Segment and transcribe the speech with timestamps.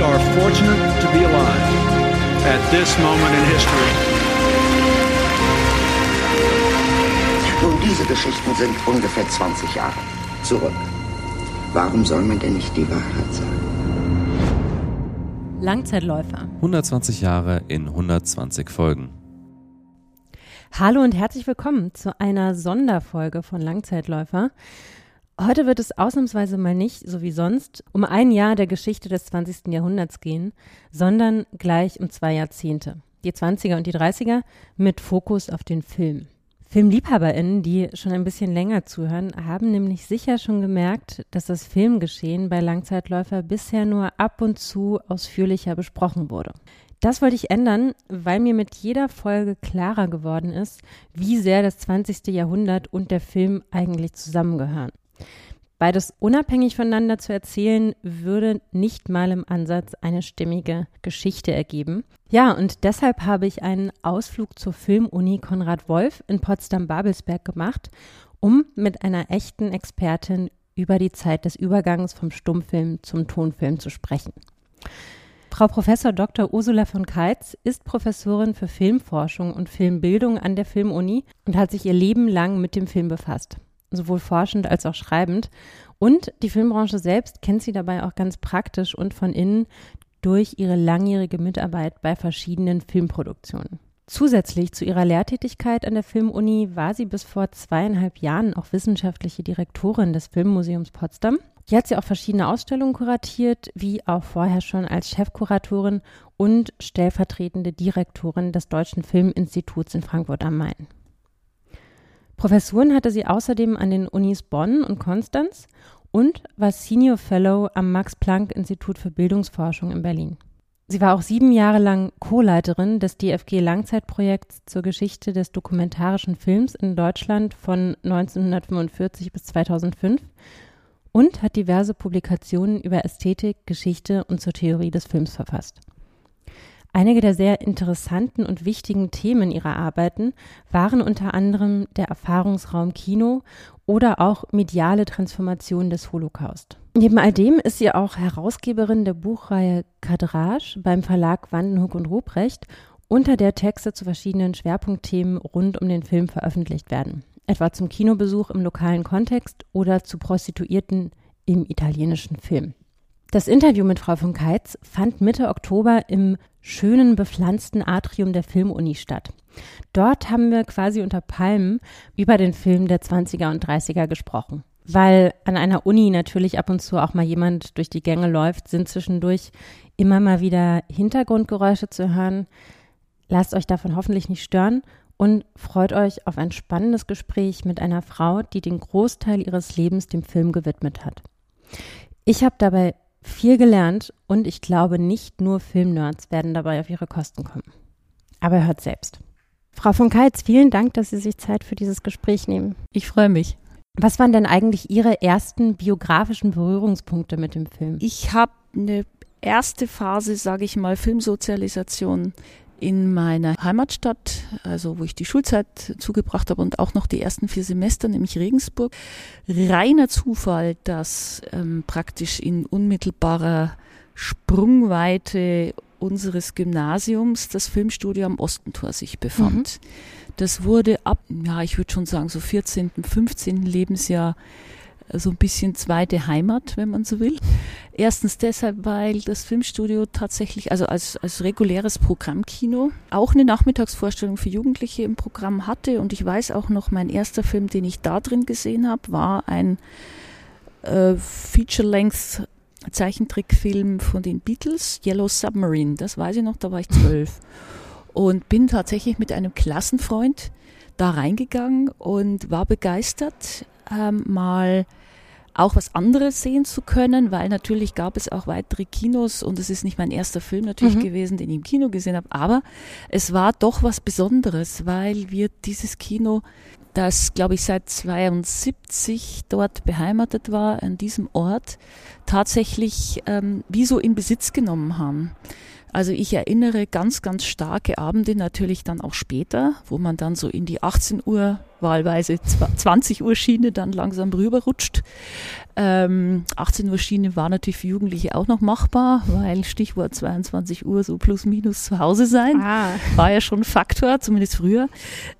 [0.00, 1.66] We are fortunate to be alive
[2.46, 3.92] at this moment in history.
[7.60, 10.00] Nun, diese Geschichten sind ungefähr 20 Jahre
[10.42, 10.72] zurück.
[11.74, 13.60] Warum soll man denn nicht die Wahrheit sagen?
[15.60, 16.48] Langzeitläufer.
[16.62, 19.10] 120 Jahre in 120 Folgen.
[20.78, 24.50] Hallo und herzlich willkommen zu einer Sonderfolge von Langzeitläufer.
[25.42, 29.24] Heute wird es ausnahmsweise mal nicht, so wie sonst, um ein Jahr der Geschichte des
[29.24, 29.68] 20.
[29.68, 30.52] Jahrhunderts gehen,
[30.92, 32.98] sondern gleich um zwei Jahrzehnte.
[33.24, 34.42] Die 20er und die 30er
[34.76, 36.26] mit Fokus auf den Film.
[36.68, 42.50] FilmliebhaberInnen, die schon ein bisschen länger zuhören, haben nämlich sicher schon gemerkt, dass das Filmgeschehen
[42.50, 46.52] bei Langzeitläufer bisher nur ab und zu ausführlicher besprochen wurde.
[47.00, 50.82] Das wollte ich ändern, weil mir mit jeder Folge klarer geworden ist,
[51.14, 52.26] wie sehr das 20.
[52.26, 54.90] Jahrhundert und der Film eigentlich zusammengehören.
[55.80, 62.04] Beides unabhängig voneinander zu erzählen, würde nicht mal im Ansatz eine stimmige Geschichte ergeben.
[62.28, 67.90] Ja, und deshalb habe ich einen Ausflug zur Filmuni Konrad Wolf in Potsdam-Babelsberg gemacht,
[68.40, 73.88] um mit einer echten Expertin über die Zeit des Übergangs vom Stummfilm zum Tonfilm zu
[73.88, 74.34] sprechen.
[75.50, 76.52] Frau Professor Dr.
[76.52, 81.86] Ursula von Keitz ist Professorin für Filmforschung und Filmbildung an der Filmuni und hat sich
[81.86, 83.56] ihr Leben lang mit dem Film befasst
[83.90, 85.50] sowohl forschend als auch schreibend.
[85.98, 89.66] Und die Filmbranche selbst kennt sie dabei auch ganz praktisch und von innen
[90.22, 93.78] durch ihre langjährige Mitarbeit bei verschiedenen Filmproduktionen.
[94.06, 99.44] Zusätzlich zu ihrer Lehrtätigkeit an der Filmuni war sie bis vor zweieinhalb Jahren auch wissenschaftliche
[99.44, 101.38] Direktorin des Filmmuseums Potsdam.
[101.68, 106.02] Hier hat sie auch verschiedene Ausstellungen kuratiert, wie auch vorher schon als Chefkuratorin
[106.36, 110.88] und stellvertretende Direktorin des Deutschen Filminstituts in Frankfurt am Main.
[112.40, 115.68] Professuren hatte sie außerdem an den Unis Bonn und Konstanz
[116.10, 120.38] und war Senior Fellow am Max-Planck-Institut für Bildungsforschung in Berlin.
[120.88, 126.96] Sie war auch sieben Jahre lang Co-Leiterin des DFG-Langzeitprojekts zur Geschichte des dokumentarischen Films in
[126.96, 130.22] Deutschland von 1945 bis 2005
[131.12, 135.80] und hat diverse Publikationen über Ästhetik, Geschichte und zur Theorie des Films verfasst.
[136.92, 140.32] Einige der sehr interessanten und wichtigen Themen ihrer Arbeiten
[140.72, 143.42] waren unter anderem der Erfahrungsraum Kino
[143.86, 146.78] oder auch mediale Transformation des Holocaust.
[146.96, 152.66] Neben all dem ist sie auch Herausgeberin der Buchreihe Kadrage beim Verlag Wandenhoek und Ruprecht,
[153.06, 158.50] unter der Texte zu verschiedenen Schwerpunktthemen rund um den Film veröffentlicht werden, etwa zum Kinobesuch
[158.50, 161.10] im lokalen Kontext oder zu Prostituierten
[161.44, 162.74] im italienischen Film.
[163.32, 168.94] Das Interview mit Frau von Keitz fand Mitte Oktober im schönen bepflanzten Atrium der Filmuni
[168.94, 169.32] statt.
[169.92, 171.80] Dort haben wir quasi unter Palmen
[172.16, 174.62] über den Film der 20er und 30er gesprochen.
[174.84, 178.68] Weil an einer Uni natürlich ab und zu auch mal jemand durch die Gänge läuft,
[178.68, 179.50] sind zwischendurch
[179.96, 182.46] immer mal wieder Hintergrundgeräusche zu hören.
[183.28, 184.82] Lasst euch davon hoffentlich nicht stören
[185.16, 190.06] und freut euch auf ein spannendes Gespräch mit einer Frau, die den Großteil ihres Lebens
[190.06, 191.22] dem Film gewidmet hat.
[192.24, 197.06] Ich habe dabei viel gelernt und ich glaube, nicht nur Filmnerds werden dabei auf ihre
[197.06, 197.72] Kosten kommen.
[198.40, 199.20] Aber hört selbst.
[199.72, 202.74] Frau von Keitz, vielen Dank, dass Sie sich Zeit für dieses Gespräch nehmen.
[202.92, 203.56] Ich freue mich.
[203.94, 207.98] Was waren denn eigentlich Ihre ersten biografischen Berührungspunkte mit dem Film?
[208.00, 209.04] Ich habe eine
[209.40, 212.32] erste Phase, sage ich mal, Filmsozialisation
[212.80, 215.66] in meiner Heimatstadt, also wo ich die Schulzeit
[215.98, 218.92] zugebracht habe und auch noch die ersten vier Semester, nämlich Regensburg.
[219.48, 223.76] Reiner Zufall, dass ähm, praktisch in unmittelbarer
[224.14, 229.80] Sprungweite unseres Gymnasiums das Filmstudio am Ostentor sich befand.
[229.82, 229.88] Mhm.
[230.36, 233.62] Das wurde ab, ja, ich würde schon sagen, so 14., 15.
[233.62, 234.36] Lebensjahr
[235.12, 237.36] so ein bisschen zweite Heimat, wenn man so will.
[237.92, 244.48] Erstens deshalb, weil das Filmstudio tatsächlich, also als, als reguläres Programmkino, auch eine Nachmittagsvorstellung für
[244.48, 246.00] Jugendliche im Programm hatte.
[246.00, 249.48] Und ich weiß auch noch, mein erster Film, den ich da drin gesehen habe, war
[249.48, 249.78] ein
[250.82, 252.46] äh, Feature-Length
[252.90, 255.96] Zeichentrickfilm von den Beatles, Yellow Submarine.
[255.96, 257.40] Das weiß ich noch, da war ich zwölf.
[258.12, 260.50] Und bin tatsächlich mit einem Klassenfreund
[260.96, 264.86] da reingegangen und war begeistert, ähm, mal
[265.54, 269.68] auch was anderes sehen zu können, weil natürlich gab es auch weitere Kinos und es
[269.68, 271.02] ist nicht mein erster Film natürlich mhm.
[271.02, 272.62] gewesen, den ich im Kino gesehen habe, aber
[273.08, 276.42] es war doch was Besonderes, weil wir dieses Kino,
[276.94, 281.78] das glaube ich seit 72 dort beheimatet war, an diesem Ort,
[282.26, 285.32] tatsächlich ähm, wie so in Besitz genommen haben.
[285.92, 290.48] Also ich erinnere ganz, ganz starke Abende natürlich dann auch später, wo man dann so
[290.48, 295.02] in die 18 Uhr, wahlweise 20 Uhr Schiene dann langsam rüberrutscht.
[295.76, 301.04] Ähm, 18 Uhr Schiene war natürlich für Jugendliche auch noch machbar, weil Stichwort 22 Uhr
[301.04, 302.60] so plus minus zu Hause sein.
[302.60, 302.90] Ah.
[303.16, 304.88] War ja schon ein Faktor, zumindest früher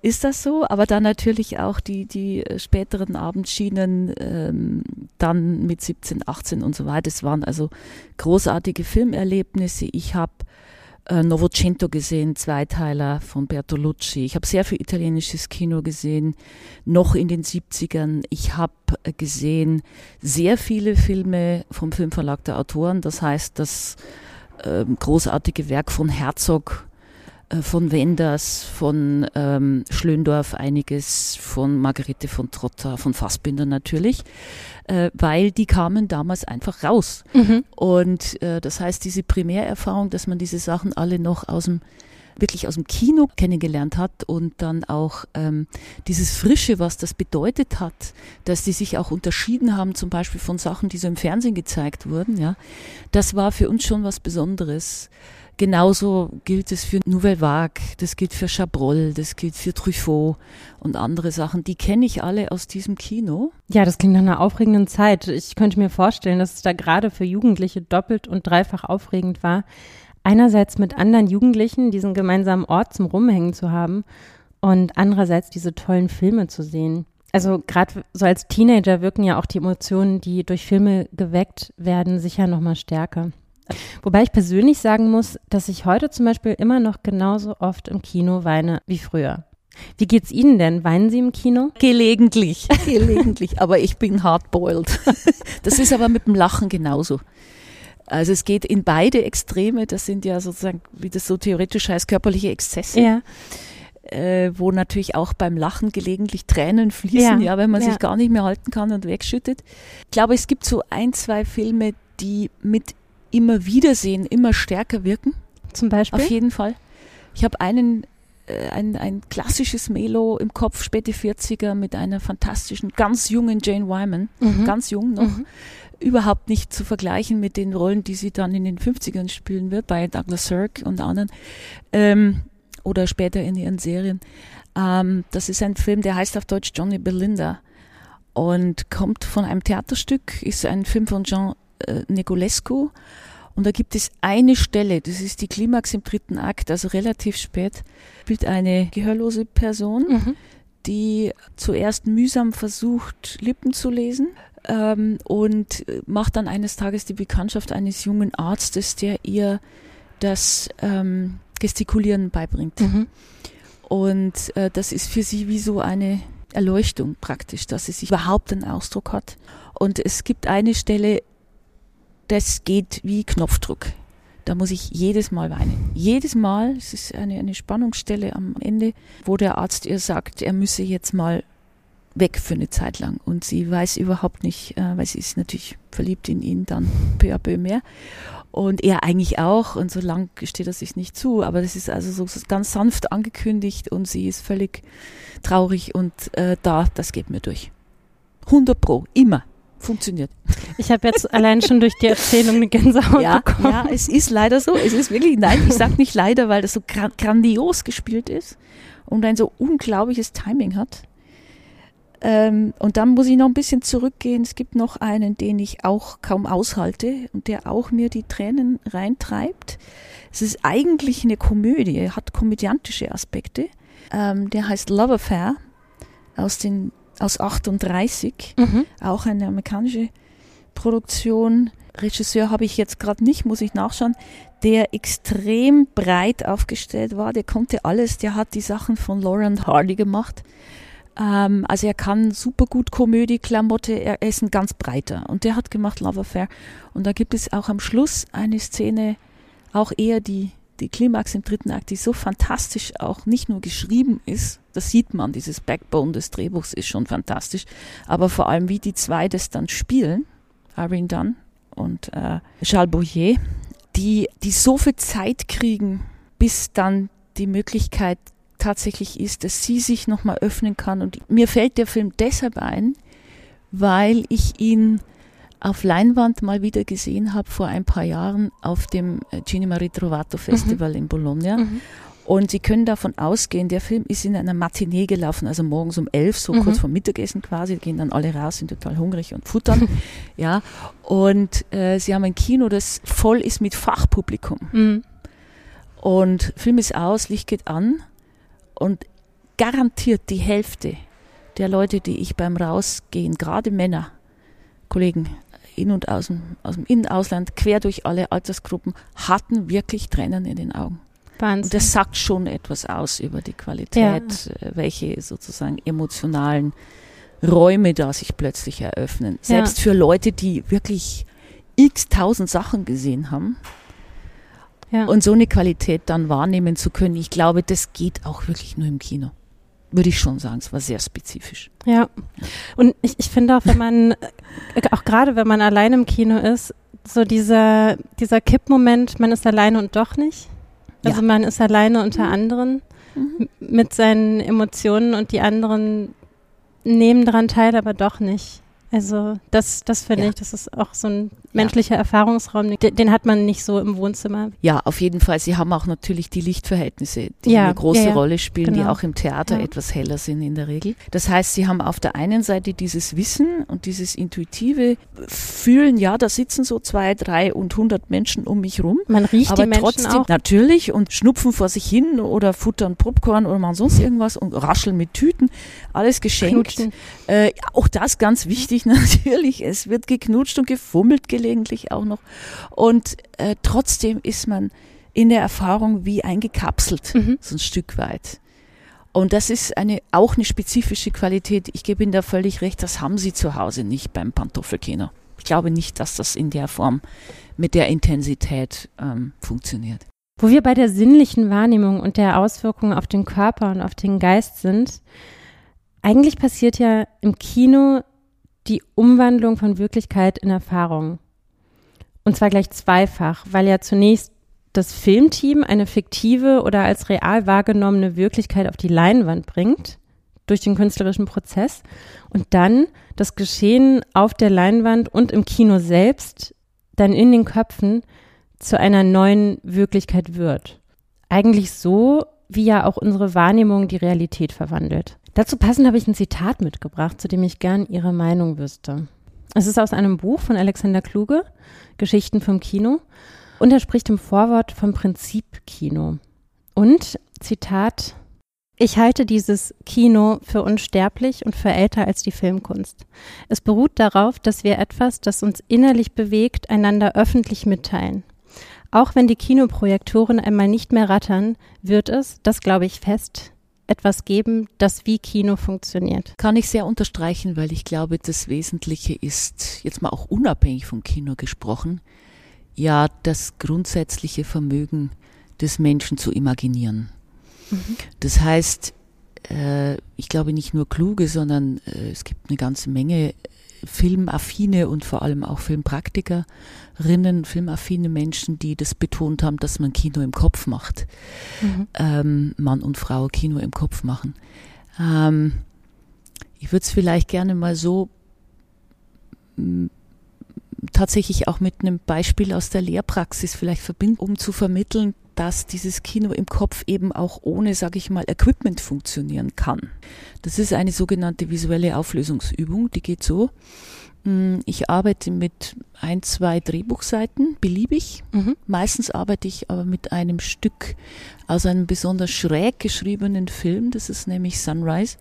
[0.02, 0.64] ist das so.
[0.68, 4.82] Aber dann natürlich auch die, die späteren Abendschienen ähm,
[5.18, 7.08] dann mit 17, 18 und so weiter.
[7.08, 7.68] Es waren also
[8.16, 9.88] großartige Filmerlebnisse.
[9.92, 10.32] Ich habe
[11.10, 14.24] äh, Novecento gesehen, Zweiteiler von Bertolucci.
[14.24, 16.36] Ich habe sehr viel italienisches Kino gesehen,
[16.84, 18.22] noch in den 70ern.
[18.30, 18.72] Ich habe
[19.02, 19.82] äh, gesehen
[20.22, 23.00] sehr viele Filme vom Filmverlag der Autoren.
[23.00, 23.96] Das heißt, das
[24.62, 26.86] äh, großartige Werk von Herzog
[27.62, 34.22] von Wenders, von ähm, Schlöndorf einiges, von Margarete von Trotter, von Fassbinder natürlich,
[34.84, 37.24] äh, weil die kamen damals einfach raus.
[37.32, 37.64] Mhm.
[37.74, 41.80] Und äh, das heißt, diese Primärerfahrung, dass man diese Sachen alle noch aus dem
[42.40, 45.66] wirklich aus dem Kino kennengelernt hat und dann auch ähm,
[46.08, 48.14] dieses Frische, was das bedeutet hat,
[48.44, 52.08] dass die sich auch unterschieden haben, zum Beispiel von Sachen, die so im Fernsehen gezeigt
[52.08, 52.56] wurden, ja,
[53.10, 55.10] das war für uns schon was Besonderes.
[55.60, 60.38] Genauso gilt es für Nouvelle Vague, das gilt für Chabrol, das gilt für Truffaut
[60.78, 61.64] und andere Sachen.
[61.64, 63.52] Die kenne ich alle aus diesem Kino.
[63.68, 65.28] Ja, das klingt nach einer aufregenden Zeit.
[65.28, 69.64] Ich könnte mir vorstellen, dass es da gerade für Jugendliche doppelt und dreifach aufregend war,
[70.24, 74.04] einerseits mit anderen Jugendlichen diesen gemeinsamen Ort zum Rumhängen zu haben
[74.62, 77.04] und andererseits diese tollen Filme zu sehen.
[77.32, 82.18] Also gerade so als Teenager wirken ja auch die Emotionen, die durch Filme geweckt werden,
[82.18, 83.32] sicher nochmal stärker.
[84.02, 88.02] Wobei ich persönlich sagen muss, dass ich heute zum Beispiel immer noch genauso oft im
[88.02, 89.44] Kino weine wie früher.
[89.98, 90.84] Wie geht's Ihnen denn?
[90.84, 91.70] Weinen Sie im Kino?
[91.78, 93.60] Gelegentlich, gelegentlich.
[93.60, 95.00] aber ich bin hardboiled.
[95.62, 97.20] Das ist aber mit dem Lachen genauso.
[98.06, 99.86] Also es geht in beide Extreme.
[99.86, 103.00] Das sind ja sozusagen, wie das so theoretisch heißt, körperliche Exzesse.
[103.00, 103.22] Ja.
[104.02, 107.90] Äh, wo natürlich auch beim Lachen gelegentlich Tränen fließen, ja, ja wenn man ja.
[107.90, 109.62] sich gar nicht mehr halten kann und wegschüttet.
[110.06, 112.94] Ich glaube, es gibt so ein, zwei Filme, die mit
[113.30, 115.34] immer Wiedersehen immer stärker wirken.
[115.72, 116.20] Zum Beispiel?
[116.20, 116.74] Auf jeden Fall.
[117.34, 118.04] Ich habe einen
[118.50, 123.86] äh, ein, ein klassisches Melo im Kopf, späte 40er, mit einer fantastischen, ganz jungen Jane
[123.86, 124.64] Wyman, mhm.
[124.64, 125.46] ganz jung noch, mhm.
[126.00, 129.86] überhaupt nicht zu vergleichen mit den Rollen, die sie dann in den 50ern spielen wird,
[129.86, 131.30] bei Douglas Sirk und anderen,
[131.92, 132.42] ähm,
[132.82, 134.20] oder später in ihren Serien.
[134.76, 137.60] Ähm, das ist ein Film, der heißt auf Deutsch Johnny Belinda
[138.32, 141.54] und kommt von einem Theaterstück, ist ein Film von Jean
[141.86, 142.90] äh, Negolescu.
[143.56, 147.36] Und da gibt es eine Stelle, das ist die Klimax im dritten Akt, also relativ
[147.36, 147.82] spät,
[148.22, 150.36] spielt eine gehörlose Person, mhm.
[150.86, 154.28] die zuerst mühsam versucht, Lippen zu lesen
[154.66, 159.60] ähm, und macht dann eines Tages die Bekanntschaft eines jungen Arztes, der ihr
[160.20, 162.80] das ähm, Gestikulieren beibringt.
[162.80, 163.08] Mhm.
[163.88, 166.20] Und äh, das ist für sie wie so eine
[166.52, 169.36] Erleuchtung praktisch, dass sie sich überhaupt einen Ausdruck hat.
[169.74, 171.22] Und es gibt eine Stelle,
[172.30, 173.86] das geht wie Knopfdruck.
[174.44, 175.90] Da muss ich jedes Mal weinen.
[175.94, 178.92] Jedes Mal, es ist eine, eine Spannungsstelle am Ende,
[179.24, 181.42] wo der Arzt ihr sagt, er müsse jetzt mal
[182.14, 183.18] weg für eine Zeit lang.
[183.24, 186.88] Und sie weiß überhaupt nicht, äh, weil sie ist natürlich verliebt in ihn dann
[187.18, 187.82] peu à peu mehr.
[188.52, 189.74] Und er eigentlich auch.
[189.74, 191.42] Und so lang gesteht er sich nicht zu.
[191.42, 194.82] Aber das ist also so ganz sanft angekündigt und sie ist völlig
[195.42, 197.72] traurig und äh, da, das geht mir durch.
[198.46, 199.44] 100 Pro, immer
[199.80, 200.30] funktioniert.
[200.78, 203.72] Ich habe jetzt allein schon durch die Erzählung eine Gänsehaut ja, bekommen.
[203.72, 204.76] Ja, es ist leider so.
[204.76, 208.56] Es ist wirklich, nein, ich sage nicht leider, weil das so grandios gespielt ist
[209.06, 211.02] und ein so unglaubliches Timing hat.
[212.22, 214.42] Ähm, und dann muss ich noch ein bisschen zurückgehen.
[214.42, 218.78] Es gibt noch einen, den ich auch kaum aushalte und der auch mir die Tränen
[218.86, 219.78] reintreibt.
[220.32, 223.66] Es ist eigentlich eine Komödie, hat komödiantische Aspekte.
[224.12, 225.56] Ähm, der heißt Love Affair
[226.36, 228.86] aus den aus 38, mhm.
[229.00, 230.08] auch eine amerikanische
[230.74, 231.70] Produktion.
[231.96, 234.14] Regisseur habe ich jetzt gerade nicht, muss ich nachschauen,
[234.62, 237.32] der extrem breit aufgestellt war.
[237.32, 240.42] Der konnte alles, der hat die Sachen von Lauren Hardy gemacht.
[241.18, 245.24] Ähm, also er kann super gut Komödie, Klamotte, er ist ein ganz breiter.
[245.28, 246.48] Und der hat gemacht Love Affair.
[246.94, 249.16] Und da gibt es auch am Schluss eine Szene,
[249.72, 254.20] auch eher die die Klimax im dritten Akt, die so fantastisch auch nicht nur geschrieben
[254.26, 257.66] ist, das sieht man, dieses Backbone des Drehbuchs ist schon fantastisch,
[258.06, 260.26] aber vor allem wie die zwei das dann spielen,
[260.76, 261.36] Irene Dunn
[261.74, 263.36] und äh, Charles Boyer,
[263.96, 266.02] die, die so viel Zeit kriegen,
[266.38, 268.18] bis dann die Möglichkeit
[268.58, 271.02] tatsächlich ist, dass sie sich nochmal öffnen kann.
[271.02, 272.94] Und mir fällt der Film deshalb ein,
[273.72, 275.00] weil ich ihn
[275.60, 280.38] auf Leinwand mal wieder gesehen habe vor ein paar Jahren auf dem äh, Cinema Ritrovato
[280.38, 280.96] Festival mhm.
[280.96, 281.56] in Bologna.
[281.58, 281.80] Mhm.
[282.24, 286.08] Und Sie können davon ausgehen, der Film ist in einer Matinee gelaufen, also morgens um
[286.12, 286.62] elf, so mhm.
[286.62, 289.88] kurz vor Mittagessen quasi, gehen dann alle raus, sind total hungrig und futtern.
[290.36, 290.62] ja.
[291.02, 294.58] Und äh, Sie haben ein Kino, das voll ist mit Fachpublikum.
[294.70, 295.02] Mhm.
[296.00, 298.02] Und Film ist aus, Licht geht an
[298.74, 299.04] und
[299.58, 300.96] garantiert die Hälfte
[301.58, 304.12] der Leute, die ich beim Rausgehen, gerade Männer,
[304.88, 305.28] Kollegen,
[305.76, 310.44] in und aus dem, aus dem In- Ausland, quer durch alle Altersgruppen, hatten wirklich Tränen
[310.44, 311.00] in den Augen.
[311.38, 311.64] Wahnsinn.
[311.64, 314.16] Und das sagt schon etwas aus über die Qualität, ja.
[314.68, 316.72] Äh, welche sozusagen emotionalen
[317.42, 319.38] Räume da sich plötzlich eröffnen.
[319.40, 319.84] Selbst ja.
[319.84, 321.24] für Leute, die wirklich
[321.76, 323.56] x tausend Sachen gesehen haben.
[324.90, 325.06] Ja.
[325.06, 328.88] Und so eine Qualität dann wahrnehmen zu können, ich glaube, das geht auch wirklich nur
[328.88, 329.30] im Kino.
[329.92, 331.70] Würde ich schon sagen, es war sehr spezifisch.
[331.84, 332.08] Ja.
[332.76, 336.38] Und ich, ich finde auch, wenn man, äh, auch gerade wenn man allein im Kino
[336.38, 336.74] ist,
[337.06, 340.48] so dieser, dieser Kippmoment, man ist alleine und doch nicht.
[341.04, 341.26] Also ja.
[341.26, 342.32] man ist alleine unter mhm.
[342.32, 342.82] anderen
[343.14, 343.48] mhm.
[343.58, 346.14] mit seinen Emotionen und die anderen
[346.84, 348.62] nehmen daran teil, aber doch nicht.
[348.92, 350.28] Also das, das finde ja.
[350.30, 352.00] ich, das ist auch so ein menschlicher ja.
[352.00, 354.50] Erfahrungsraum, den, den, hat man nicht so im Wohnzimmer.
[354.62, 355.38] Ja, auf jeden Fall.
[355.38, 358.84] Sie haben auch natürlich die Lichtverhältnisse, die ja, eine große Rolle spielen, genau.
[358.84, 360.94] die auch im Theater etwas heller sind in der Regel.
[361.10, 366.18] Das heißt, Sie haben auf der einen Seite dieses Wissen und dieses intuitive Fühlen, ja,
[366.18, 369.00] da sitzen so zwei, drei und hundert Menschen um mich rum.
[369.08, 370.28] Man riecht aber die Menschen trotzdem auch.
[370.28, 374.96] natürlich und schnupfen vor sich hin oder futtern Popcorn oder machen sonst irgendwas und rascheln
[374.96, 375.50] mit Tüten.
[375.92, 376.88] Alles geschenkt.
[377.26, 379.64] Äh, auch das ganz wichtig natürlich, natürlich.
[379.64, 382.20] Es wird geknutscht und gefummelt gelegentlich auch noch.
[382.70, 384.70] Und äh, trotzdem ist man
[385.12, 387.38] in der Erfahrung wie eingekapselt, mhm.
[387.40, 388.40] so ein Stück weit.
[389.12, 391.68] Und das ist eine, auch eine spezifische Qualität.
[391.72, 395.10] Ich gebe Ihnen da völlig recht, das haben Sie zu Hause nicht beim Pantoffelkino.
[395.38, 397.00] Ich glaube nicht, dass das in der Form
[397.56, 400.06] mit der Intensität ähm, funktioniert.
[400.38, 404.18] Wo wir bei der sinnlichen Wahrnehmung und der Auswirkungen auf den Körper und auf den
[404.18, 405.00] Geist sind,
[406.02, 408.02] eigentlich passiert ja im Kino
[408.66, 411.18] die Umwandlung von Wirklichkeit in Erfahrung.
[412.24, 414.32] Und zwar gleich zweifach, weil ja zunächst
[414.72, 419.98] das Filmteam eine fiktive oder als real wahrgenommene Wirklichkeit auf die Leinwand bringt
[420.46, 421.82] durch den künstlerischen Prozess
[422.30, 422.86] und dann
[423.16, 426.54] das Geschehen auf der Leinwand und im Kino selbst
[426.96, 428.02] dann in den Köpfen
[428.58, 430.80] zu einer neuen Wirklichkeit wird.
[431.28, 435.18] Eigentlich so, wie ja auch unsere Wahrnehmung die Realität verwandelt.
[435.34, 439.06] Dazu passend habe ich ein Zitat mitgebracht, zu dem ich gern Ihre Meinung wüsste.
[439.54, 441.44] Es ist aus einem Buch von Alexander Kluge,
[442.00, 443.00] Geschichten vom Kino,
[443.60, 446.16] und er spricht im Vorwort vom Prinzip Kino.
[446.74, 448.16] Und, Zitat,
[448.76, 453.04] ich halte dieses Kino für unsterblich und für älter als die Filmkunst.
[453.50, 458.24] Es beruht darauf, dass wir etwas, das uns innerlich bewegt, einander öffentlich mitteilen.
[458.90, 463.52] Auch wenn die Kinoprojektoren einmal nicht mehr rattern, wird es, das glaube ich fest,
[463.90, 466.34] etwas geben, das wie Kino funktioniert.
[466.38, 471.02] Kann ich sehr unterstreichen, weil ich glaube, das Wesentliche ist, jetzt mal auch unabhängig vom
[471.02, 472.00] Kino gesprochen,
[472.76, 475.10] ja, das grundsätzliche Vermögen
[475.60, 477.10] des Menschen zu imaginieren.
[477.70, 477.96] Mhm.
[478.20, 478.94] Das heißt,
[479.50, 483.34] äh, ich glaube nicht nur kluge, sondern äh, es gibt eine ganze Menge
[483.84, 490.20] filmaffine und vor allem auch Filmpraktikerinnen, filmaffine Menschen, die das betont haben, dass man Kino
[490.20, 491.06] im Kopf macht.
[491.62, 491.88] Mhm.
[491.94, 494.34] Ähm, Mann und Frau Kino im Kopf machen.
[494.98, 495.52] Ähm,
[496.58, 498.08] ich würde es vielleicht gerne mal so
[500.92, 506.02] tatsächlich auch mit einem Beispiel aus der Lehrpraxis vielleicht verbinden, um zu vermitteln, dass dieses
[506.02, 509.80] Kino im Kopf eben auch ohne, sage ich mal, Equipment funktionieren kann.
[510.42, 513.48] Das ist eine sogenannte visuelle Auflösungsübung, die geht so.
[514.24, 518.22] Mm, ich arbeite mit ein, zwei Drehbuchseiten, beliebig.
[518.32, 518.54] Mhm.
[518.66, 520.94] Meistens arbeite ich aber mit einem Stück
[521.46, 525.16] aus einem besonders schräg geschriebenen Film, das ist nämlich Sunrise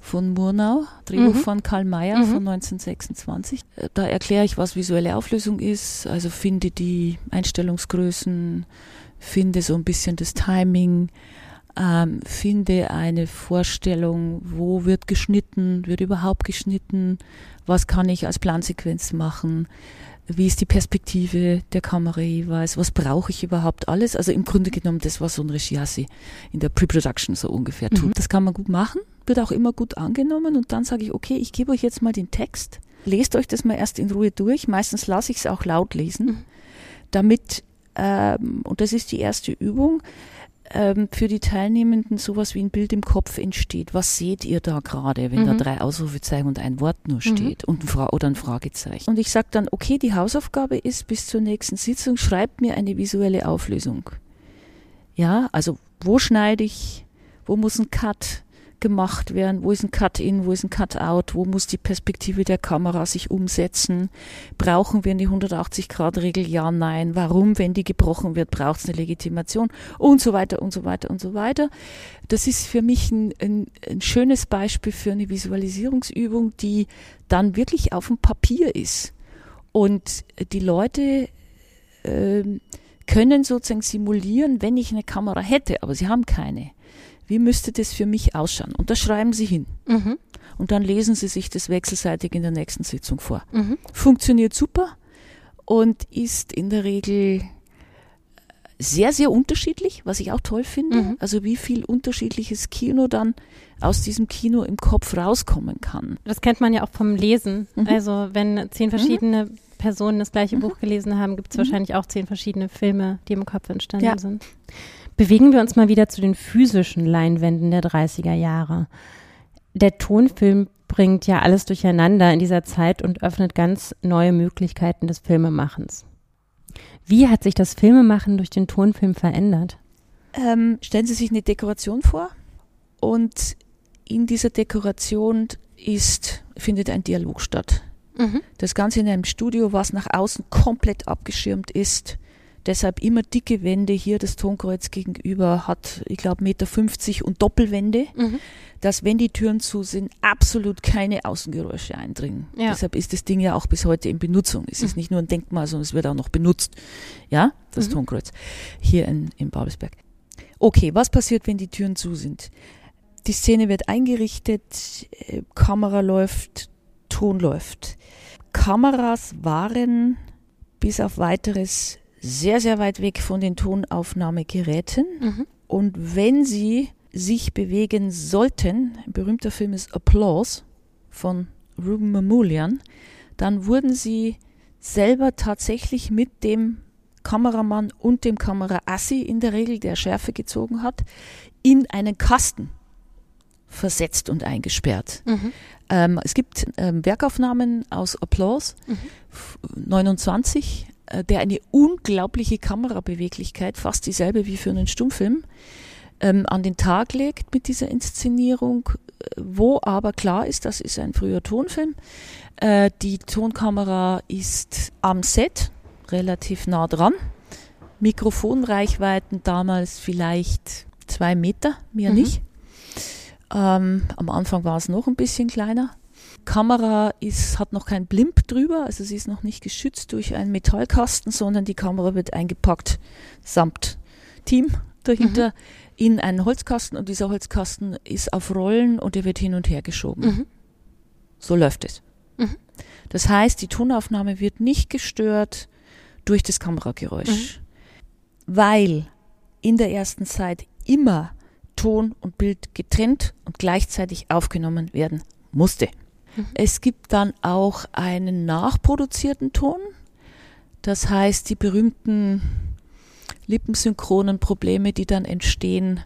[0.00, 1.38] von Murnau, Drehbuch mhm.
[1.38, 2.24] von Karl Mayer mhm.
[2.24, 3.60] von 1926.
[3.76, 8.66] Äh, da erkläre ich, was visuelle Auflösung ist, also finde die Einstellungsgrößen,
[9.20, 11.10] finde so ein bisschen das Timing,
[11.76, 17.18] ähm, finde eine Vorstellung, wo wird geschnitten, wird überhaupt geschnitten,
[17.66, 19.68] was kann ich als Plansequenz machen,
[20.26, 24.16] wie ist die Perspektive der Kamera jeweils, was brauche ich überhaupt alles.
[24.16, 26.06] Also im Grunde genommen, das, was so ein Regiassi
[26.52, 28.10] in der Pre-Production so ungefähr tut.
[28.10, 28.14] Mhm.
[28.14, 31.36] Das kann man gut machen, wird auch immer gut angenommen und dann sage ich, okay,
[31.36, 34.68] ich gebe euch jetzt mal den Text, lest euch das mal erst in Ruhe durch.
[34.68, 36.38] Meistens lasse ich es auch laut lesen, mhm.
[37.10, 37.64] damit,
[37.96, 40.02] ähm, und das ist die erste Übung,
[40.72, 43.92] ähm, für die Teilnehmenden sowas wie ein Bild im Kopf entsteht.
[43.92, 45.46] Was seht ihr da gerade, wenn mhm.
[45.46, 47.22] da drei Ausrufezeichen und ein Wort nur mhm.
[47.22, 47.74] steht mhm.
[47.74, 49.10] und ein Fra oder ein Fragezeichen?
[49.10, 52.96] Und ich sage dann, okay, die Hausaufgabe ist bis zur nächsten Sitzung, schreibt mir eine
[52.96, 54.10] visuelle Auflösung.
[55.16, 57.04] Ja, also wo schneide ich,
[57.46, 58.42] wo muss ein Cut,
[58.80, 59.62] gemacht werden?
[59.62, 61.34] Wo ist ein Cut-in, wo ist ein Cut-out?
[61.34, 64.10] Wo muss die Perspektive der Kamera sich umsetzen?
[64.58, 66.48] Brauchen wir eine 180-Grad-Regel?
[66.48, 67.14] Ja, nein.
[67.14, 69.68] Warum, wenn die gebrochen wird, braucht es eine Legitimation?
[69.98, 71.68] Und so weiter und so weiter und so weiter.
[72.28, 76.86] Das ist für mich ein, ein, ein schönes Beispiel für eine Visualisierungsübung, die
[77.28, 79.12] dann wirklich auf dem Papier ist.
[79.72, 81.28] Und die Leute
[82.02, 82.42] äh,
[83.06, 86.70] können sozusagen simulieren, wenn ich eine Kamera hätte, aber sie haben keine
[87.30, 88.74] wie müsste das für mich ausschauen?
[88.76, 89.66] Und das schreiben Sie hin.
[89.86, 90.18] Mhm.
[90.58, 93.44] Und dann lesen Sie sich das wechselseitig in der nächsten Sitzung vor.
[93.52, 93.78] Mhm.
[93.92, 94.96] Funktioniert super
[95.64, 97.42] und ist in der Regel
[98.80, 101.02] sehr, sehr unterschiedlich, was ich auch toll finde.
[101.02, 101.16] Mhm.
[101.20, 103.34] Also wie viel unterschiedliches Kino dann
[103.80, 106.18] aus diesem Kino im Kopf rauskommen kann.
[106.24, 107.68] Das kennt man ja auch vom Lesen.
[107.76, 107.86] Mhm.
[107.86, 108.90] Also wenn zehn mhm.
[108.90, 109.58] verschiedene mhm.
[109.78, 110.60] Personen das gleiche mhm.
[110.60, 111.62] Buch gelesen haben, gibt es mhm.
[111.62, 114.18] wahrscheinlich auch zehn verschiedene Filme, die im Kopf entstanden ja.
[114.18, 114.44] sind.
[115.20, 118.86] Bewegen wir uns mal wieder zu den physischen Leinwänden der 30er Jahre.
[119.74, 125.18] Der Tonfilm bringt ja alles durcheinander in dieser Zeit und öffnet ganz neue Möglichkeiten des
[125.18, 126.06] Filmemachens.
[127.04, 129.76] Wie hat sich das Filmemachen durch den Tonfilm verändert?
[130.32, 132.30] Ähm, stellen Sie sich eine Dekoration vor
[132.98, 133.58] und
[134.08, 137.82] in dieser Dekoration ist, findet ein Dialog statt.
[138.16, 138.40] Mhm.
[138.56, 142.16] Das Ganze in einem Studio, was nach außen komplett abgeschirmt ist.
[142.66, 143.92] Deshalb immer dicke Wände.
[143.92, 148.38] Hier das Tonkreuz gegenüber hat, ich glaube, Meter 50 und Doppelwände, mhm.
[148.80, 152.48] dass wenn die Türen zu sind, absolut keine Außengeräusche eindringen.
[152.56, 152.70] Ja.
[152.70, 154.66] Deshalb ist das Ding ja auch bis heute in Benutzung.
[154.70, 154.86] Es mhm.
[154.86, 156.76] ist nicht nur ein Denkmal, sondern es wird auch noch benutzt.
[157.30, 157.92] Ja, das mhm.
[157.92, 158.32] Tonkreuz
[158.80, 159.92] hier in, in Babelsberg.
[160.58, 162.50] Okay, was passiert, wenn die Türen zu sind?
[163.26, 166.68] Die Szene wird eingerichtet, äh, Kamera läuft,
[167.08, 167.96] Ton läuft.
[168.52, 170.16] Kameras waren
[170.80, 175.06] bis auf weiteres sehr, sehr weit weg von den Tonaufnahmegeräten.
[175.20, 175.46] Mhm.
[175.66, 180.62] Und wenn sie sich bewegen sollten, ein berühmter Film ist Applause
[181.10, 182.80] von Ruben Mamoulian,
[183.36, 184.36] dann wurden sie
[184.78, 186.78] selber tatsächlich mit dem
[187.22, 191.04] Kameramann und dem Kameraassi in der Regel, der Schärfe gezogen hat,
[191.62, 192.70] in einen Kasten
[193.66, 195.22] versetzt und eingesperrt.
[195.26, 195.52] Mhm.
[195.90, 199.86] Ähm, es gibt ähm, Werkaufnahmen aus Applause mhm.
[199.86, 200.89] 29 äh,
[201.28, 205.44] der eine unglaubliche Kamerabeweglichkeit, fast dieselbe wie für einen Stummfilm,
[206.20, 210.98] ähm, an den Tag legt mit dieser Inszenierung, äh, wo aber klar ist, das ist
[210.98, 211.94] ein früher Tonfilm.
[212.56, 215.70] Äh, die Tonkamera ist am Set,
[216.10, 217.14] relativ nah dran.
[218.00, 222.16] Mikrofonreichweiten damals vielleicht zwei Meter, mehr mhm.
[222.16, 222.42] nicht.
[223.52, 225.90] Ähm, am Anfang war es noch ein bisschen kleiner.
[226.50, 230.50] Kamera ist, hat noch kein Blimp drüber, also sie ist noch nicht geschützt durch einen
[230.50, 232.98] Metallkasten, sondern die Kamera wird eingepackt
[233.44, 233.98] samt
[234.46, 234.66] Team
[235.04, 235.52] dahinter mhm.
[235.94, 239.80] in einen Holzkasten und dieser Holzkasten ist auf Rollen und er wird hin und her
[239.80, 240.24] geschoben.
[240.24, 240.46] Mhm.
[241.38, 242.02] So läuft es.
[242.36, 242.56] Mhm.
[243.10, 245.68] Das heißt, die Tonaufnahme wird nicht gestört
[246.24, 247.62] durch das Kamerageräusch, mhm.
[248.48, 249.06] weil
[249.60, 251.30] in der ersten Zeit immer
[251.76, 255.88] Ton und Bild getrennt und gleichzeitig aufgenommen werden musste.
[256.54, 259.78] Es gibt dann auch einen nachproduzierten Ton.
[260.82, 262.42] Das heißt, die berühmten
[263.46, 266.00] lippensynchronen Probleme, die dann entstehen,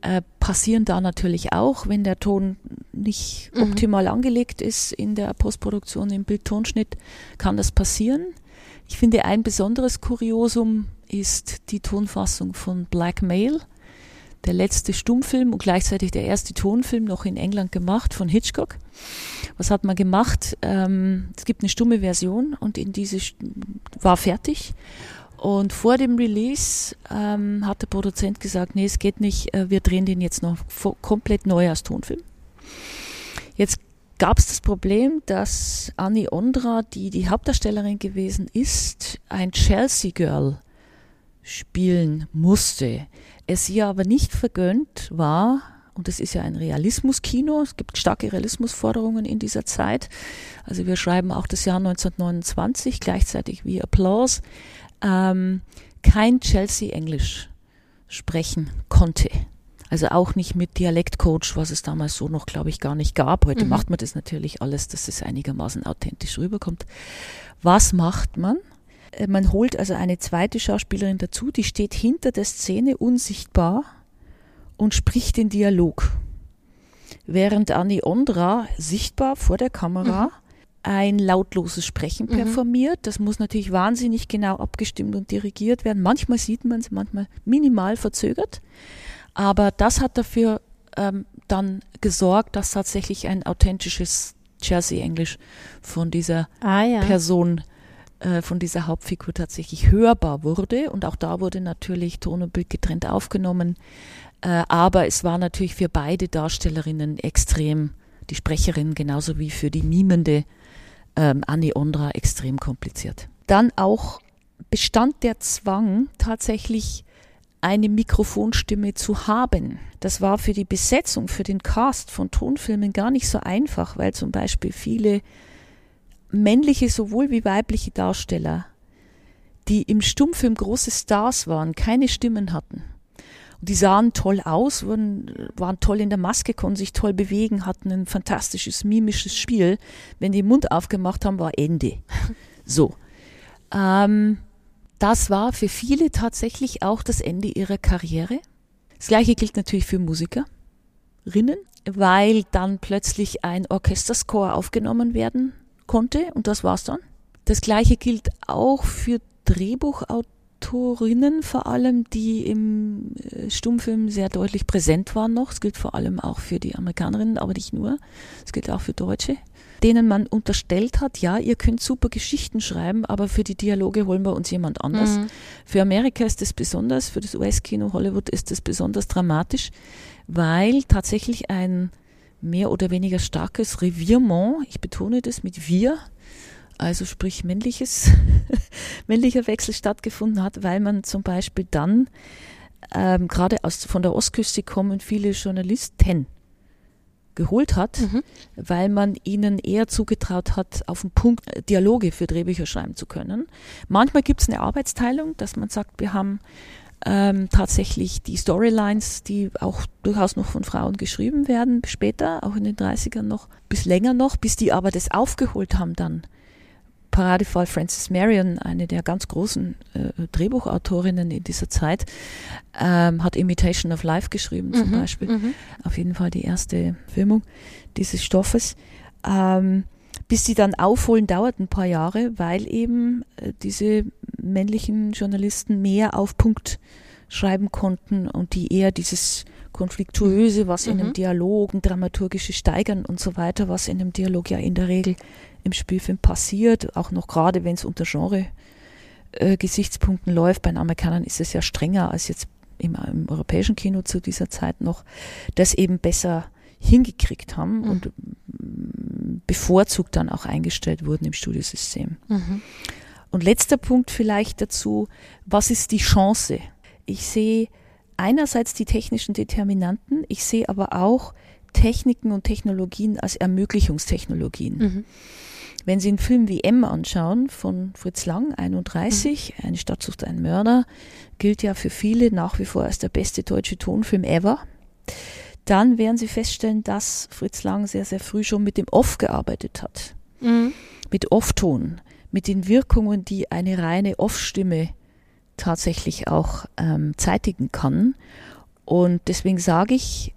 [0.00, 2.56] äh, passieren da natürlich auch, wenn der Ton
[2.92, 3.62] nicht mhm.
[3.62, 6.96] optimal angelegt ist in der Postproduktion, im Bildtonschnitt,
[7.38, 8.26] kann das passieren.
[8.88, 13.60] Ich finde, ein besonderes Kuriosum ist die Tonfassung von Black Mail
[14.44, 18.76] der letzte Stummfilm und gleichzeitig der erste Tonfilm noch in England gemacht von Hitchcock.
[19.56, 20.56] Was hat man gemacht?
[20.62, 23.18] Ähm, es gibt eine stumme Version und in diese
[24.00, 24.74] war fertig.
[25.36, 29.80] Und vor dem Release ähm, hat der Produzent gesagt, nee, es geht nicht, äh, wir
[29.80, 30.56] drehen den jetzt noch
[31.02, 32.22] komplett neu als Tonfilm.
[33.56, 33.78] Jetzt
[34.18, 40.58] gab es das Problem, dass Annie Ondra, die die Hauptdarstellerin gewesen ist, ein Chelsea Girl
[41.42, 43.06] spielen musste
[43.46, 45.62] es ihr aber nicht vergönnt war
[45.94, 47.62] und es ist ja ein Realismuskino.
[47.62, 50.08] Es gibt starke Realismusforderungen in dieser Zeit.
[50.64, 54.42] Also wir schreiben auch das Jahr 1929, gleichzeitig wie Applause,
[55.00, 55.62] ähm,
[56.02, 57.48] kein Chelsea-Englisch
[58.08, 59.30] sprechen konnte.
[59.88, 63.46] Also auch nicht mit Dialektcoach, was es damals so noch, glaube ich, gar nicht gab.
[63.46, 63.70] Heute mhm.
[63.70, 66.84] macht man das natürlich alles, dass es einigermaßen authentisch rüberkommt.
[67.62, 68.58] Was macht man?
[69.16, 73.84] Äh, man holt also eine zweite Schauspielerin dazu, die steht hinter der Szene unsichtbar
[74.76, 76.12] und spricht den Dialog.
[77.26, 80.30] Während Annie Ondra sichtbar vor der Kamera mhm.
[80.82, 82.36] ein lautloses Sprechen mhm.
[82.36, 83.00] performiert.
[83.02, 86.02] Das muss natürlich wahnsinnig genau abgestimmt und dirigiert werden.
[86.02, 88.60] Manchmal sieht man es, manchmal minimal verzögert.
[89.34, 90.60] Aber das hat dafür
[90.96, 95.38] ähm, dann gesorgt, dass tatsächlich ein authentisches Jersey-Englisch
[95.82, 97.00] von dieser ah, ja.
[97.00, 97.62] Person,
[98.20, 100.90] äh, von dieser Hauptfigur tatsächlich hörbar wurde.
[100.90, 103.76] Und auch da wurde natürlich Ton und Bild getrennt aufgenommen.
[104.40, 107.90] Äh, aber es war natürlich für beide Darstellerinnen extrem,
[108.30, 110.44] die Sprecherin genauso wie für die mimende
[111.16, 113.28] ähm, Annie Ondra, extrem kompliziert.
[113.46, 114.20] Dann auch
[114.70, 117.04] bestand der Zwang, tatsächlich
[117.60, 119.78] eine Mikrofonstimme zu haben.
[120.00, 124.14] Das war für die Besetzung, für den Cast von Tonfilmen gar nicht so einfach, weil
[124.14, 125.20] zum Beispiel viele
[126.30, 128.66] männliche sowohl wie weibliche Darsteller,
[129.68, 132.84] die im Stummfilm große Stars waren, keine Stimmen hatten.
[133.60, 137.64] Und die sahen toll aus, waren, waren toll in der Maske, konnten sich toll bewegen,
[137.64, 139.78] hatten ein fantastisches mimisches Spiel.
[140.18, 141.98] Wenn die den Mund aufgemacht haben, war Ende.
[142.68, 142.96] So.
[143.72, 144.38] Ähm,
[144.98, 148.40] das war für viele tatsächlich auch das Ende ihrer Karriere.
[148.98, 151.58] Das gleiche gilt natürlich für Musikerinnen,
[151.88, 155.52] weil dann plötzlich ein Orchesterscore aufgenommen werden
[155.86, 156.98] konnte und das war's dann.
[157.44, 165.14] Das gleiche gilt auch für Drehbuchautorinnen, vor allem, die im äh, Stummfilm sehr deutlich präsent
[165.14, 165.52] waren noch.
[165.52, 167.98] Es gilt vor allem auch für die Amerikanerinnen, aber nicht nur.
[168.44, 169.36] Es gilt auch für Deutsche
[169.82, 174.24] denen man unterstellt hat, ja, ihr könnt super Geschichten schreiben, aber für die Dialoge holen
[174.24, 175.18] wir uns jemand anders.
[175.18, 175.26] Mhm.
[175.64, 179.70] Für Amerika ist das besonders, für das US-Kino Hollywood ist das besonders dramatisch,
[180.26, 181.90] weil tatsächlich ein
[182.40, 185.98] mehr oder weniger starkes Revierement, ich betone das mit wir,
[186.78, 188.10] also sprich männliches,
[189.06, 192.08] männlicher Wechsel stattgefunden hat, weil man zum Beispiel dann
[192.94, 196.26] ähm, gerade aus, von der Ostküste kommen viele Journalisten
[197.34, 198.22] geholt hat, mhm.
[198.56, 203.46] weil man ihnen eher zugetraut hat, auf den Punkt Dialoge für Drehbücher schreiben zu können.
[203.88, 206.40] Manchmal gibt es eine Arbeitsteilung, dass man sagt, wir haben
[207.06, 212.64] ähm, tatsächlich die Storylines, die auch durchaus noch von Frauen geschrieben werden, später, auch in
[212.64, 216.26] den 30ern noch, bis länger noch, bis die aber das aufgeholt haben dann
[217.12, 222.04] Paradefall Frances Marion, eine der ganz großen äh, Drehbuchautorinnen in dieser Zeit,
[222.78, 225.28] ähm, hat Imitation of Life geschrieben zum mhm, Beispiel.
[225.28, 225.54] Mhm.
[225.84, 227.42] Auf jeden Fall die erste Filmung
[227.96, 228.76] dieses Stoffes.
[229.26, 229.84] Ähm,
[230.28, 234.04] bis sie dann aufholen, dauert ein paar Jahre, weil eben äh, diese
[234.40, 236.78] männlichen Journalisten mehr auf Punkt
[237.28, 240.92] schreiben konnten und die eher dieses Konfliktuöse, was mhm.
[240.92, 241.14] in einem mhm.
[241.14, 245.16] Dialog, ein dramaturgische Steigern und so weiter, was in einem Dialog ja in der Regel
[245.64, 250.62] im Spielfilm passiert, auch noch gerade wenn es unter Genre-Gesichtspunkten äh, läuft.
[250.62, 252.46] Bei den Amerikanern ist es ja strenger als jetzt
[252.78, 255.04] im, im, europäischen Kino zu dieser Zeit noch,
[255.56, 256.46] das eben besser
[256.78, 257.90] hingekriegt haben mhm.
[257.90, 258.12] und
[259.46, 262.16] bevorzugt dann auch eingestellt wurden im Studiosystem.
[262.28, 262.62] Mhm.
[263.30, 265.08] Und letzter Punkt vielleicht dazu,
[265.44, 266.58] was ist die Chance?
[267.04, 267.68] Ich sehe
[268.16, 271.34] einerseits die technischen Determinanten, ich sehe aber auch
[271.72, 274.78] Techniken und Technologien als Ermöglichungstechnologien.
[274.78, 275.04] Mhm.
[275.84, 279.68] Wenn Sie einen Film wie M anschauen von Fritz Lang, 31, mhm.
[279.68, 280.84] Eine Stadt sucht einen Mörder,
[281.38, 284.60] gilt ja für viele nach wie vor als der beste deutsche Tonfilm ever.
[285.66, 289.82] Dann werden Sie feststellen, dass Fritz Lang sehr, sehr früh schon mit dem Off gearbeitet
[289.82, 290.14] hat.
[290.40, 290.72] Mhm.
[291.10, 292.00] Mit Off-Ton,
[292.32, 294.88] mit den Wirkungen, die eine reine Off-Stimme
[295.58, 298.14] tatsächlich auch ähm, zeitigen kann.
[298.84, 300.34] Und deswegen sage ich,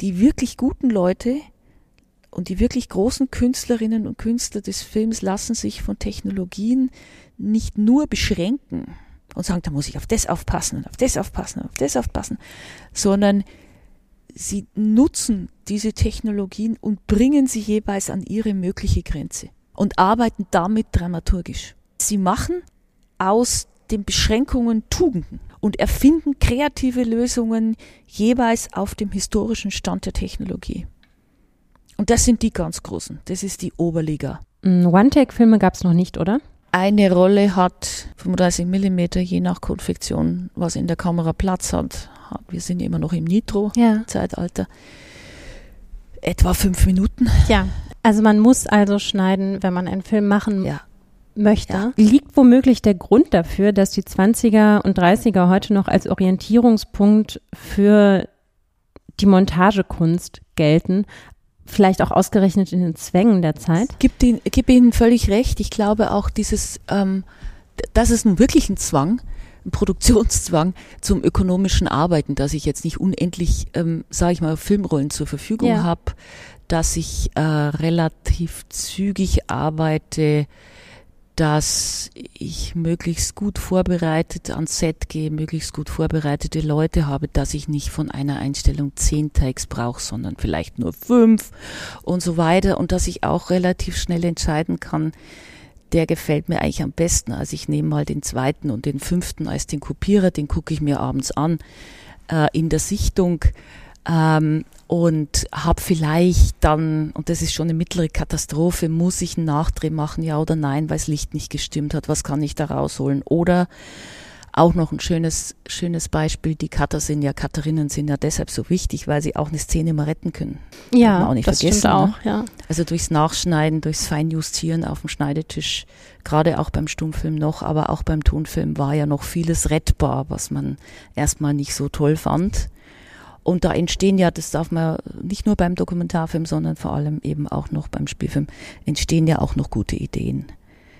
[0.00, 1.40] die wirklich guten Leute,
[2.36, 6.90] und die wirklich großen Künstlerinnen und Künstler des Films lassen sich von Technologien
[7.38, 8.94] nicht nur beschränken
[9.34, 11.96] und sagen, da muss ich auf das aufpassen und auf das aufpassen und auf das
[11.96, 12.36] aufpassen,
[12.92, 13.42] sondern
[14.36, 20.88] sie nutzen diese Technologien und bringen sie jeweils an ihre mögliche Grenze und arbeiten damit
[20.92, 21.74] dramaturgisch.
[21.98, 22.62] Sie machen
[23.18, 30.86] aus den Beschränkungen Tugenden und erfinden kreative Lösungen jeweils auf dem historischen Stand der Technologie.
[31.96, 33.20] Und das sind die ganz großen.
[33.24, 34.40] Das ist die Oberliga.
[34.62, 36.40] Mm, One-Take-Filme gab es noch nicht, oder?
[36.72, 42.10] Eine Rolle hat 35 mm, je nach Konfektion, was in der Kamera Platz hat,
[42.48, 44.68] wir sind immer noch im Nitro-Zeitalter, Ja.
[46.22, 47.28] etwa fünf Minuten.
[47.48, 47.66] ja,
[48.02, 50.80] also man muss also schneiden, wenn man einen Film machen Ja.
[51.34, 51.72] möchte.
[51.72, 51.92] Ja.
[51.96, 58.28] Liegt womöglich der Grund dafür, dass die 20er und 30er heute noch als Orientierungspunkt für
[59.20, 61.04] die Montagekunst gelten,
[61.64, 63.98] vielleicht auch ausgerechnet in den Zwängen der Zeit?
[63.98, 65.58] Gibt Ihnen, gebe Ihnen völlig recht.
[65.60, 67.24] Ich glaube auch dieses, ähm,
[67.92, 69.20] das ist nun wirklich ein Zwang,
[69.70, 75.26] Produktionszwang zum ökonomischen Arbeiten, dass ich jetzt nicht unendlich, ähm, sage ich mal, Filmrollen zur
[75.26, 75.82] Verfügung Ja.
[75.82, 76.12] habe,
[76.68, 80.46] dass ich äh, relativ zügig arbeite,
[81.36, 87.68] dass ich möglichst gut vorbereitet ans Set gehe, möglichst gut vorbereitete Leute habe, dass ich
[87.68, 91.50] nicht von einer Einstellung zehn Takes brauche, sondern vielleicht nur fünf
[92.02, 95.12] und so weiter und dass ich auch relativ schnell entscheiden kann,
[95.92, 97.32] der gefällt mir eigentlich am besten.
[97.32, 100.80] Also ich nehme mal den zweiten und den fünften als den Kopierer, den gucke ich
[100.80, 101.58] mir abends an
[102.28, 103.44] äh, in der Sichtung
[104.08, 109.46] ähm, und habe vielleicht dann, und das ist schon eine mittlere Katastrophe, muss ich einen
[109.46, 112.66] Nachdreh machen, ja oder nein, weil das Licht nicht gestimmt hat, was kann ich da
[112.66, 113.22] rausholen?
[113.22, 113.68] Oder
[114.56, 118.68] auch noch ein schönes, schönes Beispiel, die Cutter sind ja, Cutterinnen sind ja deshalb so
[118.70, 120.58] wichtig, weil sie auch eine Szene mal retten können.
[121.18, 122.00] Man auch nicht das vergessen, stimmt ne?
[122.00, 122.44] auch, ja.
[122.66, 125.84] Also durchs Nachschneiden, durchs Feinjustieren auf dem Schneidetisch,
[126.24, 130.50] gerade auch beim Stummfilm noch, aber auch beim Tonfilm war ja noch vieles rettbar, was
[130.50, 130.78] man
[131.14, 132.70] erstmal nicht so toll fand.
[133.42, 137.46] Und da entstehen ja, das darf man nicht nur beim Dokumentarfilm, sondern vor allem eben
[137.46, 138.46] auch noch beim Spielfilm,
[138.86, 140.46] entstehen ja auch noch gute Ideen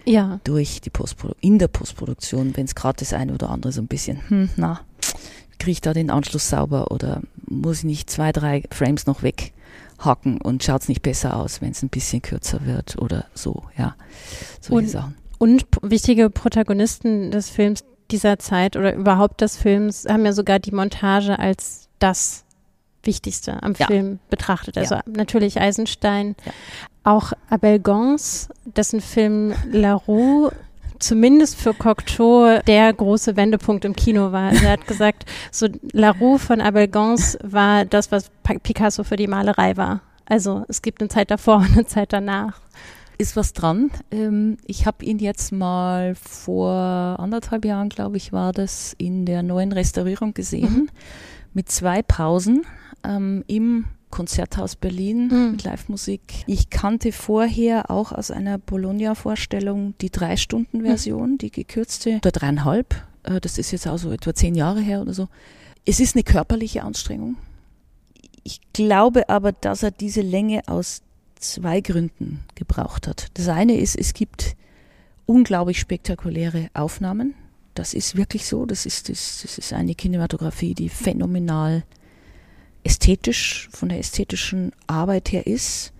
[0.07, 3.81] Ja, durch die Postprodu in der Postproduktion, wenn es gerade das eine oder andere so
[3.83, 4.81] ein bisschen, hm, na,
[5.59, 10.41] kriege ich da den Anschluss sauber oder muss ich nicht zwei, drei Frames noch weghacken
[10.41, 13.97] und schaut es nicht besser aus, wenn es ein bisschen kürzer wird oder so, ja,
[14.61, 15.15] solche Und- Sachen.
[15.39, 20.73] Und wichtige Protagonisten des Films dieser Zeit oder überhaupt des Films haben ja sogar die
[20.73, 22.45] Montage als das
[23.07, 23.87] Wichtigste am Ja.
[23.87, 24.77] Film betrachtet.
[24.79, 25.03] Also Ja.
[25.07, 26.53] natürlich Eisenstein, Ja.
[27.05, 30.51] auch Abel Gance, dessen Film La Roue
[30.99, 34.53] zumindest für Cocteau der große Wendepunkt im Kino war.
[34.53, 38.31] Er hat gesagt, so La Roue von Abel Gance war das, was
[38.63, 40.01] Picasso für die Malerei war.
[40.25, 42.61] Also es gibt eine Zeit davor und eine Zeit danach.
[43.19, 43.91] Ist was dran.
[44.11, 49.43] Ähm, ich habe ihn jetzt mal vor anderthalb Jahren, glaube ich, war das, in der
[49.43, 50.91] neuen Restaurierung gesehen.
[51.55, 52.67] Mit zwei Pausen
[53.05, 55.51] ähm, im Konzerthaus Berlin Mhm.
[55.53, 56.21] mit Live-Musik.
[56.47, 62.95] Ich kannte vorher auch aus einer Bologna-Vorstellung die Drei-Stunden-Version, die gekürzte, oder dreieinhalb.
[63.25, 65.29] Äh, das ist jetzt auch so etwa zehn Jahre her oder so.
[65.85, 67.37] Es ist eine körperliche Anstrengung.
[68.43, 71.03] Ich glaube aber, dass er diese Länge aus
[71.39, 73.27] zwei Gründen gebraucht hat.
[73.35, 74.57] Das eine ist, es gibt
[75.27, 77.35] unglaublich spektakuläre Aufnahmen.
[77.75, 78.65] Das ist wirklich so.
[78.65, 81.85] Das ist, das, das ist eine Kinematografie, die phänomenal
[82.87, 85.93] ästhetisch, von der ästhetischen Arbeit her ist,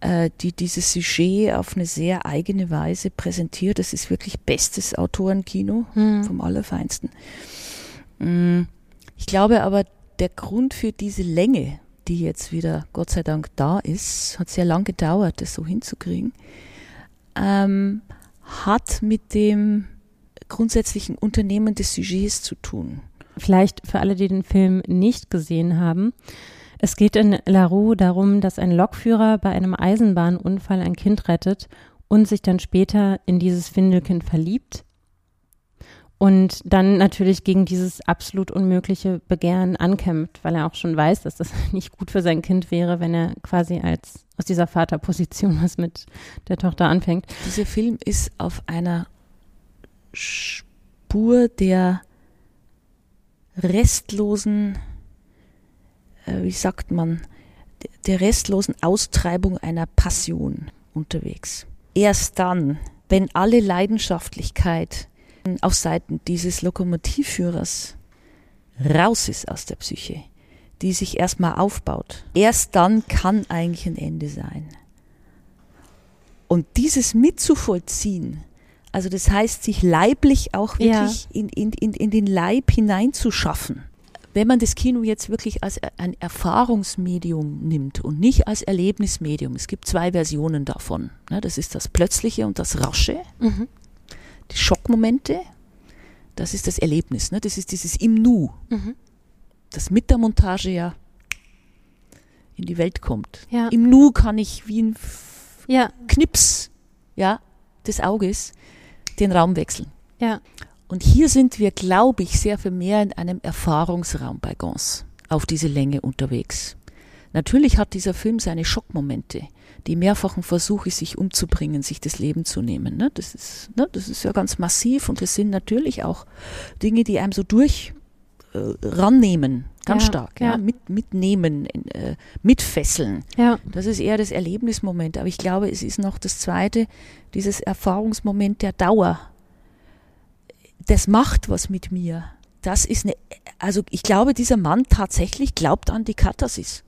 [0.00, 3.78] äh, die dieses Sujet auf eine sehr eigene Weise präsentiert.
[3.78, 6.24] Das ist wirklich bestes Autorenkino Hm.
[6.24, 7.10] vom Allerfeinsten.
[8.18, 8.62] Mm,
[9.16, 9.84] Ich glaube aber,
[10.18, 14.64] der Grund für diese Länge, die jetzt wieder Gott sei Dank da ist, hat sehr
[14.64, 16.32] lang gedauert, das so hinzukriegen,
[17.36, 18.00] ähm,
[18.42, 19.86] hat mit dem
[20.48, 23.00] grundsätzlichen Unternehmen des Sujets zu tun.
[23.40, 26.12] Vielleicht für alle, die den Film nicht gesehen haben.
[26.78, 31.68] Es geht in La Rue darum, dass ein Lokführer bei einem Eisenbahnunfall ein Kind rettet
[32.08, 34.84] und sich dann später in dieses Findelkind verliebt
[36.22, 41.36] und dann natürlich gegen dieses absolut unmögliche Begehren ankämpft, weil er auch schon weiß, dass
[41.36, 45.78] das nicht gut für sein Kind wäre, wenn er quasi als aus dieser Vaterposition was
[45.78, 46.04] mit
[46.48, 47.24] der Tochter anfängt.
[47.46, 49.06] Dieser Film ist auf einer
[50.12, 52.02] Spur der
[53.62, 54.78] restlosen,
[56.26, 57.20] äh, wie sagt man,
[58.06, 61.66] der restlosen Austreibung einer Passion unterwegs.
[61.94, 65.08] Erst dann, wenn alle Leidenschaftlichkeit
[65.62, 67.96] auf Seiten dieses Lokomotivführers
[68.84, 70.22] raus ist aus der Psyche,
[70.82, 74.68] die sich erstmal aufbaut, erst dann kann eigentlich ein Ende sein.
[76.48, 78.42] Und dieses mitzuvollziehen,
[78.92, 81.02] also das heißt, sich leiblich auch Ja.
[81.02, 83.84] wirklich in, in, in, in den Leib hineinzuschaffen.
[84.32, 89.66] Wenn man das Kino jetzt wirklich als ein Erfahrungsmedium nimmt und nicht als Erlebnismedium, es
[89.66, 91.10] gibt zwei Versionen davon.
[91.30, 93.66] Ne, Das ist das Plötzliche und das Rasche, Mhm.
[94.52, 95.40] die Schockmomente,
[96.36, 97.40] das ist das Erlebnis, ne?
[97.40, 98.94] das ist dieses im Nu, Mhm.
[99.70, 100.94] das mit der Montage ja
[102.56, 103.46] in die Welt kommt.
[103.50, 103.68] Ja.
[103.68, 104.96] Im Nu kann ich wie ein
[105.66, 106.70] Ja, Knips
[107.16, 107.40] ja,
[107.86, 108.52] des Auges
[109.20, 109.88] den Raum wechseln.
[110.18, 110.40] ja.
[110.88, 115.46] Und hier sind wir, glaube ich, sehr viel mehr in einem Erfahrungsraum bei Gans auf
[115.46, 116.76] diese Länge unterwegs.
[117.32, 119.42] Natürlich hat dieser Film seine Schockmomente,
[119.86, 122.96] die mehrfachen Versuche, sich umzubringen, sich das Leben zu nehmen.
[122.96, 123.10] Ne?
[123.14, 123.88] Das, ist, ne?
[123.92, 126.26] das ist ja ganz massiv und das sind natürlich auch
[126.82, 127.94] Dinge, die einem so durch
[128.52, 130.56] äh, rannehmen, ganz Ja, stark, ja, ja.
[130.56, 133.24] Mit, mitnehmen, äh, mitfesseln.
[133.36, 133.58] Ja.
[133.70, 135.18] Das ist eher das Erlebnismoment.
[135.18, 136.86] Aber ich glaube, es ist noch das Zweite,
[137.34, 139.18] dieses Erfahrungsmoment der Dauer.
[140.86, 142.24] Das macht was mit mir.
[142.62, 143.14] Das ist eine,
[143.58, 146.82] also ich glaube, dieser Mann tatsächlich glaubt an die Katharsis.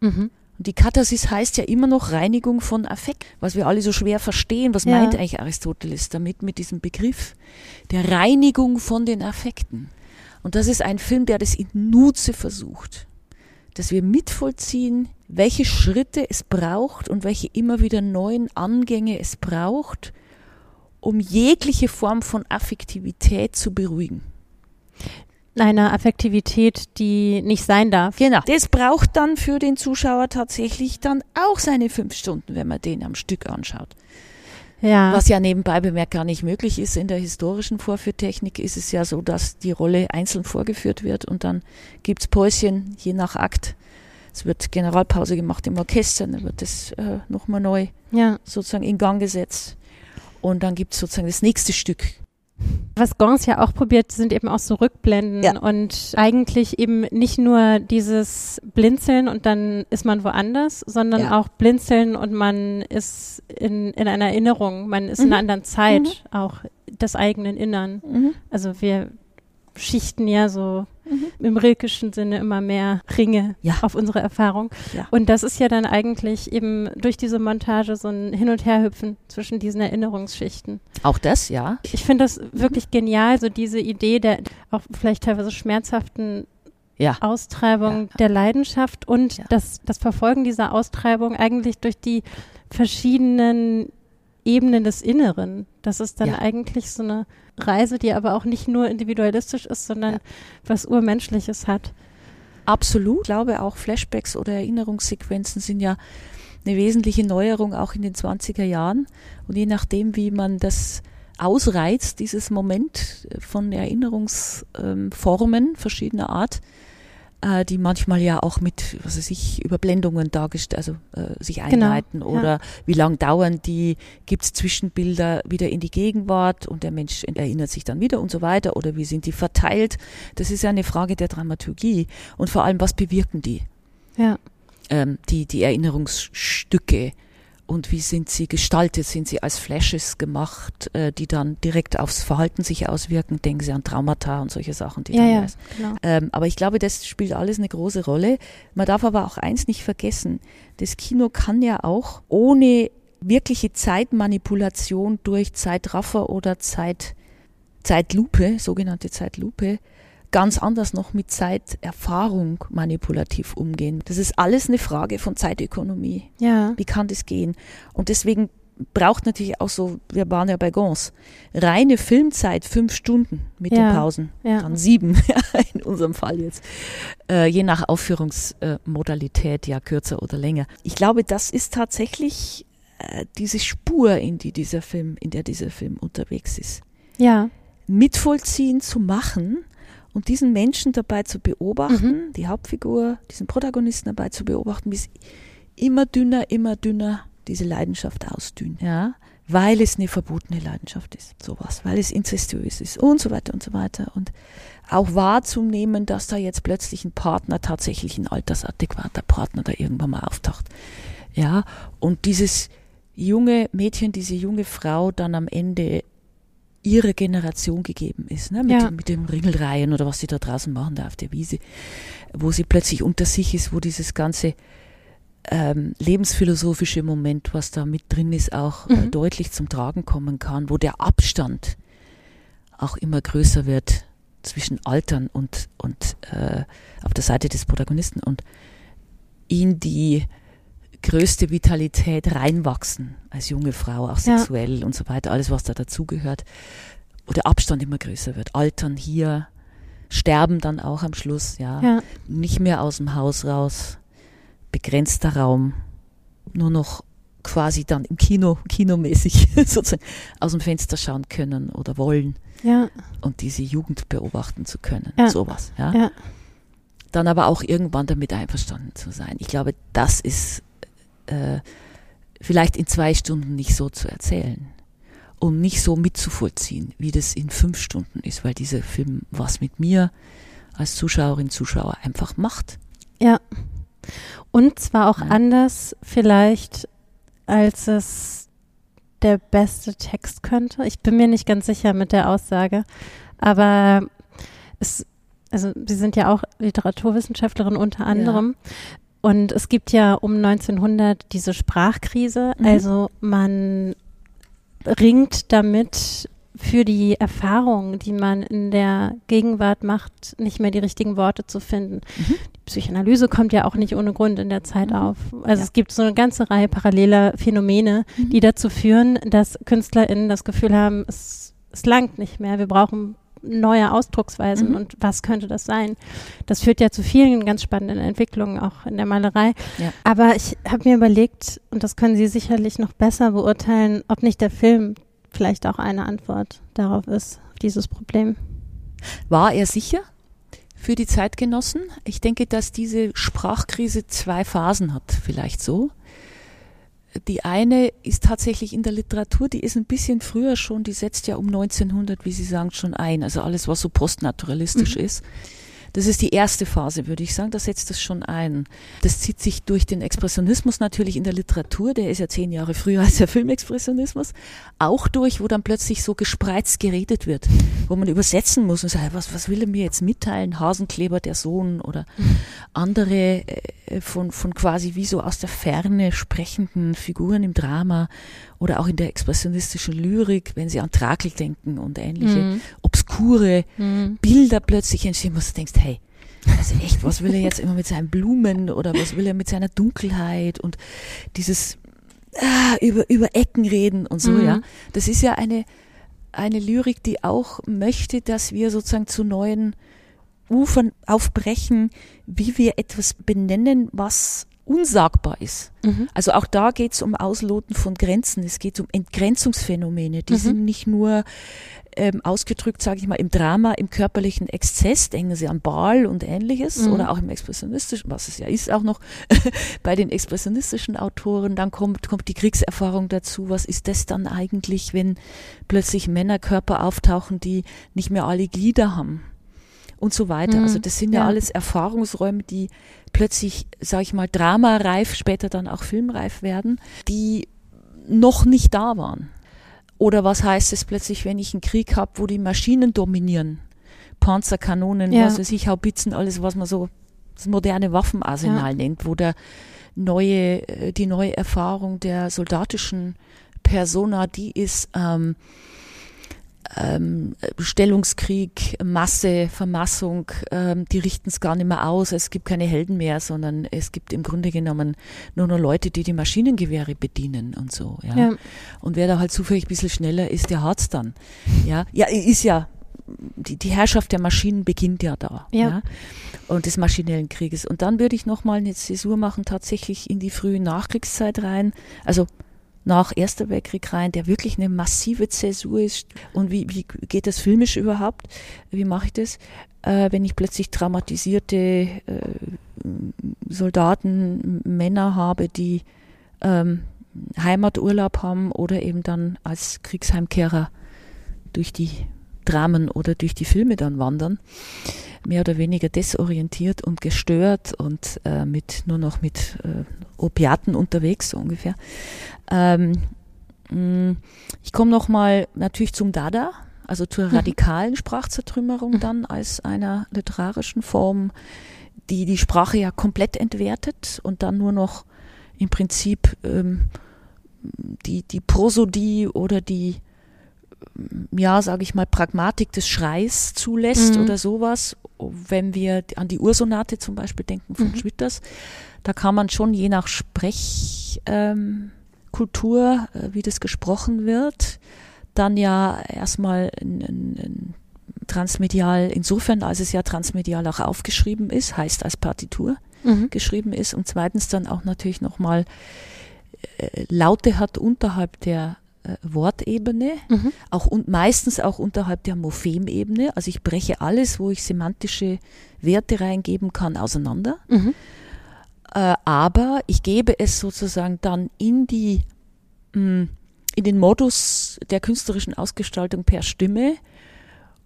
[0.00, 0.30] Mhm.
[0.58, 4.18] Und die Katharsis heißt ja immer noch Reinigung von Affekt, was wir alle so schwer
[4.18, 4.74] verstehen.
[4.74, 4.92] Was Ja.
[4.92, 7.34] meint eigentlich Aristoteles damit, mit diesem Begriff?
[7.90, 9.90] Der Reinigung von den Affekten.
[10.46, 13.08] Und das ist ein Film, der das in Nutze versucht.
[13.74, 20.12] Dass wir mitvollziehen, welche Schritte es braucht und welche immer wieder neuen Angänge es braucht,
[21.00, 24.22] um jegliche Form von Affektivität zu beruhigen.
[25.58, 28.14] Einer Affektivität, die nicht sein darf.
[28.18, 28.38] Genau.
[28.46, 33.02] Das braucht dann für den Zuschauer tatsächlich dann auch seine fünf Stunden, wenn man den
[33.02, 33.96] am Stück anschaut.
[34.86, 35.12] Ja.
[35.12, 36.96] Was ja nebenbei bemerkt gar nicht möglich ist.
[36.96, 41.42] In der historischen Vorführtechnik ist es ja so, dass die Rolle einzeln vorgeführt wird und
[41.42, 41.62] dann
[42.04, 43.74] gibt's Päuschen, je nach Akt.
[44.32, 48.38] Es wird Generalpause gemacht im Orchester, dann wird das äh, nochmal neu ja.
[48.44, 49.76] sozusagen in Gang gesetzt.
[50.40, 52.04] Und dann gibt's sozusagen das nächste Stück.
[52.98, 55.58] Was Gans ja auch probiert, sind eben auch so Rückblenden Ja.
[55.60, 61.38] und eigentlich eben nicht nur dieses Blinzeln und dann ist man woanders, sondern Ja.
[61.38, 65.32] auch Blinzeln und man ist in, in einer Erinnerung, man ist in Mhm.
[65.32, 66.36] einer anderen Zeit, Mhm.
[66.38, 66.54] auch
[67.00, 68.00] des eigenen Innern.
[68.10, 68.34] Mhm.
[68.50, 69.10] Also wir
[69.74, 71.26] schichten ja so Mhm.
[71.38, 73.74] im rilkischen Sinne immer mehr Ringe Ja.
[73.82, 74.70] auf unsere Erfahrung.
[74.92, 75.06] Ja.
[75.10, 79.16] Und das ist ja dann eigentlich eben durch diese Montage so ein Hin- und Herhüpfen
[79.28, 80.80] zwischen diesen Erinnerungsschichten.
[81.02, 81.78] Auch das, ja.
[81.82, 84.38] Ich finde das wirklich genial, so diese Idee der
[84.70, 86.46] auch vielleicht teilweise schmerzhaften
[86.98, 87.16] Ja.
[87.20, 89.44] Austreibung der Leidenschaft und Ja.
[89.48, 92.22] das, das Verfolgen dieser Austreibung eigentlich durch die
[92.70, 93.90] verschiedenen
[94.46, 95.66] Ebenen des Inneren.
[95.82, 96.38] Das ist dann Ja.
[96.38, 97.26] eigentlich so eine
[97.58, 100.20] Reise, die aber auch nicht nur individualistisch ist, sondern Ja.
[100.64, 101.92] was Urmenschliches hat.
[102.64, 103.22] Absolut.
[103.22, 105.96] Ich glaube auch Flashbacks oder Erinnerungssequenzen sind ja
[106.64, 109.06] eine wesentliche Neuerung auch in den 20er Jahren.
[109.46, 111.02] Und je nachdem, wie man das
[111.38, 116.60] ausreizt, dieses Moment von Erinnerungsformen verschiedener Art,
[117.42, 121.86] äh, die manchmal ja auch mit, was weiß ich, Überblendungen dargestellt, also äh, sich Genau,
[121.86, 122.26] einleiten ja.
[122.26, 123.96] oder wie lang dauern die,
[124.26, 128.30] gibt es Zwischenbilder wieder in die Gegenwart und der Mensch erinnert sich dann wieder und
[128.30, 129.98] so weiter oder wie sind die verteilt.
[130.34, 133.62] Das ist ja eine Frage der Dramaturgie und vor allem, was bewirken die,
[134.16, 134.38] Ja.
[134.90, 137.12] ähm, die, die Erinnerungsstücke
[137.66, 139.06] und wie sind sie gestaltet?
[139.06, 143.40] Sind sie als Flashes gemacht, äh, die dann direkt aufs Verhalten sich auswirken?
[143.42, 145.56] Denken Sie an Traumata und solche Sachen, die Ja, dann ja, weiß.
[145.76, 145.94] genau.
[146.02, 148.38] Ähm, aber ich glaube, das spielt alles eine große Rolle.
[148.74, 150.40] Man darf aber auch eins nicht vergessen.
[150.78, 157.14] Das Kino kann ja auch ohne wirkliche Zeitmanipulation durch Zeitraffer oder Zeit,
[157.82, 159.78] Zeitlupe, sogenannte Zeitlupe,
[160.36, 164.02] ganz anders noch mit Zeiterfahrung manipulativ umgehen.
[164.04, 166.24] Das ist alles eine Frage von Zeitökonomie.
[166.38, 166.74] Ja.
[166.76, 167.56] Wie kann das gehen?
[167.94, 168.50] Und deswegen
[168.92, 171.14] braucht natürlich auch so, wir waren ja bei Gons,
[171.54, 174.60] reine Filmzeit, fünf Stunden mit Ja, den Pausen, ja.
[174.60, 175.16] dann sieben
[175.72, 176.62] in unserem Fall jetzt,
[177.30, 180.66] äh, je nach Aufführungsmodalität, ja kürzer oder länger.
[180.82, 182.66] Ich glaube, das ist tatsächlich
[182.98, 186.82] äh, diese Spur, in die dieser Film, in der dieser Film unterwegs ist.
[187.16, 187.48] Ja.
[187.86, 189.64] Mitvollziehen zu machen
[190.16, 195.10] und diesen Menschen dabei zu beobachten, die Hauptfigur, diesen Protagonisten dabei zu beobachten, wie es
[195.76, 199.14] immer dünner, immer dünner diese Leidenschaft ausdünnt, ja,
[199.46, 203.62] weil es eine verbotene Leidenschaft ist, sowas, weil es inzestuös ist und so weiter und
[203.62, 204.10] so weiter.
[204.14, 204.32] Und
[204.88, 210.20] auch wahrzunehmen, dass da jetzt plötzlich ein Partner tatsächlich ein altersadäquater Partner da irgendwann mal
[210.20, 210.64] auftaucht,
[211.34, 211.64] ja,
[212.00, 212.70] und dieses
[213.14, 216.04] junge Mädchen, diese junge Frau dann am Ende
[216.86, 218.62] ihrer Generation gegeben ist, ne?
[218.62, 218.88] mit, Ja.
[218.88, 221.58] dem, mit dem Ringelreihen oder was sie da draußen machen da auf der Wiese,
[222.32, 224.54] wo sie plötzlich unter sich ist, wo dieses ganze
[225.50, 229.10] ähm, lebensphilosophische Moment, was da mit drin ist, auch äh, Mhm.
[229.10, 231.76] deutlich zum Tragen kommen kann, wo der Abstand
[232.78, 234.04] auch immer größer wird
[234.42, 236.62] zwischen Altern und, und äh,
[237.02, 238.42] auf der Seite des Protagonisten und
[239.48, 240.24] in die
[241.06, 244.38] größte Vitalität reinwachsen als junge Frau, auch Ja.
[244.38, 246.44] sexuell und so weiter, alles was da dazugehört,
[247.26, 248.54] wo der Abstand immer größer wird.
[248.54, 249.46] Altern hier,
[250.08, 251.80] sterben dann auch am Schluss, ja.
[251.80, 252.02] Ja.
[252.26, 253.98] Nicht mehr aus dem Haus raus,
[254.72, 255.74] begrenzter Raum,
[256.52, 257.02] nur noch
[257.42, 260.02] quasi dann im Kino, kinomäßig sozusagen
[260.40, 262.36] aus dem Fenster schauen können oder wollen.
[262.64, 262.88] Ja.
[263.20, 265.12] Und diese Jugend beobachten zu können.
[265.16, 265.30] Ja.
[265.30, 265.92] Sowas, ja.
[265.92, 266.10] Ja.
[267.12, 269.36] Dann aber auch irgendwann damit einverstanden zu sein.
[269.38, 270.62] Ich glaube, das ist
[271.26, 271.60] äh,
[272.40, 274.66] vielleicht in zwei Stunden nicht so zu erzählen
[275.38, 279.78] und nicht so mitzuvollziehen, wie das in fünf Stunden ist, weil dieser Film was mit
[279.80, 280.10] mir
[280.74, 282.78] als Zuschauerin, Zuschauer einfach macht.
[283.20, 283.40] Ja.
[284.50, 285.26] Und zwar auch Ja.
[285.28, 286.88] anders vielleicht,
[287.46, 288.48] als es
[289.22, 290.84] der beste Text könnte.
[290.86, 292.84] Ich bin mir nicht ganz sicher mit der Aussage,
[293.38, 294.06] aber
[294.78, 295.06] es,
[295.50, 298.54] also Sie sind ja auch Literaturwissenschaftlerin unter anderem.
[299.26, 302.52] Und es gibt ja um 1900 diese Sprachkrise.
[302.58, 302.66] Mhm.
[302.66, 303.94] Also man
[305.00, 311.16] ringt damit für die Erfahrungen, die man in der Gegenwart macht, nicht mehr die richtigen
[311.16, 311.96] Worte zu finden.
[312.16, 312.34] Mhm.
[312.56, 314.96] Die Psychoanalyse kommt ja auch nicht ohne Grund in der Zeit Mhm.
[314.96, 315.16] auf.
[315.42, 315.64] Also Ja.
[315.64, 318.30] es gibt so eine ganze Reihe paralleler Phänomene, Mhm.
[318.30, 323.16] die dazu führen, dass KünstlerInnen das Gefühl haben, es, es langt nicht mehr, wir brauchen
[323.46, 324.76] neue Ausdrucksweisen Mhm.
[324.76, 325.96] und was könnte das sein?
[326.46, 329.52] Das führt ja zu vielen ganz spannenden Entwicklungen auch in der Malerei.
[329.78, 329.92] Ja.
[330.04, 334.40] Aber ich habe mir überlegt, und das können Sie sicherlich noch besser beurteilen, ob nicht
[334.40, 334.94] der Film
[335.30, 338.36] vielleicht auch eine Antwort darauf ist, auf dieses Problem.
[339.28, 340.00] War er sicher
[340.74, 341.82] für die Zeitgenossen?
[342.04, 345.90] Ich denke, dass diese Sprachkrise zwei Phasen hat, vielleicht so.
[347.28, 351.26] Die eine ist tatsächlich in der Literatur, die ist ein bisschen früher schon, die setzt
[351.26, 353.22] ja um 1900, wie Sie sagen, schon ein.
[353.22, 355.24] Also alles, was so postnaturalistisch ist.
[355.96, 357.50] Das ist die erste Phase, würde ich sagen.
[357.50, 358.66] Da setzt das schon ein.
[359.00, 361.94] Das zieht sich durch den Expressionismus natürlich in der Literatur.
[361.94, 364.34] Der ist ja zehn Jahre früher als der Filmexpressionismus.
[364.78, 367.48] Auch durch, wo dann plötzlich so gespreizt geredet wird,
[367.88, 370.60] wo man übersetzen muss und sagt, was, was will er mir jetzt mitteilen?
[370.60, 372.04] Hasenkleber, der Sohn oder
[372.74, 378.10] andere äh, von, von quasi wie so aus der Ferne sprechenden Figuren im Drama
[378.58, 382.60] oder auch in der expressionistischen Lyrik, wenn sie an Trakel denken und ähnliche Mhm.
[382.82, 383.64] obskure
[384.22, 386.00] Bilder plötzlich entstehen, wo du denkst, hey,
[386.58, 389.48] also echt, was will er jetzt immer mit seinen Blumen oder was will er mit
[389.48, 390.78] seiner Dunkelheit und
[391.36, 391.76] dieses
[392.40, 394.44] ah, über, über Ecken reden und so, Mhm.
[394.44, 394.60] ja.
[394.92, 395.64] Das ist ja eine,
[396.32, 399.74] eine Lyrik, die auch möchte, dass wir sozusagen zu neuen
[400.48, 401.90] Ufern aufbrechen,
[402.26, 405.72] wie wir etwas benennen, was unsagbar ist.
[405.84, 406.08] Mhm.
[406.12, 408.42] Also auch da geht es um Ausloten von Grenzen.
[408.44, 410.22] Es geht um Entgrenzungsphänomene.
[410.22, 410.38] Die Mhm.
[410.38, 411.24] sind nicht nur
[411.98, 416.24] ähm, ausgedrückt, sage ich mal, im Drama, im körperlichen Exzess, denken Sie an Baal und
[416.24, 416.92] ähnliches, Mhm.
[416.92, 419.00] oder auch im expressionistischen, was es ja ist auch noch
[419.82, 421.56] bei den expressionistischen Autoren.
[421.56, 423.48] Dann kommt, kommt die Kriegserfahrung dazu.
[423.48, 425.14] Was ist das dann eigentlich, wenn
[425.68, 427.64] plötzlich Männerkörper auftauchen, die
[427.94, 429.22] nicht mehr alle Glieder haben?
[429.98, 430.58] Und so weiter.
[430.58, 430.64] Mhm.
[430.64, 431.26] Also das sind ja, Ja.
[431.26, 432.68] alles Erfahrungsräume, die
[433.16, 437.48] plötzlich, sage ich mal, dramareif, später dann auch filmreif werden, die
[438.06, 439.30] noch nicht da waren.
[439.98, 443.60] Oder was heißt es plötzlich, wenn ich einen Krieg habe, wo die Maschinen dominieren?
[444.20, 445.26] Panzer, Kanonen, Ja.
[445.26, 446.88] was weiß ich, Haubitzen, alles, was man so
[447.34, 448.76] das moderne Waffenarsenal Ja.
[448.76, 449.34] nennt, wo der
[449.94, 453.16] neue, äh, die neue Erfahrung der soldatischen
[453.62, 455.36] Persona, die ist ähm,
[456.76, 462.12] ähm, Stellungskrieg, Masse, Vermassung, ähm, die richten es gar nicht mehr aus.
[462.12, 464.96] Es gibt keine Helden mehr, sondern es gibt im Grunde genommen
[465.34, 467.98] nur noch Leute, die die Maschinengewehre bedienen und so.
[468.02, 468.16] Ja.
[468.16, 468.36] Ja.
[468.80, 471.14] Und wer da halt zufällig ein bisschen schneller ist, der hat's dann.
[471.64, 472.68] Ja, ja, ist ja,
[473.36, 475.46] die, die Herrschaft der Maschinen beginnt ja da.
[475.52, 475.82] Ja.
[476.48, 477.64] Und des maschinellen Krieges.
[477.64, 481.72] Und dann würde ich nochmal eine Zäsur machen, tatsächlich in die frühe Nachkriegszeit rein.
[482.04, 482.26] Also
[482.86, 486.06] nach Erster Weltkrieg rein, der wirklich eine massive Zäsur ist.
[486.32, 488.28] Und wie, wie geht das filmisch überhaupt?
[488.70, 489.38] Wie mache ich das?
[489.82, 492.00] Äh, wenn ich plötzlich traumatisierte äh,
[493.48, 495.82] Soldaten, Männer habe, die
[496.40, 496.84] ähm,
[497.36, 500.70] Heimaturlaub haben oder eben dann als Kriegsheimkehrer
[501.52, 501.90] durch die
[502.46, 504.38] Dramen oder durch die Filme dann wandern,
[505.26, 509.84] mehr oder weniger desorientiert und gestört und äh, mit nur noch mit äh,
[510.16, 511.74] Opiaten unterwegs so ungefähr.
[512.50, 512.92] Ähm,
[513.70, 514.16] mh,
[514.62, 516.52] ich komme noch mal natürlich zum Dada,
[516.86, 521.32] also zur radikalen Sprachzertrümmerung dann als einer literarischen Form,
[522.08, 525.04] die die Sprache ja komplett entwertet und dann nur noch
[525.58, 526.86] im Prinzip ähm,
[528.06, 529.96] die, die Prosodie oder die,
[531.36, 534.22] ja, sage ich mal, Pragmatik des Schreis zulässt Mhm.
[534.22, 534.96] oder sowas.
[535.18, 537.96] Wenn wir an die Ursonate zum Beispiel denken von Mhm.
[537.96, 538.40] Schwitters,
[539.02, 541.90] da kann man schon je nach Sprechkultur, ähm,
[543.14, 544.78] äh, wie das gesprochen wird,
[545.34, 547.74] dann ja erstmal ein, ein, ein
[548.26, 553.30] transmedial, insofern als es ja transmedial auch aufgeschrieben ist, heißt als Partitur Mhm.
[553.30, 555.64] geschrieben ist und zweitens dann auch natürlich nochmal
[556.78, 558.76] äh, Laute hat unterhalb der
[559.22, 560.52] Wortebene, mhm.
[560.70, 563.36] auch und meistens auch unterhalb der Morphemebene.
[563.36, 565.38] Also ich breche alles, wo ich semantische
[565.80, 567.58] Werte reingeben kann, auseinander.
[567.68, 567.94] Mhm.
[568.94, 572.22] Äh, aber ich gebe es sozusagen dann in die
[572.94, 573.28] mh, mm,
[573.76, 576.96] in den Modus der künstlerischen Ausgestaltung per Stimme,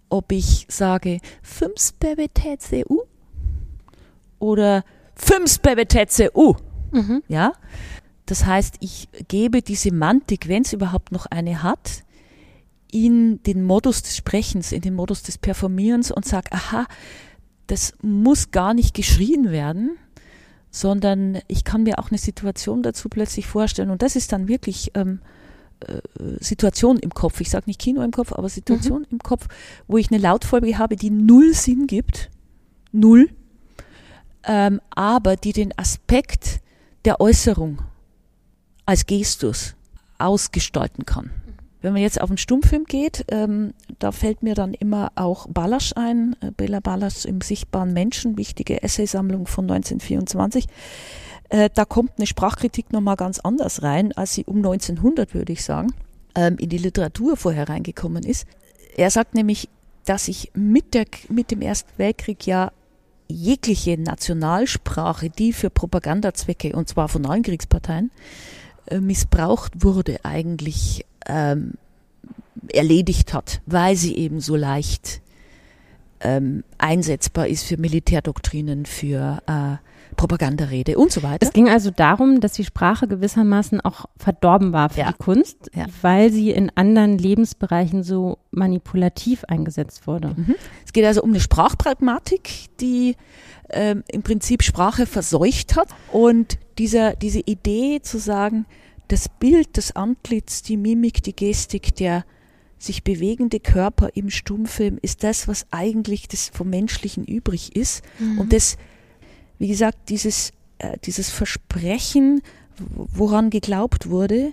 [0.09, 1.91] ob ich sage fünf
[2.89, 3.01] u
[4.39, 4.83] oder
[5.15, 5.59] fünf
[6.33, 6.55] u.
[6.91, 7.23] Mhm.
[7.27, 7.53] Ja,
[8.25, 12.03] das heißt, ich gebe die Semantik, wenn es überhaupt noch eine hat,
[12.91, 16.87] in den Modus des Sprechens, in den Modus des Performierens und sage, aha,
[17.67, 19.97] das muss gar nicht geschrien werden,
[20.71, 23.89] sondern ich kann mir auch eine Situation dazu plötzlich vorstellen.
[23.89, 25.21] Und das ist dann wirklich ähm,
[25.87, 26.01] äh,
[26.39, 27.39] Situation im Kopf.
[27.39, 29.07] Ich sage nicht Kino im Kopf, aber Situation mhm.
[29.11, 29.47] im Kopf,
[29.87, 32.29] wo ich eine Lautfolge habe, die null Sinn gibt.
[32.91, 33.29] Null.
[34.43, 36.59] Ähm, aber die den Aspekt
[37.05, 37.81] der Äußerung
[38.85, 39.75] als Gestus
[40.17, 41.31] ausgestalten kann.
[41.81, 45.93] Wenn man jetzt auf den Stummfilm geht, ähm, da fällt mir dann immer auch Ballasch
[45.95, 50.67] ein, äh, Bela Ballasch im sichtbaren Menschen, wichtige Essaysammlung von 1924.
[51.49, 55.63] Äh, da kommt eine Sprachkritik nochmal ganz anders rein, als sie um 1900, würde ich
[55.63, 55.91] sagen,
[56.35, 58.45] ähm, in die Literatur vorher reingekommen ist.
[58.95, 59.67] Er sagt nämlich,
[60.05, 62.71] dass sich mit, der, mit dem Ersten Weltkrieg ja
[63.27, 68.11] jegliche Nationalsprache, die für Propagandazwecke, und zwar von allen Kriegsparteien,
[68.99, 71.73] missbraucht wurde, eigentlich ähm,
[72.69, 75.21] erledigt hat, weil sie eben so leicht
[76.21, 79.77] ähm, einsetzbar ist für Militärdoktrinen, für äh,
[80.15, 81.47] Propagandarede und so weiter.
[81.47, 85.11] Es ging also darum, dass die Sprache gewissermaßen auch verdorben war für ja.
[85.11, 85.85] die Kunst, ja.
[86.01, 90.35] weil sie in anderen Lebensbereichen so manipulativ eingesetzt wurde.
[90.35, 90.55] Mhm.
[90.85, 93.15] Es geht also um eine Sprachpragmatik, die
[93.69, 98.65] ähm, im Prinzip Sprache verseucht hat und dieser, diese Idee zu sagen,
[99.07, 102.25] das Bild, das Antlitz, die Mimik, die Gestik, der
[102.79, 108.03] sich bewegende Körper im Stummfilm ist das, was eigentlich das vom Menschlichen übrig ist.
[108.17, 108.39] Mhm.
[108.39, 108.77] Und das,
[109.59, 112.41] wie gesagt, dieses, äh, dieses Versprechen,
[112.79, 114.51] woran geglaubt wurde,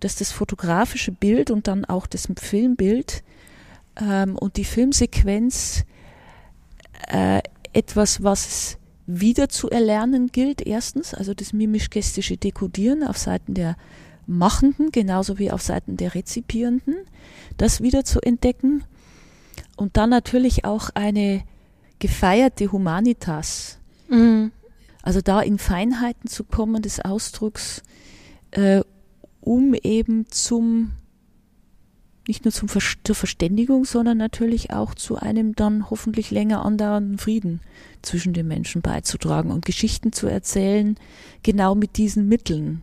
[0.00, 3.22] dass das fotografische Bild und dann auch das Filmbild
[4.00, 5.84] ähm, und die Filmsequenz
[7.06, 7.40] äh,
[7.72, 13.76] etwas, was es wieder zu erlernen gilt, erstens, also das mimisch-gestische Dekodieren auf Seiten der
[14.26, 16.94] Machenden, genauso wie auf Seiten der Rezipierenden,
[17.56, 18.84] das wieder zu entdecken
[19.76, 21.42] und dann natürlich auch eine
[21.98, 23.78] gefeierte Humanitas,
[24.10, 24.52] mhm.
[25.02, 27.82] also da in Feinheiten zu kommen des Ausdrucks,
[28.50, 28.82] äh,
[29.40, 30.92] um eben zum
[32.28, 37.60] nicht nur zum zur Verständigung, sondern natürlich auch zu einem dann hoffentlich länger andauernden Frieden
[38.02, 40.96] zwischen den Menschen beizutragen und Geschichten zu erzählen,
[41.42, 42.82] genau mit diesen Mitteln.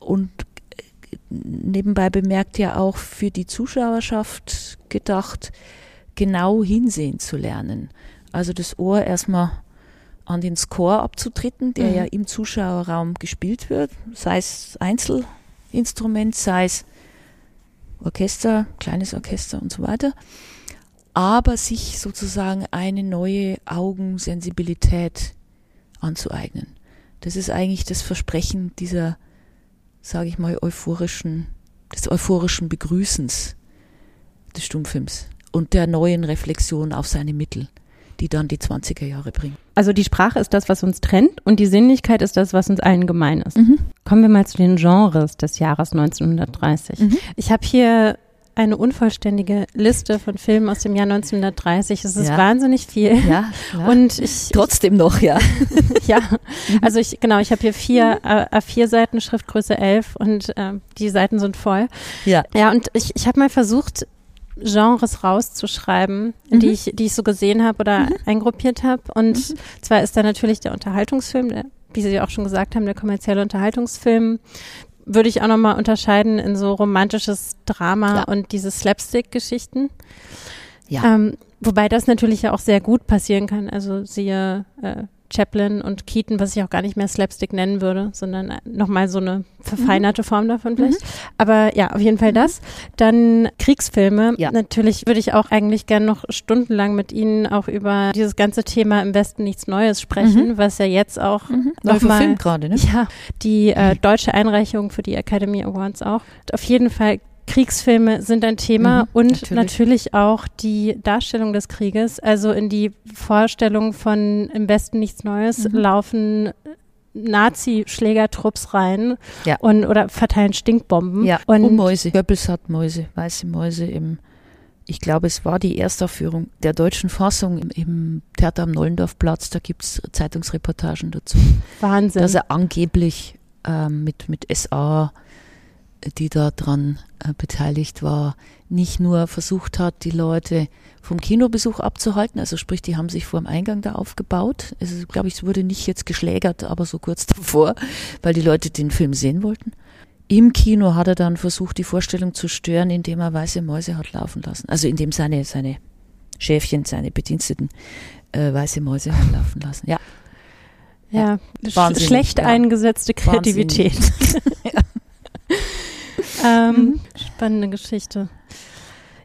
[0.00, 0.30] Und
[0.76, 0.82] äh,
[1.30, 5.52] nebenbei bemerkt ja auch für die Zuschauerschaft gedacht,
[6.16, 7.88] genau hinsehen zu lernen.
[8.32, 9.52] Also das Ohr erstmal
[10.24, 11.94] an den Score abzutreten, der mhm.
[11.94, 16.84] ja im Zuschauerraum gespielt wird, sei es Einzelinstrument, sei es
[18.04, 20.12] Orchester, kleines Orchester und so weiter,
[21.14, 25.34] aber sich sozusagen eine neue Augensensibilität
[26.00, 26.76] anzueignen.
[27.20, 29.16] Das ist eigentlich das Versprechen dieser,
[30.02, 31.46] sage ich mal, euphorischen,
[31.94, 33.56] des euphorischen Begrüßens
[34.54, 37.68] des Stummfilms und der neuen Reflexion auf seine Mittel
[38.20, 39.56] die dann die 20er Jahre bringen.
[39.74, 42.80] Also die Sprache ist das, was uns trennt und die Sinnlichkeit ist das, was uns
[42.80, 43.56] allen gemein ist.
[43.56, 43.78] Mhm.
[44.04, 47.00] Kommen wir mal zu den Genres des Jahres 1930.
[47.00, 47.18] Mhm.
[47.36, 48.18] Ich habe hier
[48.56, 52.04] eine unvollständige Liste von Filmen aus dem Jahr 1930.
[52.04, 52.38] Es ist ja.
[52.38, 53.16] wahnsinnig viel.
[53.28, 53.88] Ja, klar.
[53.88, 55.38] und ich trotzdem noch, ja.
[56.06, 56.20] ja,
[56.80, 61.08] also ich genau, ich habe hier vier äh, A4 Seiten Schriftgröße 11 und äh, die
[61.10, 61.88] Seiten sind voll.
[62.24, 62.44] Ja.
[62.54, 64.06] Ja, und ich ich habe mal versucht
[64.56, 66.60] Genres rauszuschreiben, mhm.
[66.60, 68.16] die ich, die ich so gesehen habe oder mhm.
[68.26, 69.02] eingruppiert habe.
[69.14, 69.54] Und mhm.
[69.80, 73.42] zwar ist da natürlich der Unterhaltungsfilm, der, wie Sie auch schon gesagt haben, der kommerzielle
[73.42, 74.38] Unterhaltungsfilm.
[75.06, 78.24] Würde ich auch nochmal unterscheiden in so romantisches Drama ja.
[78.24, 79.90] und diese Slapstick-Geschichten.
[80.88, 81.14] Ja.
[81.14, 83.68] Ähm, wobei das natürlich ja auch sehr gut passieren kann.
[83.68, 85.02] Also siehe äh,
[85.32, 89.18] Chaplin und Keaton, was ich auch gar nicht mehr Slapstick nennen würde, sondern nochmal so
[89.18, 90.26] eine verfeinerte mhm.
[90.26, 91.00] Form davon vielleicht.
[91.00, 91.06] Mhm.
[91.38, 92.36] Aber ja, auf jeden Fall mhm.
[92.36, 92.60] das.
[92.96, 94.34] Dann Kriegsfilme.
[94.38, 94.52] Ja.
[94.52, 99.02] Natürlich würde ich auch eigentlich gerne noch stundenlang mit Ihnen auch über dieses ganze Thema
[99.02, 100.58] im Westen nichts Neues sprechen, mhm.
[100.58, 101.72] was ja jetzt auch mhm.
[101.82, 102.76] nochmal gerade, ne?
[102.92, 103.08] Ja,
[103.42, 106.20] die äh, deutsche Einreichung für die Academy Awards auch.
[106.52, 109.50] Auf jeden Fall Kriegsfilme sind ein Thema mhm, und natürlich.
[109.50, 110.14] natürlich.
[110.14, 112.18] auch die Darstellung des Krieges.
[112.18, 115.78] Also in die Vorstellung von im Westen nichts Neues mhm.
[115.78, 116.50] laufen
[117.14, 119.56] Nazi-Schlägertrupps rein Ja.
[119.60, 121.24] und oder verteilen Stinkbomben.
[121.24, 122.10] Ja, und, und, Mäuse.
[122.10, 124.18] Goebbels hat Mäuse, weiße Mäuse im,
[124.86, 129.50] ich glaube, es war die Erstaufführung der deutschen Fassung im, im Theater am Nollendorfplatz.
[129.50, 131.38] Da gibt es Zeitungsreportagen dazu,
[131.80, 132.20] Wahnsinn.
[132.20, 135.12] dass er angeblich ähm, mit, mit SA,
[136.18, 138.36] die da dran äh, beteiligt war,
[138.68, 140.68] nicht nur versucht hat, die Leute
[141.00, 144.74] vom Kinobesuch abzuhalten, also sprich, die haben sich vor dem Eingang da aufgebaut.
[144.80, 147.74] Also, glaube ich, es wurde nicht jetzt geschlägert, aber so kurz davor,
[148.22, 149.72] weil die Leute den Film sehen wollten.
[150.26, 154.12] Im Kino hat er dann versucht, die Vorstellung zu stören, indem er weiße Mäuse hat
[154.12, 154.68] laufen lassen.
[154.68, 155.76] Also indem seine, seine
[156.38, 157.68] Schäfchen, seine Bediensteten
[158.32, 159.90] äh, weiße Mäuse hat laufen lassen.
[159.90, 159.98] Ja.
[161.10, 161.38] ja,
[161.74, 162.46] Wahnsinnig, schlecht ja.
[162.46, 163.92] eingesetzte Kreativität.
[166.44, 167.00] ähm, Mhm.
[167.16, 168.28] Spannende Geschichte.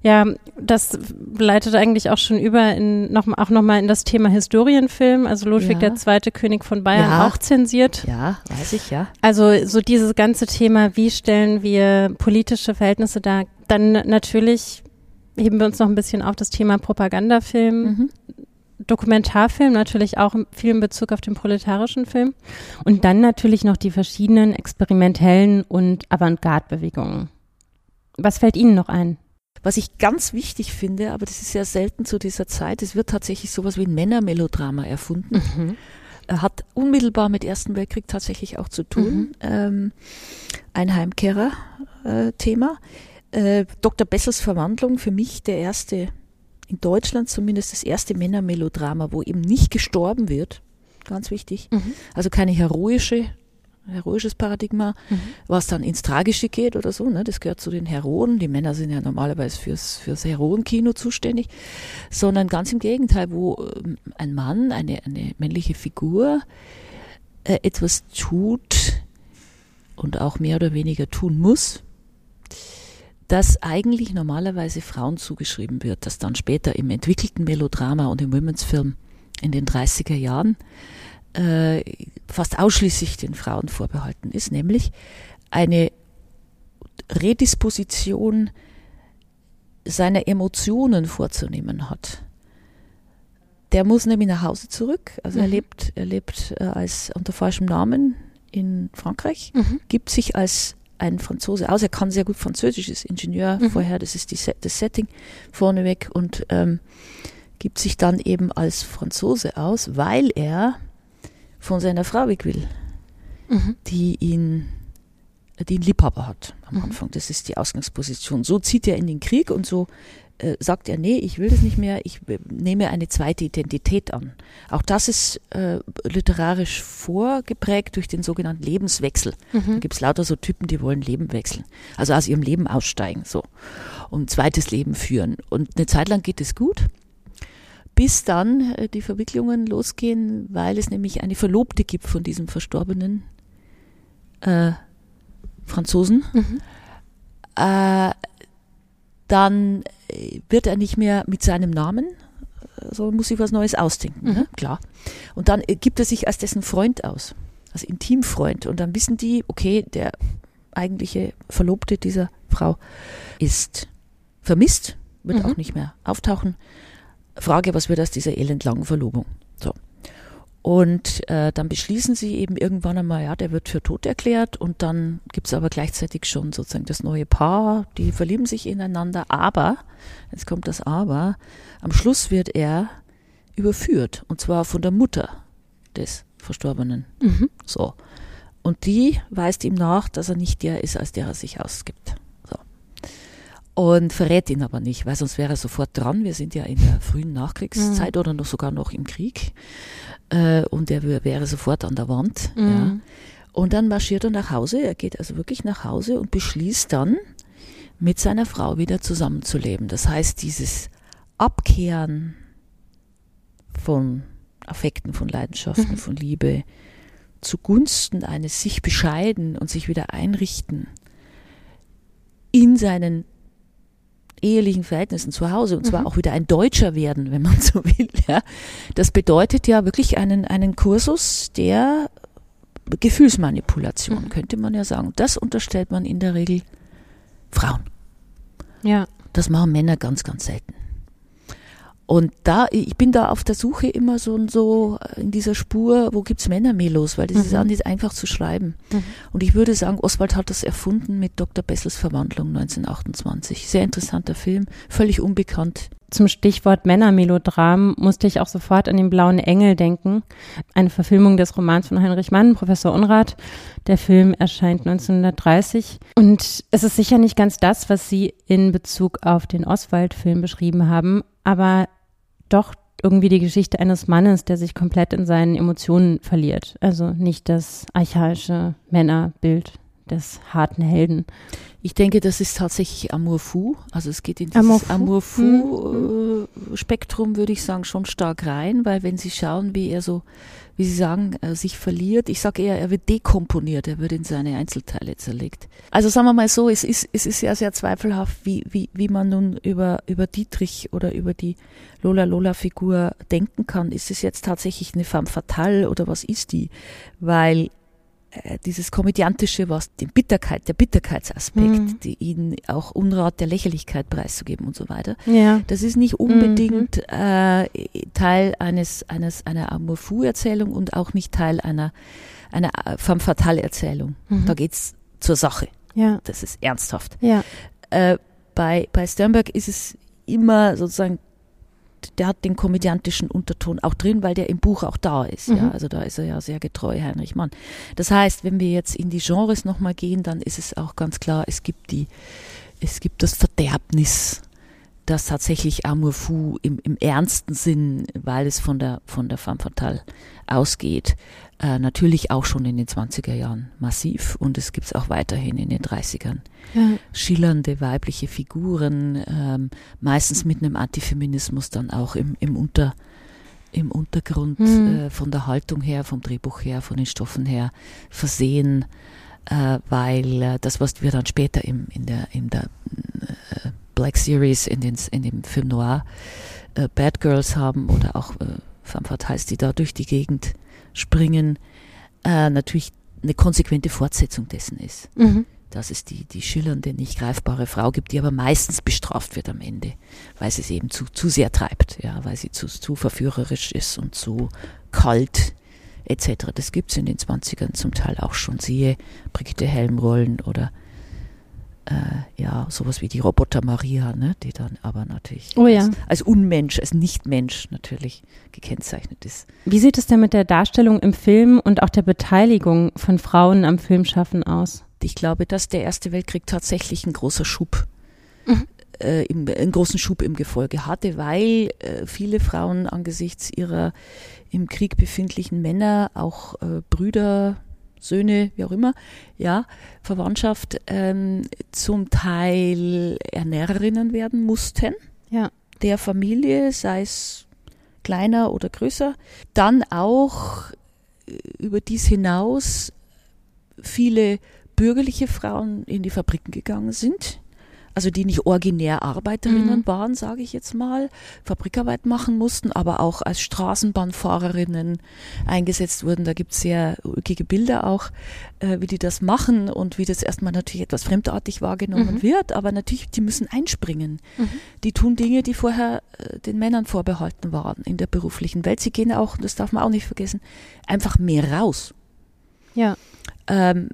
[0.01, 0.23] Ja,
[0.57, 0.97] das
[1.37, 5.81] leitet eigentlich auch schon über in noch, auch nochmal in das Thema Historienfilm, also Ludwig
[5.81, 5.89] Ja.
[5.89, 7.27] II., König von Bayern, Ja.
[7.27, 8.05] auch zensiert.
[8.07, 9.07] Ja, weiß ich, ja.
[9.19, 13.43] Also so dieses ganze Thema, wie stellen wir politische Verhältnisse dar?
[13.67, 14.83] Dann natürlich
[15.37, 18.09] heben wir uns noch ein bisschen auf das Thema Propagandafilm, Mhm.
[18.87, 22.33] Dokumentarfilm, natürlich auch viel in Bezug auf den proletarischen Film.
[22.85, 27.29] Und dann natürlich noch die verschiedenen experimentellen und Avantgarde-Bewegungen.
[28.17, 29.17] Was fällt Ihnen noch ein?
[29.61, 33.09] Was ich ganz wichtig finde, aber das ist ja selten zu dieser Zeit, es wird
[33.09, 35.77] tatsächlich sowas wie ein Männermelodrama erfunden.
[36.27, 39.31] Er hat unmittelbar mit Ersten Weltkrieg tatsächlich auch zu tun.
[39.41, 39.91] Ähm,
[40.73, 42.77] ein Heimkehrer-Thema.
[43.31, 44.05] Äh, Dr.
[44.05, 46.09] Bessels Verwandlung, für mich der erste,
[46.69, 50.61] in Deutschland zumindest das erste Männermelodrama, wo eben nicht gestorben wird.
[51.05, 51.69] Ganz wichtig.
[52.13, 53.25] Also keine heroische,
[53.87, 54.93] heroisches Paradigma,
[55.47, 57.09] was dann ins Tragische geht oder so.
[57.09, 57.23] Ne?
[57.23, 58.37] Das gehört zu den Heroen.
[58.37, 61.47] Die Männer sind ja normalerweise fürs, fürs Heroenkino zuständig.
[62.11, 66.41] Sondern ganz im Gegenteil, wo ähm, ein Mann, eine, eine männliche Figur,
[67.45, 69.01] äh, etwas tut
[69.95, 71.81] und auch mehr oder weniger tun muss,
[73.29, 78.63] das eigentlich normalerweise Frauen zugeschrieben wird, das dann später im entwickelten Melodrama und im Women's
[78.63, 78.95] Film
[79.41, 80.57] in den 30er Jahren
[81.33, 81.83] äh,
[82.27, 84.91] fast ausschließlich den Frauen vorbehalten ist, nämlich
[85.51, 85.91] eine
[87.11, 88.49] Redisposition
[89.85, 92.23] seiner Emotionen vorzunehmen hat.
[93.71, 95.11] Der muss nämlich nach Hause zurück.
[95.23, 95.51] Also er Mhm.
[95.51, 98.15] lebt, er lebt äh, als unter falschem Namen
[98.51, 99.79] in Frankreich, Mhm.
[99.87, 101.81] gibt sich als ein Franzose aus.
[101.81, 103.71] Er kann sehr gut Französisch, ist Ingenieur Mhm.
[103.71, 105.07] vorher, das ist die, das Setting
[105.51, 106.79] vorneweg und ähm,
[107.59, 110.75] gibt sich dann eben als Franzose aus, weil er
[111.59, 112.67] von seiner Frau weg will,
[113.49, 113.75] Mhm.
[113.87, 114.65] die ihn,
[115.67, 116.83] die einen Liebhaber hat am Mhm.
[116.85, 117.11] Anfang.
[117.11, 118.43] Das ist die Ausgangsposition.
[118.43, 119.87] So zieht er in den Krieg und so
[120.39, 124.13] äh, sagt er, nee, ich will das nicht mehr, ich äh, nehme eine zweite Identität
[124.13, 124.33] an.
[124.69, 129.33] Auch das ist äh, literarisch vorgeprägt durch den sogenannten Lebenswechsel.
[129.53, 129.79] Da Mhm.
[129.79, 131.65] gibt es lauter so Typen, die wollen Leben wechseln.
[131.97, 133.43] Also aus ihrem Leben aussteigen, so.
[134.09, 135.37] Und ein zweites Leben führen.
[135.49, 136.85] Und eine Zeit lang geht es gut,
[137.93, 143.23] bis dann äh, die Verwicklungen losgehen, weil es nämlich eine Verlobte gibt von diesem verstorbenen
[144.41, 144.71] äh,
[145.65, 146.23] Franzosen.
[146.33, 146.61] Mhm.
[147.55, 148.11] Äh,
[149.27, 149.83] dann
[150.49, 152.05] wird er nicht mehr mit seinem Namen,
[152.77, 154.33] äh, sondern muss sich was Neues ausdenken, Mhm.
[154.33, 154.47] ne?
[154.55, 154.79] klar.
[155.35, 157.35] Und dann äh, gibt er sich als dessen Freund aus,
[157.73, 158.65] als Intimfreund.
[158.65, 160.11] Und dann wissen die, okay, der
[160.71, 162.77] eigentliche Verlobte dieser Frau
[163.39, 163.87] ist
[164.41, 165.45] vermisst, wird Mhm.
[165.45, 166.55] auch nicht mehr auftauchen.
[167.35, 169.25] Frage, was wird aus dieser elendlangen Verlobung?
[169.61, 169.73] So.
[170.61, 174.81] Und äh, dann beschließen sie eben irgendwann einmal, ja, der wird für tot erklärt und
[174.81, 179.77] dann gibt es aber gleichzeitig schon sozusagen das neue Paar, die verlieben sich ineinander, aber,
[180.31, 181.37] jetzt kommt das Aber,
[181.79, 182.89] am Schluss wird er
[183.55, 185.29] überführt und zwar von der Mutter
[185.95, 187.05] des Verstorbenen.
[187.21, 187.49] Mhm.
[187.65, 187.93] So.
[188.61, 192.15] Und die weist ihm nach, dass er nicht der ist, als der er sich ausgibt.
[193.79, 196.25] Und verrät ihn aber nicht, weil sonst wäre er sofort dran.
[196.25, 199.53] Wir sind ja in der frühen Nachkriegszeit oder noch sogar noch im Krieg.
[200.29, 202.51] Äh, und er wär- wäre sofort an der Wand.
[202.57, 202.63] Ja.
[202.63, 203.01] Mhm.
[203.53, 204.81] Und dann marschiert er nach Hause.
[204.81, 207.15] Er geht also wirklich nach Hause und beschließt dann,
[208.01, 209.87] mit seiner Frau wieder zusammenzuleben.
[209.87, 210.89] Das heißt, dieses
[211.37, 212.35] Abkehren
[213.81, 214.23] von
[214.65, 215.97] Affekten, von Leidenschaften, Mhm.
[215.97, 216.63] von Liebe
[217.41, 220.87] zugunsten eines sich bescheiden und sich wieder einrichten
[222.51, 223.23] in seinen
[224.41, 226.07] ehelichen Verhältnissen zu Hause und zwar Mhm.
[226.07, 228.07] auch wieder ein Deutscher werden, wenn man so will.
[228.27, 228.41] Ja.
[228.95, 232.09] Das bedeutet ja wirklich einen, einen Kursus der
[232.99, 234.29] Gefühlsmanipulation, Mhm.
[234.29, 235.13] könnte man ja sagen.
[235.15, 236.61] Das unterstellt man in der Regel
[237.51, 237.81] Frauen.
[238.83, 239.07] Ja.
[239.33, 240.73] Das machen Männer ganz, ganz selten.
[242.09, 246.23] Und da, ich bin da auf der Suche immer so so in dieser Spur, wo
[246.23, 247.43] gibt's Männermelos, weil das mhm.
[247.43, 248.73] ist auch nicht einfach zu schreiben.
[248.91, 249.03] Mhm.
[249.31, 251.63] Und ich würde sagen, Oswald hat das erfunden mit Dr.
[251.63, 253.69] Bessels Verwandlung 1928.
[253.69, 255.91] Sehr interessanter Film, völlig unbekannt.
[256.09, 260.23] Zum Stichwort Männermelodram musste ich auch sofort an den Blauen Engel denken.
[260.73, 263.37] Eine Verfilmung des Romans von Heinrich Mann, Professor Unrat.
[263.85, 265.99] Der Film erscheint 1930.
[266.15, 270.89] Und es ist sicher nicht ganz das, was Sie in Bezug auf den Oswald-Film beschrieben
[270.89, 271.21] haben.
[271.43, 271.87] Aber
[272.49, 276.75] doch irgendwie die Geschichte eines Mannes, der sich komplett in seinen Emotionen verliert.
[276.81, 279.73] Also nicht das archaische Männerbild
[280.09, 281.25] des harten Helden.
[281.81, 283.77] Ich denke, das ist tatsächlich Amour fou.
[283.91, 288.83] Also es geht in dieses Amour fou, äh, Spektrum, würde ich sagen, schon stark rein,
[288.83, 290.23] weil wenn Sie schauen, wie er so,
[290.75, 294.25] wie Sie sagen, äh, sich verliert, ich sage eher, er wird dekomponiert, er wird in
[294.25, 295.69] seine Einzelteile zerlegt.
[295.89, 299.07] Also sagen wir mal so, es ist, es ist ja sehr zweifelhaft, wie, wie, wie
[299.07, 301.55] man nun über, über Dietrich oder über die
[302.01, 303.93] Lola Lola Figur denken kann.
[303.93, 306.69] Ist es jetzt tatsächlich eine femme fatale oder was ist die?
[307.21, 307.69] Weil
[308.65, 311.99] dieses Komödiantische, was den Bitterkeit, der Bitterkeitsaspekt, mhm.
[312.01, 315.15] die ihnen auch Unrat der Lächerlichkeit preiszugeben und so weiter.
[315.25, 315.61] Ja.
[315.67, 317.03] Das ist nicht unbedingt mhm.
[317.07, 317.67] äh,
[318.13, 321.91] Teil eines, eines, einer Amour Fou-Erzählung und auch nicht Teil einer,
[322.51, 324.15] einer äh, femme fatale Erzählung.
[324.29, 324.45] Mhm.
[324.45, 325.67] Da geht's zur Sache.
[325.95, 326.19] Ja.
[326.23, 327.17] Das ist ernsthaft.
[327.21, 327.43] Ja.
[327.89, 328.17] Äh,
[328.53, 331.17] bei, bei Sternberg ist es immer sozusagen
[332.17, 335.49] der hat den komödiantischen Unterton auch drin, weil der im Buch auch da ist.
[335.49, 335.57] Mhm.
[335.57, 337.51] Ja, also da ist er ja sehr getreu, Heinrich Mann.
[337.95, 341.19] Das heißt, wenn wir jetzt in die Genres nochmal gehen, dann ist es auch ganz
[341.19, 342.07] klar, es gibt die,
[342.79, 344.41] es gibt das Verderbnis,
[345.05, 349.57] das tatsächlich Amour fou im, im ernsten Sinn, weil es von der, von der femme
[349.59, 350.01] fatale
[350.45, 351.15] ausgeht,
[351.59, 355.57] äh, natürlich auch schon in den 20er Jahren massiv und es gibt es auch weiterhin
[355.57, 356.37] in den 30ern.
[356.73, 356.97] Ja.
[357.11, 362.95] Schillernde weibliche Figuren, ähm, meistens mit einem Antifeminismus dann auch im, im, Unter,
[363.73, 364.87] im Untergrund mhm.
[364.87, 367.71] äh, von der Haltung her, vom Drehbuch her, von den Stoffen her
[368.09, 368.85] versehen,
[369.45, 374.15] äh, weil äh, das, was wir dann später im, in der, in der äh, Black
[374.15, 376.05] Series, in, den, in dem Film Noir
[376.75, 378.45] äh, Bad Girls haben oder auch äh,
[378.81, 380.53] Femme Fatales, die da durch die Gegend
[380.93, 381.59] springen,
[382.23, 385.09] äh, natürlich eine konsequente Fortsetzung dessen ist.
[385.17, 385.45] Mhm.
[385.69, 389.61] Dass es die, die schillernde, nicht greifbare Frau gibt, die aber meistens bestraft wird am
[389.61, 389.93] Ende,
[390.39, 393.99] weil sie es eben zu, zu sehr treibt, ja, weil sie zu, zu verführerisch ist
[393.99, 394.49] und zu
[394.91, 395.53] kalt
[396.05, 396.47] etc.
[396.55, 398.57] Das gibt es in den 20ern zum Teil auch schon.
[398.57, 398.97] Siehe
[399.31, 400.71] Brigitte Helmrollen oder
[401.89, 405.85] äh, ja, sowas wie die Roboter Maria, ne, die dann aber natürlich oh, ja.
[405.85, 409.47] als, als, Unmensch, als Nichtmensch natürlich gekennzeichnet ist.
[409.65, 413.65] Wie sieht es denn mit der Darstellung im Film und auch der Beteiligung von Frauen
[413.65, 414.83] am Filmschaffen aus?
[415.01, 417.87] Ich glaube, dass der Erste Weltkrieg tatsächlich ein großer Schub
[418.45, 418.67] mhm.
[419.01, 423.93] äh, im, einen großen Schub im Gefolge hatte, weil äh, viele Frauen angesichts ihrer
[424.51, 427.57] im Krieg befindlichen Männer, auch äh, Brüder,
[427.99, 428.93] Söhne, wie auch immer,
[429.37, 429.65] ja,
[430.01, 434.93] Verwandtschaft ähm, zum Teil Ernährerinnen werden mussten.
[435.29, 435.51] Ja.
[435.81, 437.45] Der Familie, sei es
[438.03, 439.15] kleiner oder größer.
[439.53, 440.71] Dann auch
[441.27, 442.91] äh, über dies hinaus
[443.81, 444.39] viele
[444.75, 447.38] bürgerliche Frauen in die Fabriken gegangen sind
[447.99, 449.87] also die nicht originär Arbeiterinnen mhm.
[449.87, 451.09] waren, sage ich jetzt mal,
[451.43, 454.99] Fabrikarbeit machen mussten, aber auch als Straßenbahnfahrerinnen
[455.45, 456.23] eingesetzt wurden.
[456.23, 458.11] Da gibt es sehr ulkige Bilder auch,
[458.59, 462.23] äh, wie die das machen und wie das erstmal natürlich etwas fremdartig wahrgenommen mhm.
[462.23, 464.21] wird, aber natürlich, die müssen einspringen.
[464.37, 464.49] Mhm.
[464.85, 468.79] Die tun Dinge, die vorher äh, den Männern vorbehalten waren in der beruflichen Welt.
[468.79, 470.39] Sie gehen auch, das darf man auch nicht vergessen,
[470.87, 471.93] einfach mehr raus.
[472.75, 472.95] Ja.
[473.47, 473.89] Ähm,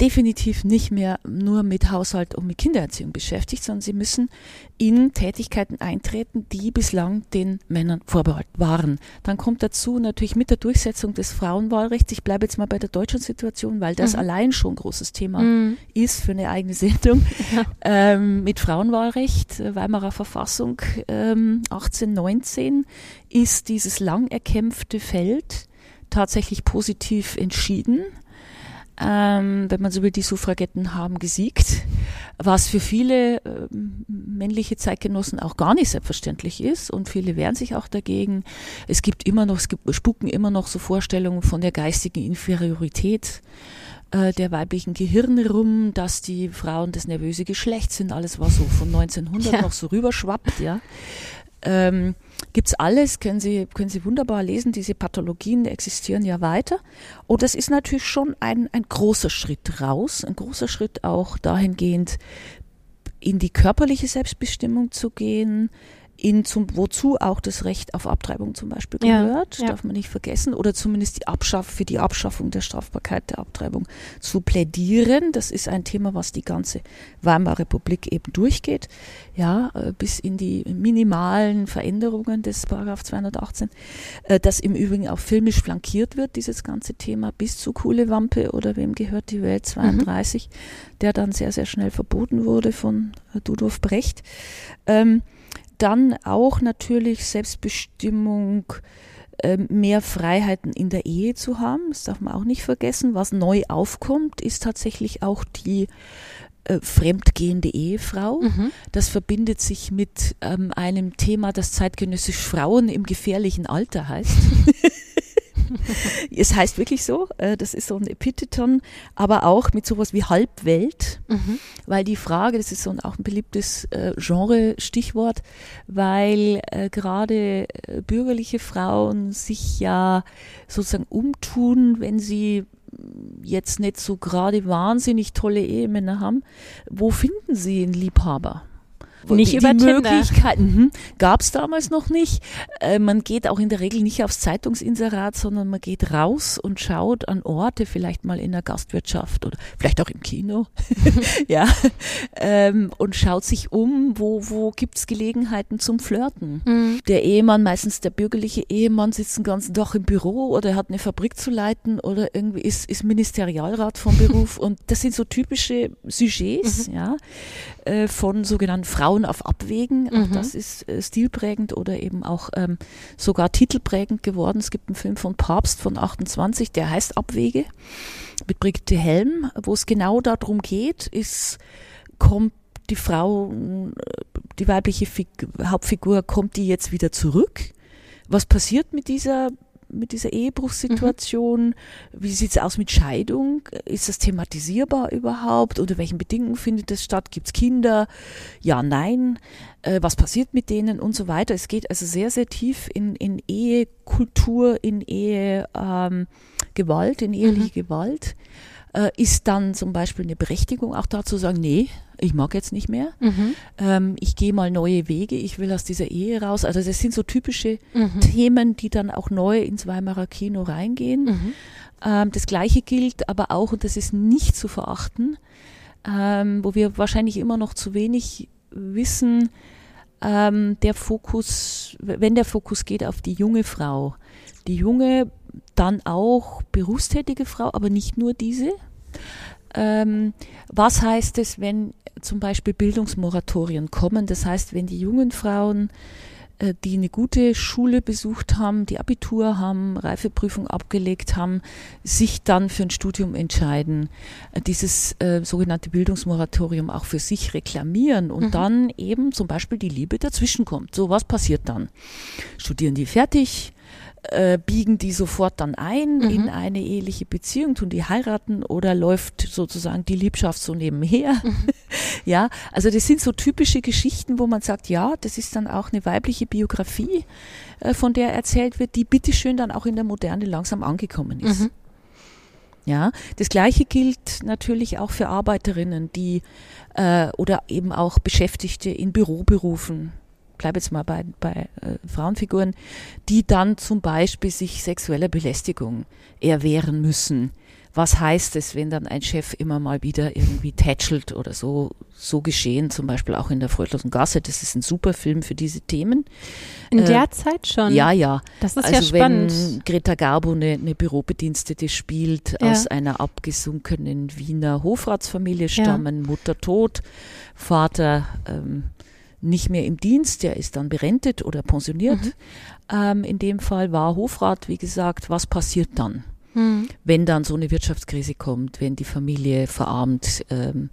[0.00, 4.30] definitiv nicht mehr nur mit Haushalt und mit Kindererziehung beschäftigt, sondern sie müssen
[4.78, 9.00] in Tätigkeiten eintreten, die bislang den Männern vorbehalten waren.
[9.24, 12.88] Dann kommt dazu natürlich mit der Durchsetzung des Frauenwahlrechts, ich bleibe jetzt mal bei der
[12.88, 14.18] deutschen Situation, weil das mhm.
[14.20, 15.76] allein schon ein großes Thema mhm.
[15.94, 17.26] ist für eine eigene Sendung,
[17.56, 17.64] ja.
[17.80, 22.86] ähm, mit Frauenwahlrecht, äh, Weimarer Verfassung ähm, 1819
[23.30, 25.66] ist dieses lang erkämpfte Feld
[26.10, 28.04] tatsächlich positiv entschieden
[29.00, 31.82] ähm, wenn man so will, die Suffragetten haben gesiegt,
[32.36, 33.68] was für viele äh,
[34.08, 38.44] männliche Zeitgenossen auch gar nicht selbstverständlich ist und viele wehren sich auch dagegen.
[38.86, 43.42] Es gibt immer noch, es gibt, spuken immer noch so Vorstellungen von der geistigen Inferiorität
[44.10, 48.64] äh, der weiblichen Gehirne rum, dass die Frauen das nervöse Geschlecht sind, alles was so
[48.64, 49.62] von 1900 ja.
[49.62, 50.80] noch so rüberschwappt, ja.
[51.62, 52.14] Ähm,
[52.52, 56.78] Gibt's alles, können Sie, können Sie wunderbar lesen, diese Pathologien existieren ja weiter.
[57.26, 62.18] Und das ist natürlich schon ein, ein großer Schritt raus, ein großer Schritt auch dahingehend,
[63.20, 65.70] in die körperliche Selbstbestimmung zu gehen,
[66.20, 69.68] in zum, wozu auch das Recht auf Abtreibung zum Beispiel Ja, gehört, ja.
[69.68, 73.86] darf man nicht vergessen, oder zumindest die Abschaff, für die Abschaffung der Strafbarkeit der Abtreibung
[74.18, 75.30] zu plädieren.
[75.30, 76.80] Das ist ein Thema, was die ganze
[77.22, 78.88] Weimarer Republik eben durchgeht,
[79.36, 83.70] ja, äh, bis in die minimalen Veränderungen des Paragraph 218,
[84.24, 88.50] äh, das im Übrigen auch filmisch flankiert wird, dieses ganze Thema, bis zu Kuhle Wampe
[88.50, 90.50] oder wem gehört die Welt 32,
[91.00, 94.22] der dann sehr, sehr schnell verboten wurde von äh, Dudolf Brecht.
[94.86, 95.22] Ähm,
[95.78, 98.64] dann auch natürlich Selbstbestimmung,
[99.42, 101.82] ähm, mehr Freiheiten in der Ehe zu haben.
[101.90, 103.14] Das darf man auch nicht vergessen.
[103.14, 105.86] Was neu aufkommt, ist tatsächlich auch die
[106.64, 108.40] äh, fremdgehende Ehefrau.
[108.40, 108.72] Mhm.
[108.92, 114.36] Das verbindet sich mit ähm, einem Thema, das zeitgenössisch Frauen im gefährlichen Alter heißt.
[116.30, 118.80] es heißt wirklich so, äh, das ist so ein Epitheton,
[119.14, 121.58] aber auch mit sowas wie Halbwelt, Mhm.
[121.86, 125.42] weil die Frage, das ist so ein, auch ein beliebtes äh, Genre-Stichwort,
[125.86, 127.66] weil äh, gerade
[128.06, 130.24] bürgerliche Frauen sich ja
[130.66, 132.64] sozusagen umtun, wenn sie
[133.42, 136.42] jetzt nicht so gerade wahnsinnig tolle Ehemänner haben,
[136.90, 138.62] wo finden sie einen Liebhaber?
[139.28, 140.12] Nicht die, über die Tinder.
[140.12, 142.42] Möglichkeiten gab es damals noch nicht.
[142.80, 146.80] Äh, man geht auch in der Regel nicht aufs Zeitungsinserat, sondern man geht raus und
[146.80, 150.66] schaut an Orte, vielleicht mal in der Gastwirtschaft oder vielleicht auch im Kino,
[151.48, 151.66] ja,
[152.36, 156.62] ähm, und schaut sich um, wo, wo gibt's Gelegenheiten zum Flirten.
[156.64, 157.00] Mhm.
[157.08, 160.98] Der Ehemann, meistens der bürgerliche Ehemann, sitzt den ganzen Tag im Büro oder hat eine
[160.98, 165.90] Fabrik zu leiten oder irgendwie ist, ist Ministerialrat vom Beruf und das sind so typische
[166.04, 167.16] Sujets, ja,
[167.84, 170.08] äh, von sogenannten Frauen auf Abwägen.
[170.08, 170.32] Auch Mhm.
[170.32, 172.78] das ist äh, stilprägend oder eben auch ähm,
[173.16, 174.58] sogar titelprägend geworden.
[174.58, 177.64] Es gibt einen Film von Papst von 28, der heißt Abwege
[178.46, 181.58] mit Brigitte Helm, wo es genau darum geht, ist,
[182.18, 182.52] kommt
[182.90, 183.92] die Frau, äh,
[184.58, 185.28] die weibliche Fig
[185.62, 187.60] Hauptfigur, kommt die jetzt wieder zurück?
[188.28, 189.50] Was passiert mit dieser
[189.90, 191.74] mit dieser Ehebruchssituation?
[192.12, 193.62] Wie sieht's aus mit Scheidung?
[193.84, 195.78] Ist das thematisierbar überhaupt?
[195.78, 197.30] Unter welchen Bedingungen findet das statt?
[197.30, 198.06] Gibt's Kinder?
[198.60, 199.38] Ja, nein.
[199.82, 201.54] Äh, was passiert mit denen und so weiter?
[201.54, 206.26] Es geht also sehr, sehr tief in, in Ehekultur, in Ehe ähm,
[206.74, 208.36] Gewalt, in eheliche Gewalt.
[208.94, 211.88] Äh, ist dann zum Beispiel eine Berechtigung auch da zu sagen, nee,
[212.20, 213.08] ich mag jetzt nicht mehr.
[213.20, 213.54] Mhm.
[213.78, 216.64] Ähm, ich gehe mal neue Wege, ich will aus dieser Ehe raus.
[216.64, 218.20] Also das sind so typische Mhm.
[218.20, 221.24] Themen, die dann auch neu ins Weimarer Kino reingehen.
[221.24, 221.52] Mhm.
[222.04, 225.36] Ähm, das Gleiche gilt aber auch, und das ist nicht zu verachten,
[226.06, 229.48] ähm, wo wir wahrscheinlich immer noch zu wenig wissen,
[230.20, 234.14] ähm, der Fokus, wenn der Fokus geht auf die junge Frau,
[234.66, 235.30] die junge,
[235.74, 238.70] dann auch berufstätige Frau, aber nicht nur diese.
[239.74, 240.32] Ähm,
[240.72, 244.26] was heißt es, wenn zum Beispiel Bildungsmoratorien kommen?
[244.26, 245.90] Das heißt, wenn die jungen Frauen
[246.58, 251.62] äh, die eine gute Schule besucht haben, die Abitur haben, Reifeprüfung abgelegt haben,
[252.02, 254.08] sich dann für ein Studium entscheiden,
[254.52, 258.50] äh, dieses äh, sogenannte Bildungsmoratorium auch für sich reklamieren und Mhm.
[258.50, 260.94] dann eben zum Beispiel die Liebe dazwischen kommt.
[260.94, 261.88] So, was passiert dann?
[262.56, 263.72] Studieren die fertig?
[264.24, 266.30] Äh, biegen die sofort dann ein Mhm.
[266.30, 271.40] in eine eheliche Beziehung, tun die heiraten oder läuft sozusagen die Liebschaft so nebenher?
[272.24, 275.92] Ja, also das sind so typische Geschichten, wo man sagt, ja, das ist dann auch
[275.92, 277.24] eine weibliche Biografie,
[277.80, 281.60] äh, von der erzählt wird, die bitteschön dann auch in der Moderne langsam angekommen ist.
[281.60, 281.70] Mhm.
[282.84, 286.42] Ja, das Gleiche gilt natürlich auch für Arbeiterinnen, die
[286.94, 290.12] äh, oder eben auch Beschäftigte in Büroberufen.
[290.58, 292.74] Bleib jetzt mal bei, bei äh, Frauenfiguren,
[293.28, 296.04] die dann zum Beispiel sich sexueller Belästigung
[296.40, 297.52] erwehren müssen.
[297.94, 302.42] Was heißt es, wenn dann ein Chef immer mal wieder irgendwie tätschelt oder so, so
[302.42, 304.40] geschehen, zum Beispiel auch in der Freudlosen Gasse.
[304.40, 306.24] Das ist ein super Film für diese Themen.
[306.90, 307.92] In Äh, der Zeit schon.
[307.92, 308.40] Ja, ja.
[308.60, 309.86] Das ist also ja wenn spannend.
[309.86, 312.70] Greta Garbo eine, eine Bürobedienstete spielt, Ja.
[312.70, 317.02] aus einer abgesunkenen Wiener Hofratsfamilie stammen, Mutter tot,
[317.56, 318.84] Vater ähm,
[319.40, 322.24] nicht mehr im Dienst, der ist dann berentet oder pensioniert.
[322.24, 322.32] Mhm.
[322.90, 326.24] Ähm, in dem Fall war Hofrat, wie gesagt, was passiert dann?
[326.54, 326.88] Mhm.
[327.04, 330.88] wenn dann so eine Wirtschaftskrise kommt, wenn die Familie verarmt, ähm,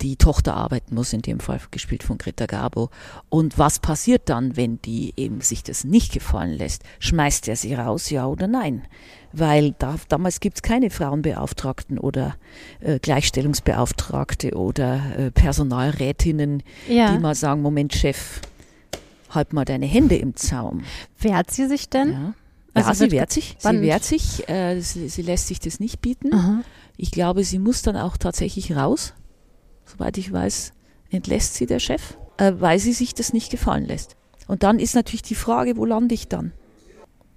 [0.00, 2.90] die Tochter arbeiten muss, in dem Fall gespielt von Greta Garbo.
[3.28, 6.84] Und was passiert dann, wenn die eben sich das nicht gefallen lässt?
[7.00, 8.86] Schmeißt er sie raus, ja oder nein?
[9.32, 12.36] Weil da, damals gibt es keine Frauenbeauftragten oder
[12.80, 17.12] äh, Gleichstellungsbeauftragte oder äh, Personalrätinnen, Ja.
[17.12, 18.40] die mal sagen, Moment, Chef,
[19.30, 20.82] halt mal deine Hände im Zaum.
[21.20, 22.12] Wehrt sie sich denn?
[22.12, 22.34] Ja.
[22.74, 23.56] Also ja, sie wehrt sich.
[23.58, 24.48] Sie wehrt sich.
[24.48, 26.32] Äh, sie, sie lässt sich das nicht bieten.
[26.32, 26.60] Aha.
[26.96, 29.14] Ich glaube, sie muss dann auch tatsächlich raus.
[29.84, 30.72] Soweit ich weiß,
[31.10, 34.16] entlässt sie der Chef, äh, weil sie sich das nicht gefallen lässt.
[34.46, 36.52] Und dann ist natürlich die Frage, wo lande ich dann?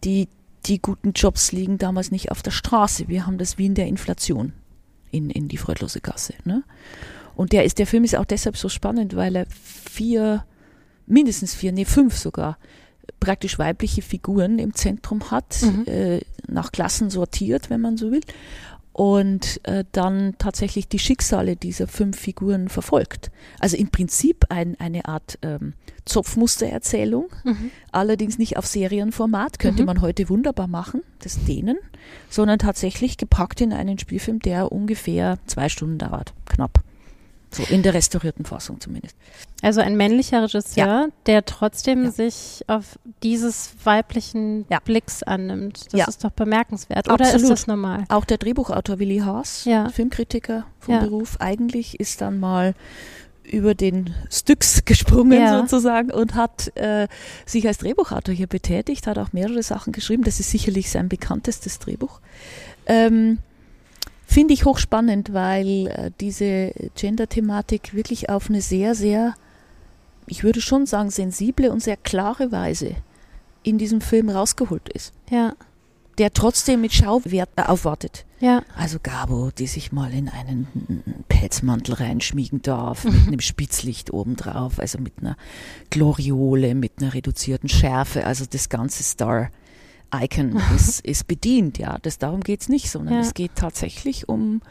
[0.04, 0.28] Die,
[0.66, 3.08] die guten Jobs liegen damals nicht auf der Straße.
[3.08, 4.54] Wir haben das Wien der Inflation
[5.12, 6.34] in, in die freudlose Gasse.
[6.46, 6.64] Ne?
[7.36, 10.46] Und der ist, der Film ist auch deshalb so spannend, weil er vier,
[11.08, 12.58] mindestens vier, nee, fünf sogar,
[13.20, 15.86] praktisch weibliche Figuren im Zentrum hat, mhm.
[15.88, 18.22] äh, nach Klassen sortiert, wenn man so will
[18.94, 23.32] und äh, dann tatsächlich die Schicksale dieser fünf Figuren verfolgt.
[23.60, 25.74] Also im Prinzip ein, eine Art ähm,
[26.06, 27.72] Zopfmustererzählung, mhm.
[27.92, 29.88] allerdings nicht auf Serienformat, könnte mhm.
[29.88, 31.78] man heute wunderbar machen, das denen,
[32.30, 36.84] sondern tatsächlich gepackt in einen Spielfilm, der ungefähr zwei Stunden dauert, knapp.
[37.54, 39.16] So in der restaurierten Fassung zumindest.
[39.62, 41.08] Also ein männlicher Regisseur, ja.
[41.26, 42.12] der trotzdem ja.
[42.12, 44.80] sich auf dieses weiblichen ja.
[44.80, 45.88] Blicks annimmt.
[45.92, 47.10] Das ist doch bemerkenswert.
[47.10, 47.44] Oder Absolut.
[47.44, 48.06] ist das normal?
[48.08, 52.74] Auch der Drehbuchautor Willi Haas, Filmkritiker vom Beruf, eigentlich ist dann mal
[53.44, 57.08] über den Styx gesprungen sozusagen und hat äh,
[57.46, 60.24] sich als Drehbuchautor hier betätigt, hat auch mehrere Sachen geschrieben.
[60.24, 62.22] Das ist sicherlich sein bekanntestes Drehbuch.
[62.86, 63.40] Ähm,
[64.32, 69.34] Finde ich hochspannend, weil äh, diese Gender-Thematik wirklich auf eine sehr, sehr,
[70.26, 72.96] ich würde schon sagen, sensible und sehr klare Weise
[73.64, 75.12] in diesem Film rausgeholt ist.
[75.30, 75.52] Ja.
[76.18, 78.26] Der trotzdem mit Schauwert äh, aufwartet.
[78.40, 78.64] Ja.
[78.74, 84.98] Also Gabo, die sich mal in einen Pelzmantel reinschmiegen darf, mit einem Spitzlicht obendrauf, also
[84.98, 85.36] mit einer
[85.90, 89.50] Gloriole, mit einer reduzierten Schärfe, also das ganze Star
[90.14, 91.78] Icon ist, ist bedient.
[91.78, 93.20] Ja, das, darum geht es nicht, sondern ja.
[93.22, 94.62] es geht tatsächlich um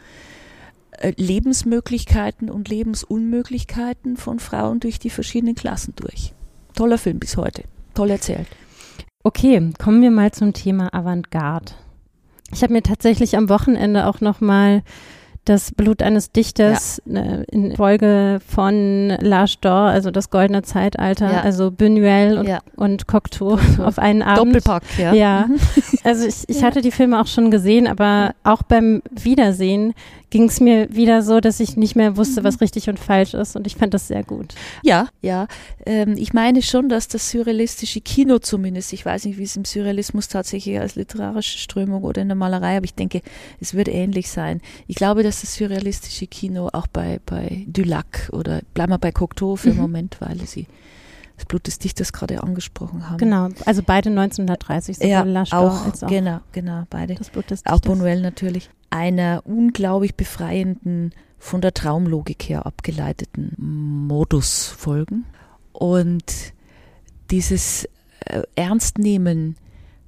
[0.91, 6.33] äh, Lebensmöglichkeiten und Lebensunmöglichkeiten von Frauen durch die verschiedenen Klassen durch.
[6.75, 7.63] Toller Film bis heute.
[7.93, 8.47] Toll erzählt.
[9.23, 11.73] Okay, kommen wir mal zum Thema Avantgarde.
[12.53, 14.83] Ich habe mir tatsächlich am Wochenende auch noch mal
[15.45, 17.13] das Blut eines Dichters ja.
[17.13, 21.41] Ne, in Folge von L'Âge d'Or, also das goldene Zeitalter, ja.
[21.41, 22.59] also Buñuel und, ja.
[22.75, 24.55] und Cocteau auf einen Abend.
[24.55, 25.13] Doppelpack, ja.
[25.13, 25.49] Ja,
[26.03, 29.93] also ich, ich hatte die Filme auch schon gesehen, aber auch beim Wiedersehen
[30.31, 32.61] ging es mir wieder so, dass ich nicht mehr wusste, was mhm.
[32.61, 33.55] richtig und falsch ist.
[33.55, 34.55] Und ich fand das sehr gut.
[34.81, 35.47] Ja, ja.
[35.85, 39.65] Ähm, ich meine schon, dass das surrealistische Kino zumindest, ich weiß nicht, wie es im
[39.65, 43.21] Surrealismus tatsächlich als literarische Strömung oder in der Malerei, aber ich denke,
[43.59, 44.61] es wird ähnlich sein.
[44.87, 49.57] Ich glaube, dass das surrealistische Kino auch bei, bei Dulac oder bleiben wir bei Cocteau
[49.57, 49.73] für mhm.
[49.73, 50.65] einen Moment, weil sie
[51.41, 53.17] das Blut des Dichters gerade angesprochen haben.
[53.17, 57.15] Genau, also beide 1930, sowohl ja, Lashtar auch, als auch genau, genau, beide.
[57.15, 57.73] Das Blut des Dichters.
[57.73, 58.69] Auch Buñuel natürlich.
[58.91, 65.25] Einer unglaublich befreienden, von der Traumlogik her abgeleiteten Modus folgen.
[65.73, 66.53] Und
[67.31, 67.85] dieses
[68.25, 69.55] äh, Ernstnehmen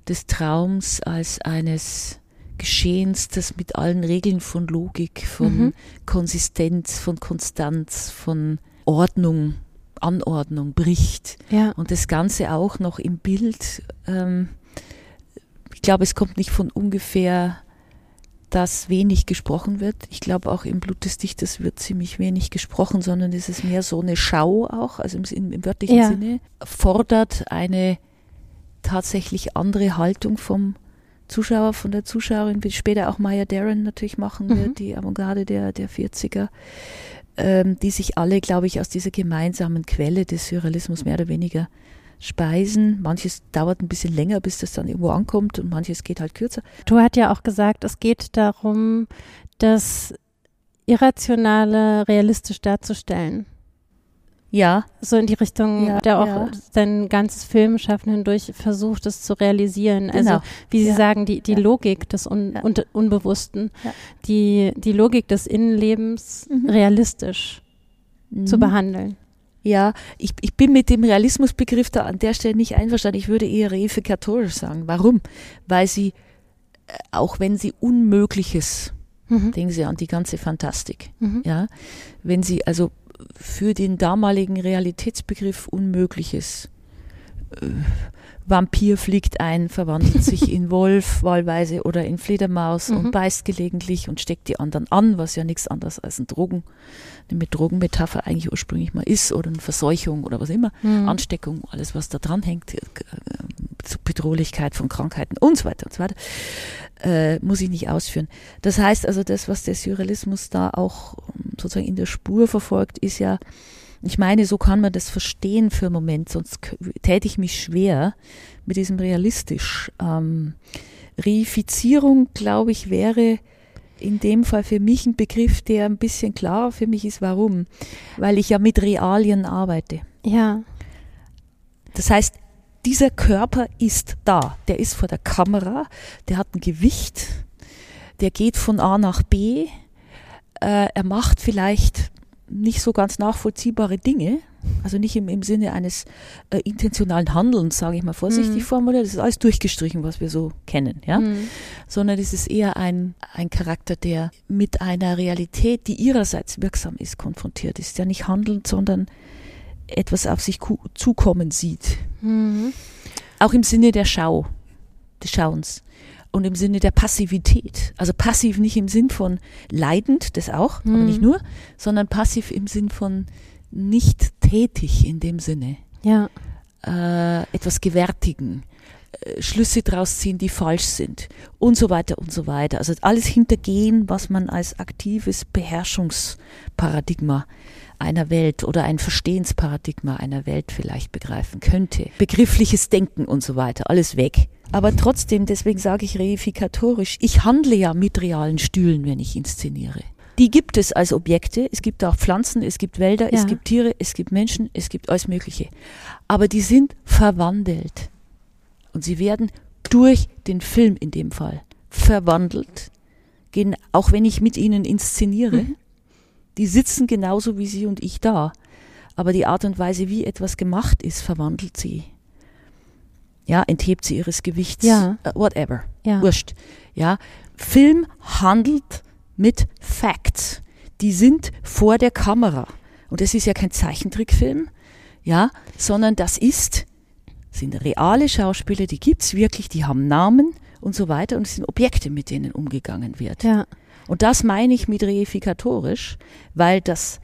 [0.08, 2.20] des Traums als eines
[2.60, 5.74] Geschehens, das mit allen Regeln von Logik, von mhm.
[6.06, 9.56] Konsistenz, von Konstanz, von Ordnung
[10.04, 11.38] Anordnung bricht.
[11.50, 11.72] Ja.
[11.72, 13.84] Und das Ganze auch noch im Bild.
[14.08, 14.50] Ähm,
[15.74, 17.58] ich glaube, es kommt nicht von ungefähr,
[18.50, 19.96] dass wenig gesprochen wird.
[20.12, 23.82] Ich glaube, auch im Blut des Dichters wird ziemlich wenig gesprochen, sondern es ist mehr
[23.82, 26.08] so eine Schau auch, also im, im wörtlichen ja.
[26.08, 27.98] Sinne, fordert eine
[28.84, 30.76] tatsächlich andere Haltung vom
[31.28, 34.76] Zuschauer, von der Zuschauerin, wie später auch Maya Darren natürlich machen wird, mhm.
[34.76, 36.50] die Avantgarde der, der 40er
[37.38, 41.68] ähm, die sich alle, glaube ich, aus dieser gemeinsamen Quelle des Surrealismus mehr oder weniger
[42.20, 43.02] speisen.
[43.02, 46.62] Manches dauert ein bisschen länger, bis das dann irgendwo ankommt und manches geht halt kürzer.
[46.86, 49.08] Du hast ja auch gesagt, es geht darum,
[49.58, 50.14] das
[50.86, 53.46] Irrationale realistisch darzustellen.
[54.54, 54.86] Ja.
[55.02, 56.52] So in die Richtung, ja, der auch ja.
[56.72, 60.12] sein ganzes Filmschaffen hindurch versucht, es zu realisieren.
[60.12, 60.42] Also, genau.
[60.70, 60.96] wie Sie ja.
[60.96, 63.72] sagen, die, die Logik des Un Un Unbewussten,
[64.26, 66.70] die, die Logik des Innenlebens mhm.
[66.70, 67.64] realistisch
[68.30, 68.46] mhm.
[68.46, 69.18] zu behandeln.
[69.64, 73.18] Ja, ich, ich bin mit dem Realismusbegriff da an der Stelle nicht einverstanden.
[73.18, 74.84] Ich würde eher reifikatorisch sagen.
[74.86, 75.22] Warum?
[75.68, 76.10] Weil sie,
[76.86, 78.94] äh, auch wenn sie Unmögliches,
[79.30, 79.52] mhm.
[79.52, 81.42] denken Sie an die ganze Fantastik, mhm.
[81.44, 81.66] ja,
[82.22, 82.92] wenn sie also
[83.36, 86.70] für den damaligen Realitätsbegriff Unmögliches.
[87.62, 87.68] Äh,
[88.46, 92.98] Vampir fliegt ein, verwandelt sich in Wolf wahlweise oder in Fledermaus mhm.
[92.98, 96.64] und beißt gelegentlich und steckt die anderen an, was ja nichts anderes als ein Drogen,
[97.32, 101.08] eine Drogenmetapher eigentlich ursprünglich mal ist oder eine Verseuchung oder was immer, mhm.
[101.08, 102.80] Ansteckung, alles was da dran hängt, äh,
[104.04, 106.16] Bedrohlichkeit von Krankheiten und so weiter und so weiter,
[107.04, 108.28] äh, muss ich nicht ausführen.
[108.62, 111.16] Das heißt also, das, was der Surrealismus da auch
[111.60, 113.40] sozusagen in der Spur verfolgt, ist ja,
[114.02, 116.60] ich meine, so kann man das verstehen für einen Moment, sonst
[117.02, 118.16] täte ich mich schwer
[118.66, 119.92] mit diesem realistisch.
[120.02, 120.56] Ähm,
[121.18, 123.40] Reifizierung, glaube ich, wäre
[124.00, 127.22] in dem Fall für mich ein Begriff, der ein bisschen klarer für mich ist.
[127.22, 127.66] Warum?
[128.18, 130.02] Weil ich ja mit Realien arbeite.
[130.26, 130.64] Ja.
[131.94, 132.36] Das heißt,
[132.86, 134.58] dieser Körper ist da.
[134.68, 135.86] Der ist vor der Kamera,
[136.28, 137.28] der hat ein Gewicht,
[138.20, 139.68] der geht von A nach B,
[140.62, 142.12] äh, er macht vielleicht
[142.50, 144.40] nicht so ganz nachvollziehbare Dinge,
[144.84, 146.06] also nicht im, im Sinne eines
[146.50, 148.62] äh, intentionalen Handelns, sage ich mal vorsichtig Mhm.
[148.66, 151.48] formuliert, das ist alles durchgestrichen, was wir so kennen, ja, Mhm.
[151.88, 157.18] sondern es ist eher ein, ein Charakter, der mit einer Realität, die ihrerseits wirksam ist,
[157.18, 159.08] konfrontiert ist, der nicht handelt, sondern
[159.88, 160.60] etwas auf sich
[160.94, 161.98] zukommen sieht.
[162.22, 162.74] Mhm.
[163.40, 164.46] Auch im Sinne der Schau,
[165.22, 165.84] des Schauens
[166.32, 167.94] und im Sinne der Passivität.
[167.98, 169.40] Also passiv nicht im Sinn von
[169.72, 171.06] leidend, das auch, aber Mhm.
[171.06, 171.40] nicht nur,
[171.78, 173.26] sondern passiv im Sinn von
[173.72, 175.78] nicht tätig in dem Sinne.
[176.04, 176.30] Ja.
[176.86, 178.64] Äh, etwas gewärtigen,
[179.40, 182.80] Schlüsse draus ziehen, die falsch sind und so weiter und so weiter.
[182.80, 187.46] Also alles hintergehen, was man als aktives Beherrschungsparadigma
[188.00, 192.10] einer Welt oder ein Verstehensparadigma einer Welt vielleicht begreifen könnte.
[192.18, 194.50] Begriffliches Denken und so weiter, alles weg.
[194.72, 200.02] Aber trotzdem, deswegen sage ich reifikatorisch, ich handle ja mit realen Stühlen, wenn ich inszeniere.
[200.40, 201.70] Die gibt es als Objekte.
[201.72, 203.40] Es gibt auch Pflanzen, es gibt Wälder, Ja.
[203.40, 205.70] es gibt Tiere, es gibt Menschen, es gibt alles Mögliche.
[206.28, 208.10] Aber die sind verwandelt.
[208.94, 209.52] Und sie werden
[209.90, 212.92] durch den Film in dem Fall verwandelt.
[213.52, 215.64] Gehen, auch wenn ich mit ihnen inszeniere.
[215.64, 215.76] Mhm.
[216.58, 218.54] Die sitzen genauso wie Sie und ich da.
[219.16, 222.04] Aber die Art und Weise, wie etwas gemacht ist, verwandelt sie.
[223.46, 224.86] Ja, enthebt sie ihres Gewichts.
[224.86, 225.18] Ja.
[225.24, 225.84] Äh, whatever.
[226.06, 226.22] Ja.
[226.22, 226.54] Wurscht.
[226.94, 227.18] Ja.
[227.56, 229.04] Film handelt
[229.36, 230.62] mit Facts.
[231.02, 232.68] Die sind vor der Kamera.
[233.10, 234.70] Und das ist ja kein Zeichentrickfilm,
[235.24, 236.86] ja, sondern das ist,
[237.54, 241.66] sind reale Schauspieler, die gibt's wirklich, die haben Namen und so weiter und es sind
[241.68, 243.44] Objekte, mit denen umgegangen wird.
[243.44, 243.66] Ja.
[244.08, 246.18] Und das meine ich mit reifikatorisch,
[246.56, 247.20] weil das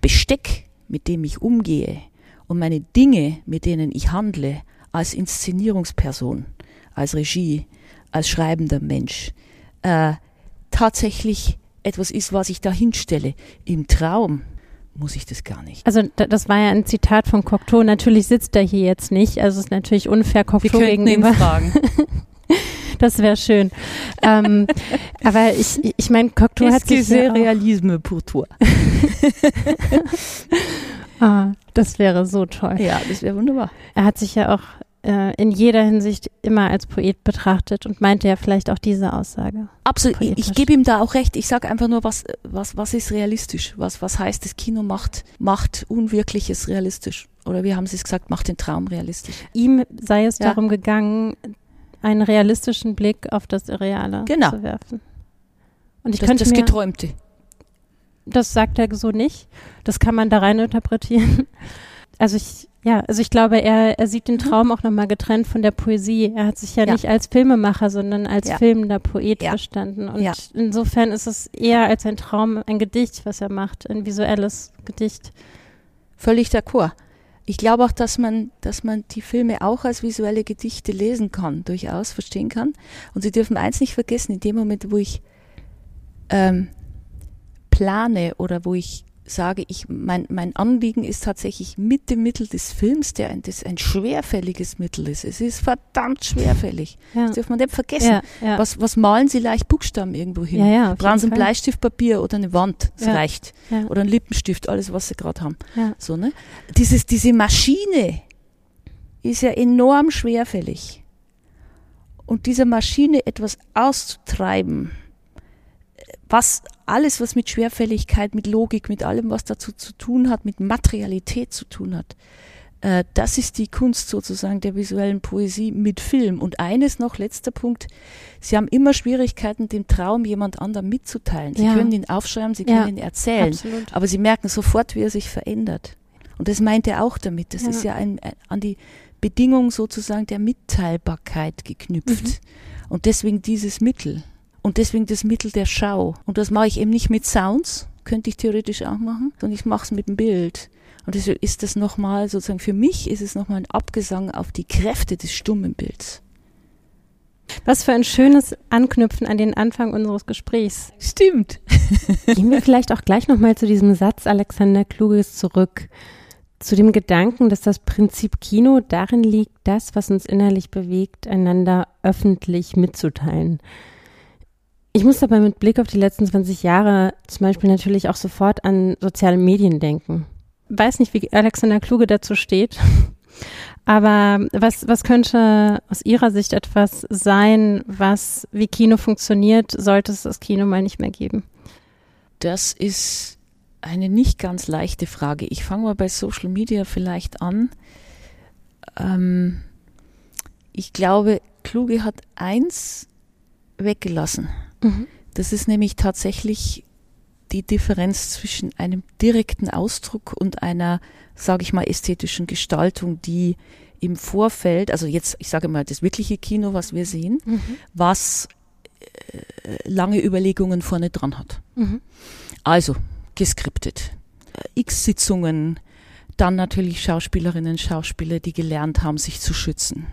[0.00, 1.98] Besteck, mit dem ich umgehe
[2.46, 6.46] und meine Dinge, mit denen ich handle, als Inszenierungsperson,
[6.94, 7.66] als Regie,
[8.10, 9.32] als schreibender Mensch,
[9.82, 10.14] äh,
[10.70, 13.34] tatsächlich etwas ist, was ich da hinstelle.
[13.64, 14.42] Im Traum
[14.96, 15.86] muss ich das gar nicht.
[15.86, 17.82] Also da- das war ja ein Zitat von Cocteau.
[17.82, 19.38] Natürlich sitzt er hier jetzt nicht.
[19.40, 21.32] Also es ist natürlich unfair Cocteau gegenüber.
[21.34, 21.72] fragen.
[23.00, 23.72] Das wäre schön.
[24.22, 24.68] ähm,
[25.24, 28.46] aber ich, ich meine, Cocteau hat sich ja Realisme pour toi.
[31.20, 32.76] ah, das wäre so toll.
[32.78, 33.70] Ja, das wäre wunderbar.
[33.94, 34.60] Er hat sich ja auch
[35.04, 39.68] äh, in jeder Hinsicht immer als Poet betrachtet und meinte ja vielleicht auch diese Aussage.
[39.84, 40.20] Absolut.
[40.20, 40.46] Ich, Poetisch.
[40.48, 41.36] ich gebe ihm da auch recht.
[41.36, 43.74] Ich sage einfach nur, was, was, was ist realistisch?
[43.76, 47.28] Was, was heißt, das Kino macht, macht Unwirkliches realistisch?
[47.44, 49.34] Oder wie haben Sie es gesagt, macht den Traum realistisch?
[49.52, 50.48] Ihm sei es Ja.
[50.48, 51.34] darum gegangen,
[52.00, 54.50] einen realistischen Blick auf das Irreale Genau.
[54.50, 55.00] zu werfen.
[56.02, 57.10] Und ich Das, könnte das mir, Geträumte.
[58.26, 59.48] das sagt er so nicht.
[59.84, 61.46] Das kann man da rein interpretieren.
[62.18, 65.62] Also ich, ja, also ich glaube, er, er sieht den Traum auch nochmal getrennt von
[65.62, 66.32] der Poesie.
[66.36, 66.88] Er hat sich ja, Mhm.
[66.88, 66.92] Ja.
[66.94, 68.58] nicht als Filmemacher, sondern als Ja.
[68.58, 69.50] filmender Poet Ja.
[69.50, 70.08] verstanden.
[70.08, 70.22] Und
[70.54, 75.32] insofern ist es eher als ein Traum ein Gedicht, was er macht, ein visuelles Gedicht.
[76.16, 76.92] Völlig d'accord.
[77.46, 81.62] Ich glaube auch, dass man, dass man die Filme auch als visuelle Gedichte lesen kann,
[81.64, 82.72] durchaus verstehen kann.
[83.14, 85.20] Und Sie dürfen eins nicht vergessen, in dem Moment, wo ich
[86.30, 86.68] ähm,
[87.70, 92.72] plane oder wo ich sage, ich, mein, mein Anliegen ist tatsächlich mit dem Mittel des
[92.72, 95.24] Films, der ein, das ein schwerfälliges Mittel ist.
[95.24, 96.98] Es ist verdammt schwerfällig.
[97.14, 97.26] Ja.
[97.26, 98.10] Das darf man nicht vergessen.
[98.10, 98.58] Ja, ja.
[98.58, 100.60] Was, was malen Sie leicht Buchstaben irgendwo hin?
[100.60, 101.34] Ja, ja, Brauchen Sie ein.
[101.34, 102.92] Bleistiftpapier oder eine Wand?
[102.98, 103.54] Das reicht.
[103.70, 103.84] Ja.
[103.86, 105.56] Oder ein Lippenstift, alles, was Sie gerade haben.
[105.74, 105.94] Ja.
[105.98, 106.32] So, ne?
[106.76, 108.20] Dieses, diese Maschine
[109.22, 111.02] ist ja enorm schwerfällig.
[112.26, 114.90] Und dieser Maschine etwas auszutreiben,
[116.28, 120.60] was alles, was mit Schwerfälligkeit, mit Logik, mit allem, was dazu zu tun hat, mit
[120.60, 122.16] Materialität zu tun hat,
[122.80, 126.40] äh, das ist die Kunst sozusagen der visuellen Poesie mit Film.
[126.42, 127.86] Und eines noch, letzter Punkt,
[128.40, 131.54] Sie haben immer Schwierigkeiten, den Traum jemand anderem mitzuteilen.
[131.54, 131.74] Sie Ja.
[131.74, 133.48] können ihn aufschreiben, Sie Ja, können ihn erzählen.
[133.52, 133.92] Absolut.
[133.94, 135.96] Aber sie merken sofort, wie er sich verändert.
[136.36, 137.54] Und das meint er auch damit.
[137.54, 137.70] Das Ja.
[137.70, 138.76] ist ja ein, ein, an die
[139.22, 142.24] Bedingung sozusagen der Mitteilbarkeit geknüpft.
[142.24, 142.90] Mhm.
[142.90, 144.22] Und deswegen dieses Mittel.
[144.64, 146.14] Und deswegen das Mittel der Schau.
[146.24, 149.66] Und das mache ich eben nicht mit Sounds, könnte ich theoretisch auch machen, sondern ich
[149.66, 150.70] mache es mit dem Bild.
[151.04, 154.64] Und deswegen ist das nochmal, sozusagen für mich ist es nochmal ein Abgesang auf die
[154.64, 156.22] Kräfte des stummen Bilds.
[157.66, 160.94] Was für ein schönes Anknüpfen an den Anfang unseres Gesprächs.
[160.98, 161.60] Stimmt.
[162.34, 165.90] Gehen wir vielleicht auch gleich nochmal zu diesem Satz Alexander Kluges zurück.
[166.58, 171.86] Zu dem Gedanken, dass das Prinzip Kino darin liegt, das, was uns innerlich bewegt, einander
[172.02, 173.60] öffentlich mitzuteilen.
[174.96, 178.64] Ich muss dabei mit Blick auf die letzten 20 Jahre zum Beispiel natürlich auch sofort
[178.64, 180.24] an soziale Medien denken.
[180.68, 182.78] Weiß nicht, wie Alexander Kluge dazu steht.
[183.84, 190.22] Aber was, was könnte aus Ihrer Sicht etwas sein, was wie Kino funktioniert, sollte es
[190.22, 191.42] das Kino mal nicht mehr geben?
[192.38, 193.38] Das ist
[193.80, 195.46] eine nicht ganz leichte Frage.
[195.46, 197.68] Ich fange mal bei Social Media vielleicht an.
[198.96, 199.62] Ähm,
[200.72, 203.08] ich glaube, Kluge hat eins
[203.76, 204.48] weggelassen.
[204.84, 205.06] Mhm.
[205.34, 206.84] Das ist nämlich tatsächlich
[207.52, 211.00] die Differenz zwischen einem direkten Ausdruck und einer,
[211.34, 213.56] sage ich mal, ästhetischen Gestaltung, die
[214.00, 217.60] im Vorfeld, also jetzt, ich sage mal, das wirkliche Kino, was wir sehen, mhm.
[217.94, 218.48] was
[219.00, 221.60] äh, lange Überlegungen vorne dran hat.
[221.74, 222.00] Mhm.
[222.64, 222.96] Also,
[223.34, 224.12] geskriptet.
[224.52, 225.80] Äh, X Sitzungen,
[226.36, 230.06] dann natürlich Schauspielerinnen, Schauspieler, die gelernt haben, sich zu schützen.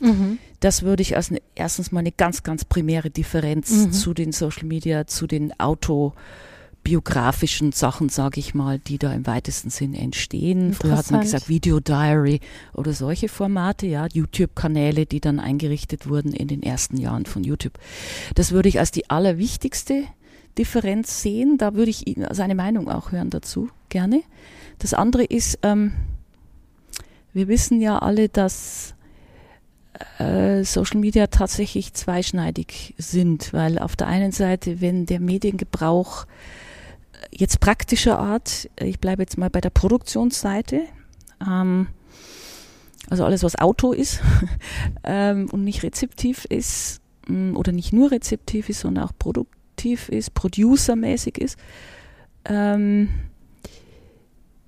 [0.00, 0.38] Mhm.
[0.64, 3.92] Das würde ich als eine, erstens mal eine ganz, ganz primäre Differenz mhm.
[3.92, 9.68] zu den Social Media, zu den autobiografischen Sachen, sage ich mal, die da im weitesten
[9.68, 10.72] Sinn entstehen.
[10.72, 12.40] Früher hat man gesagt Video Diary
[12.72, 17.78] oder solche Formate, ja, YouTube-Kanäle, die dann eingerichtet wurden in den ersten Jahren von YouTube.
[18.34, 20.04] Das würde ich als die allerwichtigste
[20.56, 21.58] Differenz sehen.
[21.58, 24.22] Da würde ich seine Meinung auch hören dazu, gerne.
[24.78, 25.92] Das andere ist, ähm,
[27.34, 28.94] wir wissen ja alle, dass
[30.18, 36.26] äh, Social Media tatsächlich zweischneidig sind, weil auf der einen Seite, wenn der Mediengebrauch
[37.30, 40.82] jetzt praktischer Art, ich bleibe jetzt mal bei der Produktionsseite,
[41.40, 41.88] ähm,
[43.10, 44.20] also alles, was Auto ist
[45.04, 50.34] ähm, und nicht rezeptiv ist mm, oder nicht nur rezeptiv ist, sondern auch produktiv ist,
[50.34, 51.58] producermäßig ist,
[52.46, 53.08] ähm,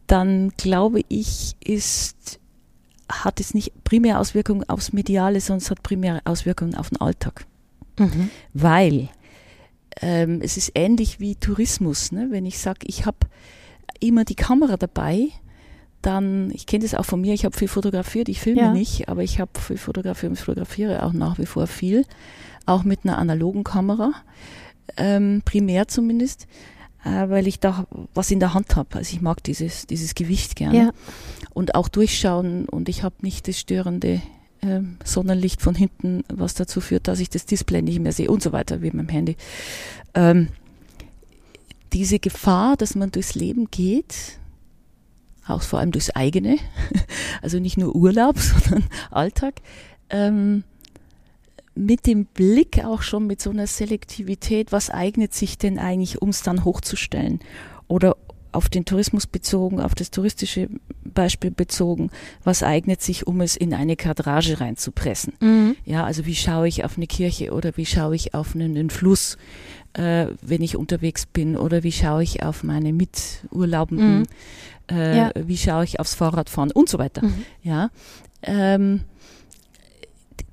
[0.06, 2.38] dann glaube ich, ist
[3.10, 7.46] hat es nicht primär Auswirkungen aufs Mediale, sondern es hat primär Auswirkungen auf den Alltag.
[7.98, 8.30] Mhm.
[8.52, 9.08] Weil
[10.00, 12.12] ähm, es ist ähnlich wie Tourismus.
[12.12, 12.28] Ne?
[12.30, 13.18] Wenn ich sage, ich habe
[14.00, 15.28] immer die Kamera dabei,
[16.02, 18.72] dann, ich kenne das auch von mir, ich habe viel fotografiert, ich filme ja.
[18.72, 22.04] nicht, aber ich habe viel fotografiert und fotografiere auch nach wie vor viel,
[22.64, 24.12] auch mit einer analogen Kamera,
[24.96, 26.46] ähm, primär zumindest
[27.06, 28.96] weil ich da was in der Hand habe.
[28.96, 30.78] Also ich mag dieses, dieses Gewicht gerne.
[30.78, 30.90] Ja.
[31.54, 34.20] Und auch durchschauen und ich habe nicht das störende
[34.60, 38.42] äh, Sonnenlicht von hinten, was dazu führt, dass ich das Display nicht mehr sehe und
[38.42, 39.36] so weiter, wie mit dem Handy.
[40.14, 40.48] Ähm,
[41.92, 44.38] diese Gefahr, dass man durchs Leben geht,
[45.46, 46.58] auch vor allem durchs eigene,
[47.42, 49.62] also nicht nur Urlaub, sondern Alltag,
[50.10, 50.64] ähm,
[51.76, 56.30] mit dem Blick auch schon mit so einer Selektivität, was eignet sich denn eigentlich, um
[56.30, 57.40] es dann hochzustellen?
[57.86, 58.16] Oder
[58.52, 60.68] auf den Tourismus bezogen, auf das touristische
[61.04, 62.10] Beispiel bezogen,
[62.42, 65.34] was eignet sich, um es in eine Kadrage reinzupressen?
[65.40, 65.76] Mhm.
[65.84, 68.90] Ja, also wie schaue ich auf eine Kirche oder wie schaue ich auf einen, einen
[68.90, 69.36] Fluss,
[69.92, 74.26] äh, wenn ich unterwegs bin oder wie schaue ich auf meine Miturlaubenden, mhm.
[74.90, 75.30] äh, ja.
[75.34, 77.26] wie schaue ich aufs Fahrradfahren und so weiter.
[77.26, 77.44] Mhm.
[77.62, 77.90] Ja,
[78.42, 79.02] ähm,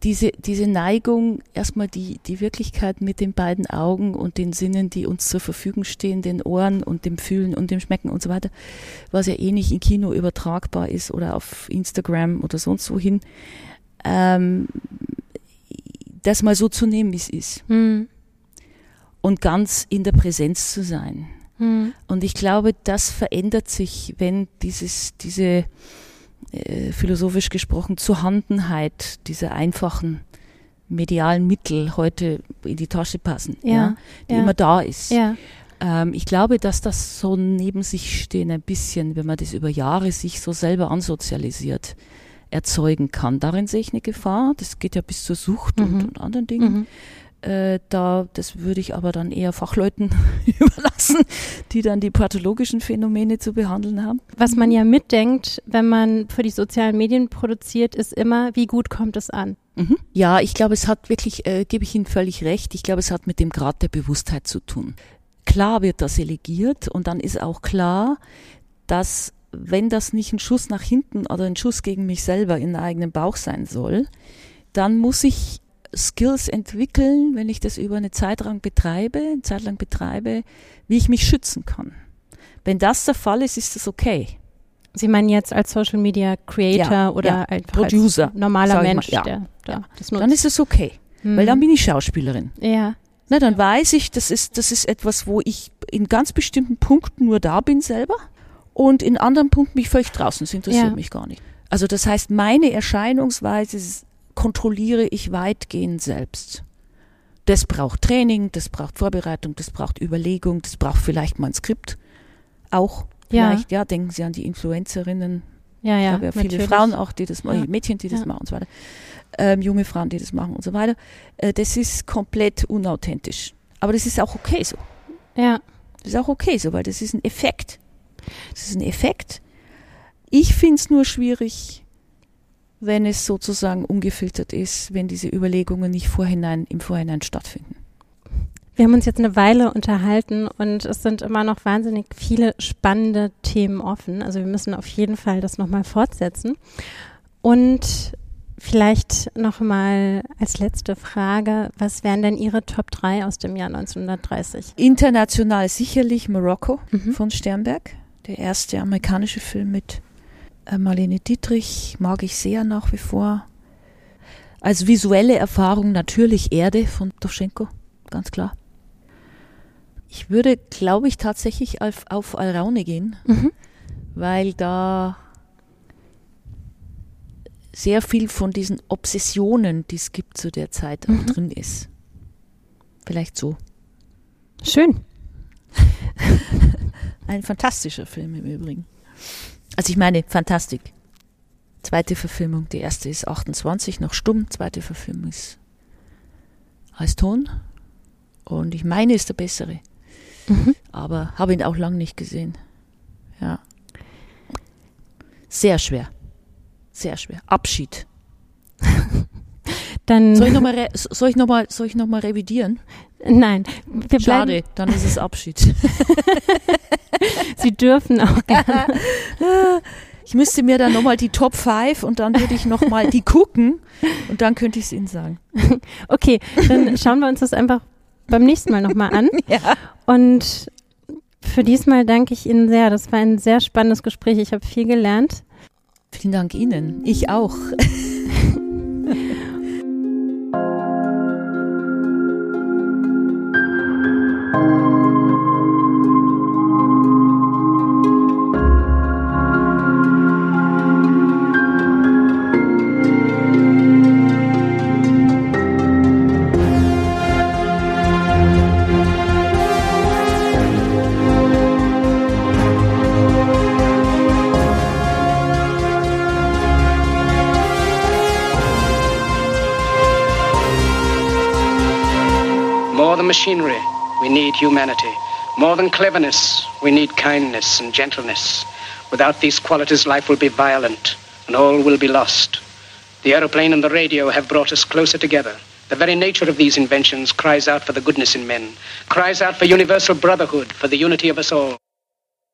[0.03, 5.05] diese, diese Neigung, erstmal die, die Wirklichkeit mit den beiden Augen und den Sinnen, die
[5.05, 8.49] uns zur Verfügung stehen, den Ohren und dem Fühlen und dem Schmecken und so weiter,
[9.11, 13.21] was ja eh nicht in Kino übertragbar ist oder auf Instagram oder sonst wohin,
[14.03, 14.67] ähm,
[16.21, 17.63] das mal so zu nehmen, wie es ist.
[17.67, 18.07] Hm.
[19.21, 21.27] Und ganz in der Präsenz zu sein.
[21.59, 21.93] Hm.
[22.07, 25.63] Und ich glaube, das verändert sich, wenn dieses, diese,
[26.53, 30.21] äh, philosophisch gesprochen Zuhandenheit dieser einfachen
[30.87, 33.95] medialen Mittel heute in die Tasche passen, ja, ja
[34.29, 34.39] die ja.
[34.39, 35.11] immer da ist.
[35.11, 35.35] Ja.
[35.79, 39.69] Ähm, ich glaube, dass das so neben sich stehen ein bisschen, wenn man das über
[39.69, 41.95] Jahre sich so selber ansozialisiert,
[42.51, 43.39] erzeugen kann.
[43.39, 44.53] Darin sehe ich eine Gefahr.
[44.57, 45.85] Das geht ja bis zur Sucht mhm.
[45.85, 46.73] und, und, anderen Dingen.
[46.73, 46.87] Mhm.
[47.43, 50.11] Äh, da, das würde ich aber dann eher Fachleuten
[50.45, 51.17] überlassen,
[51.73, 54.21] die dann die pathologischen Phänomene zu behandeln haben.
[54.37, 58.89] Was man ja mitdenkt, wenn man für die sozialen Medien produziert, ist immer, wie gut
[58.89, 59.57] kommt es an?
[59.75, 59.97] Mhm.
[60.13, 63.11] Ja, ich glaube, es hat wirklich, äh, gebe ich Ihnen völlig recht, ich glaube, es
[63.11, 64.95] hat mit dem Grad der Bewusstheit zu tun.
[65.45, 68.19] Klar wird das elegiert und dann ist auch klar,
[68.87, 72.67] dass wenn das nicht ein Schuss nach hinten oder ein Schuss gegen mich selber in
[72.67, 74.07] den eigenen Bauch sein soll,
[74.71, 75.59] dann muss ich
[75.95, 80.43] Skills entwickeln, wenn ich das über eine Zeit lang betreibe, eine Zeit lang betreibe,
[80.87, 81.93] wie ich mich schützen kann.
[82.65, 84.27] Wenn das der Fall ist, ist das okay.
[84.93, 89.17] Sie meinen jetzt als Social Media Creator ja, oder ja, als Producer, normaler Mensch, mal,
[89.17, 90.21] ja, der, der das nutzt.
[90.21, 90.93] Dann ist es okay,
[91.23, 91.37] mhm.
[91.37, 92.51] weil dann bin ich Schauspielerin.
[92.59, 92.95] Ja.
[93.29, 97.25] Na, dann weiß ich, das ist, das ist etwas, wo ich in ganz bestimmten Punkten
[97.25, 98.15] nur da bin selber
[98.73, 100.45] und in anderen Punkten mich völlig draußen.
[100.45, 101.41] Das interessiert mich gar nicht.
[101.69, 104.05] Also das heißt, meine Erscheinungsweise ist
[104.35, 106.63] kontrolliere ich weitgehend selbst.
[107.45, 111.97] Das braucht Training, das braucht Vorbereitung, das braucht Überlegung, das braucht vielleicht mal ein Skript.
[112.71, 115.43] Auch vielleicht, ja, ja denken Sie an die Influencerinnen
[115.81, 116.07] Ja, ja.
[116.07, 116.67] Ich habe ja viele natürlich.
[116.69, 117.65] Frauen auch, die das machen, Ja.
[117.67, 118.25] Mädchen, die das Ja.
[118.27, 118.67] machen und so weiter.
[119.37, 120.95] Ähm, junge Frauen, die das machen und so weiter.
[121.37, 123.53] Äh, das ist komplett unauthentisch.
[123.81, 124.77] Aber das ist auch okay so.
[125.35, 125.59] Ja.
[126.03, 127.79] Das ist auch okay so, weil das ist ein Effekt.
[128.53, 129.41] Das ist ein Effekt.
[130.29, 131.82] Ich finde es nur schwierig,
[132.85, 137.75] wenn es sozusagen ungefiltert ist, wenn diese Überlegungen nicht vorhinein, im Vorhinein stattfinden.
[138.75, 143.31] Wir haben uns jetzt eine Weile unterhalten und es sind immer noch wahnsinnig viele spannende
[143.43, 144.23] Themen offen.
[144.23, 146.57] Also wir müssen auf jeden Fall das nochmal fortsetzen.
[147.43, 148.13] Und
[148.57, 154.73] vielleicht nochmal als letzte Frage, was wären denn Ihre Top 3 aus dem Jahr 1930?
[154.77, 157.13] International sicherlich Marokko Mhm.
[157.13, 157.91] von Sternberg,
[158.25, 160.01] der erste amerikanische Film mit
[160.77, 163.45] Marlene Dietrich, mag ich sehr nach wie vor.
[164.61, 167.67] Als visuelle Erfahrung natürlich Erde von Doschenko,
[168.09, 168.55] ganz klar.
[170.07, 173.51] Ich würde, glaube ich, tatsächlich auf, auf Alraune gehen, Mhm.
[174.15, 175.17] weil da
[177.75, 181.25] sehr viel von diesen Obsessionen, die es gibt zu der Zeit, auch Mhm.
[181.25, 181.89] drin ist.
[183.05, 183.57] Vielleicht so.
[184.63, 185.01] Schön.
[187.27, 188.85] Ein fantastischer Film im Übrigen.
[189.75, 190.93] Also ich meine, Fantastik.
[191.81, 195.57] Zweite Verfilmung, die erste ist 28, noch stumm, zweite Verfilmung ist
[196.95, 197.49] als Ton.
[198.45, 199.79] Und ich meine, ist der bessere.
[200.47, 200.75] Mhm.
[200.91, 202.53] Aber habe ihn auch lang nicht gesehen.
[203.41, 203.59] Ja.
[205.49, 206.09] Sehr schwer.
[206.91, 207.41] Sehr schwer.
[207.47, 208.05] Abschied.
[210.05, 212.79] Dann, Soll ich nochmal re soll ich noch mal, soll ich noch mal revidieren?
[213.25, 215.59] Nein, wir bleiben, Schade, dann ist es Abschied.
[217.57, 218.87] Sie dürfen auch gerne.
[220.25, 223.81] Ich müsste mir dann nochmal die Top 5 und dann würde ich nochmal die gucken
[224.29, 225.37] und dann könnte ich es Ihnen sagen.
[226.07, 226.39] Okay,
[226.69, 227.81] dann schauen wir uns das einfach
[228.27, 229.29] beim nächsten Mal nochmal an.
[229.47, 229.59] Ja.
[230.05, 230.71] Und
[231.41, 232.89] für diesmal danke ich Ihnen sehr.
[232.89, 234.37] Das war ein sehr spannendes Gespräch.
[234.37, 235.43] Ich habe viel gelernt.
[236.11, 237.01] Vielen Dank Ihnen.
[237.05, 237.55] Ich auch.
[273.33, 273.81] Machinery,
[274.23, 275.13] we need humanity.
[275.57, 278.63] More than cleverness, we need kindness and gentleness.
[279.11, 281.17] Without these qualities, life will be violent
[281.47, 282.61] and all will be lost.
[283.23, 285.57] The aeroplane and the radio have brought us closer together.
[285.89, 288.71] The very nature of these inventions cries out for the goodness in men,
[289.09, 291.82] cries out for universal brotherhood, for the unity of us all.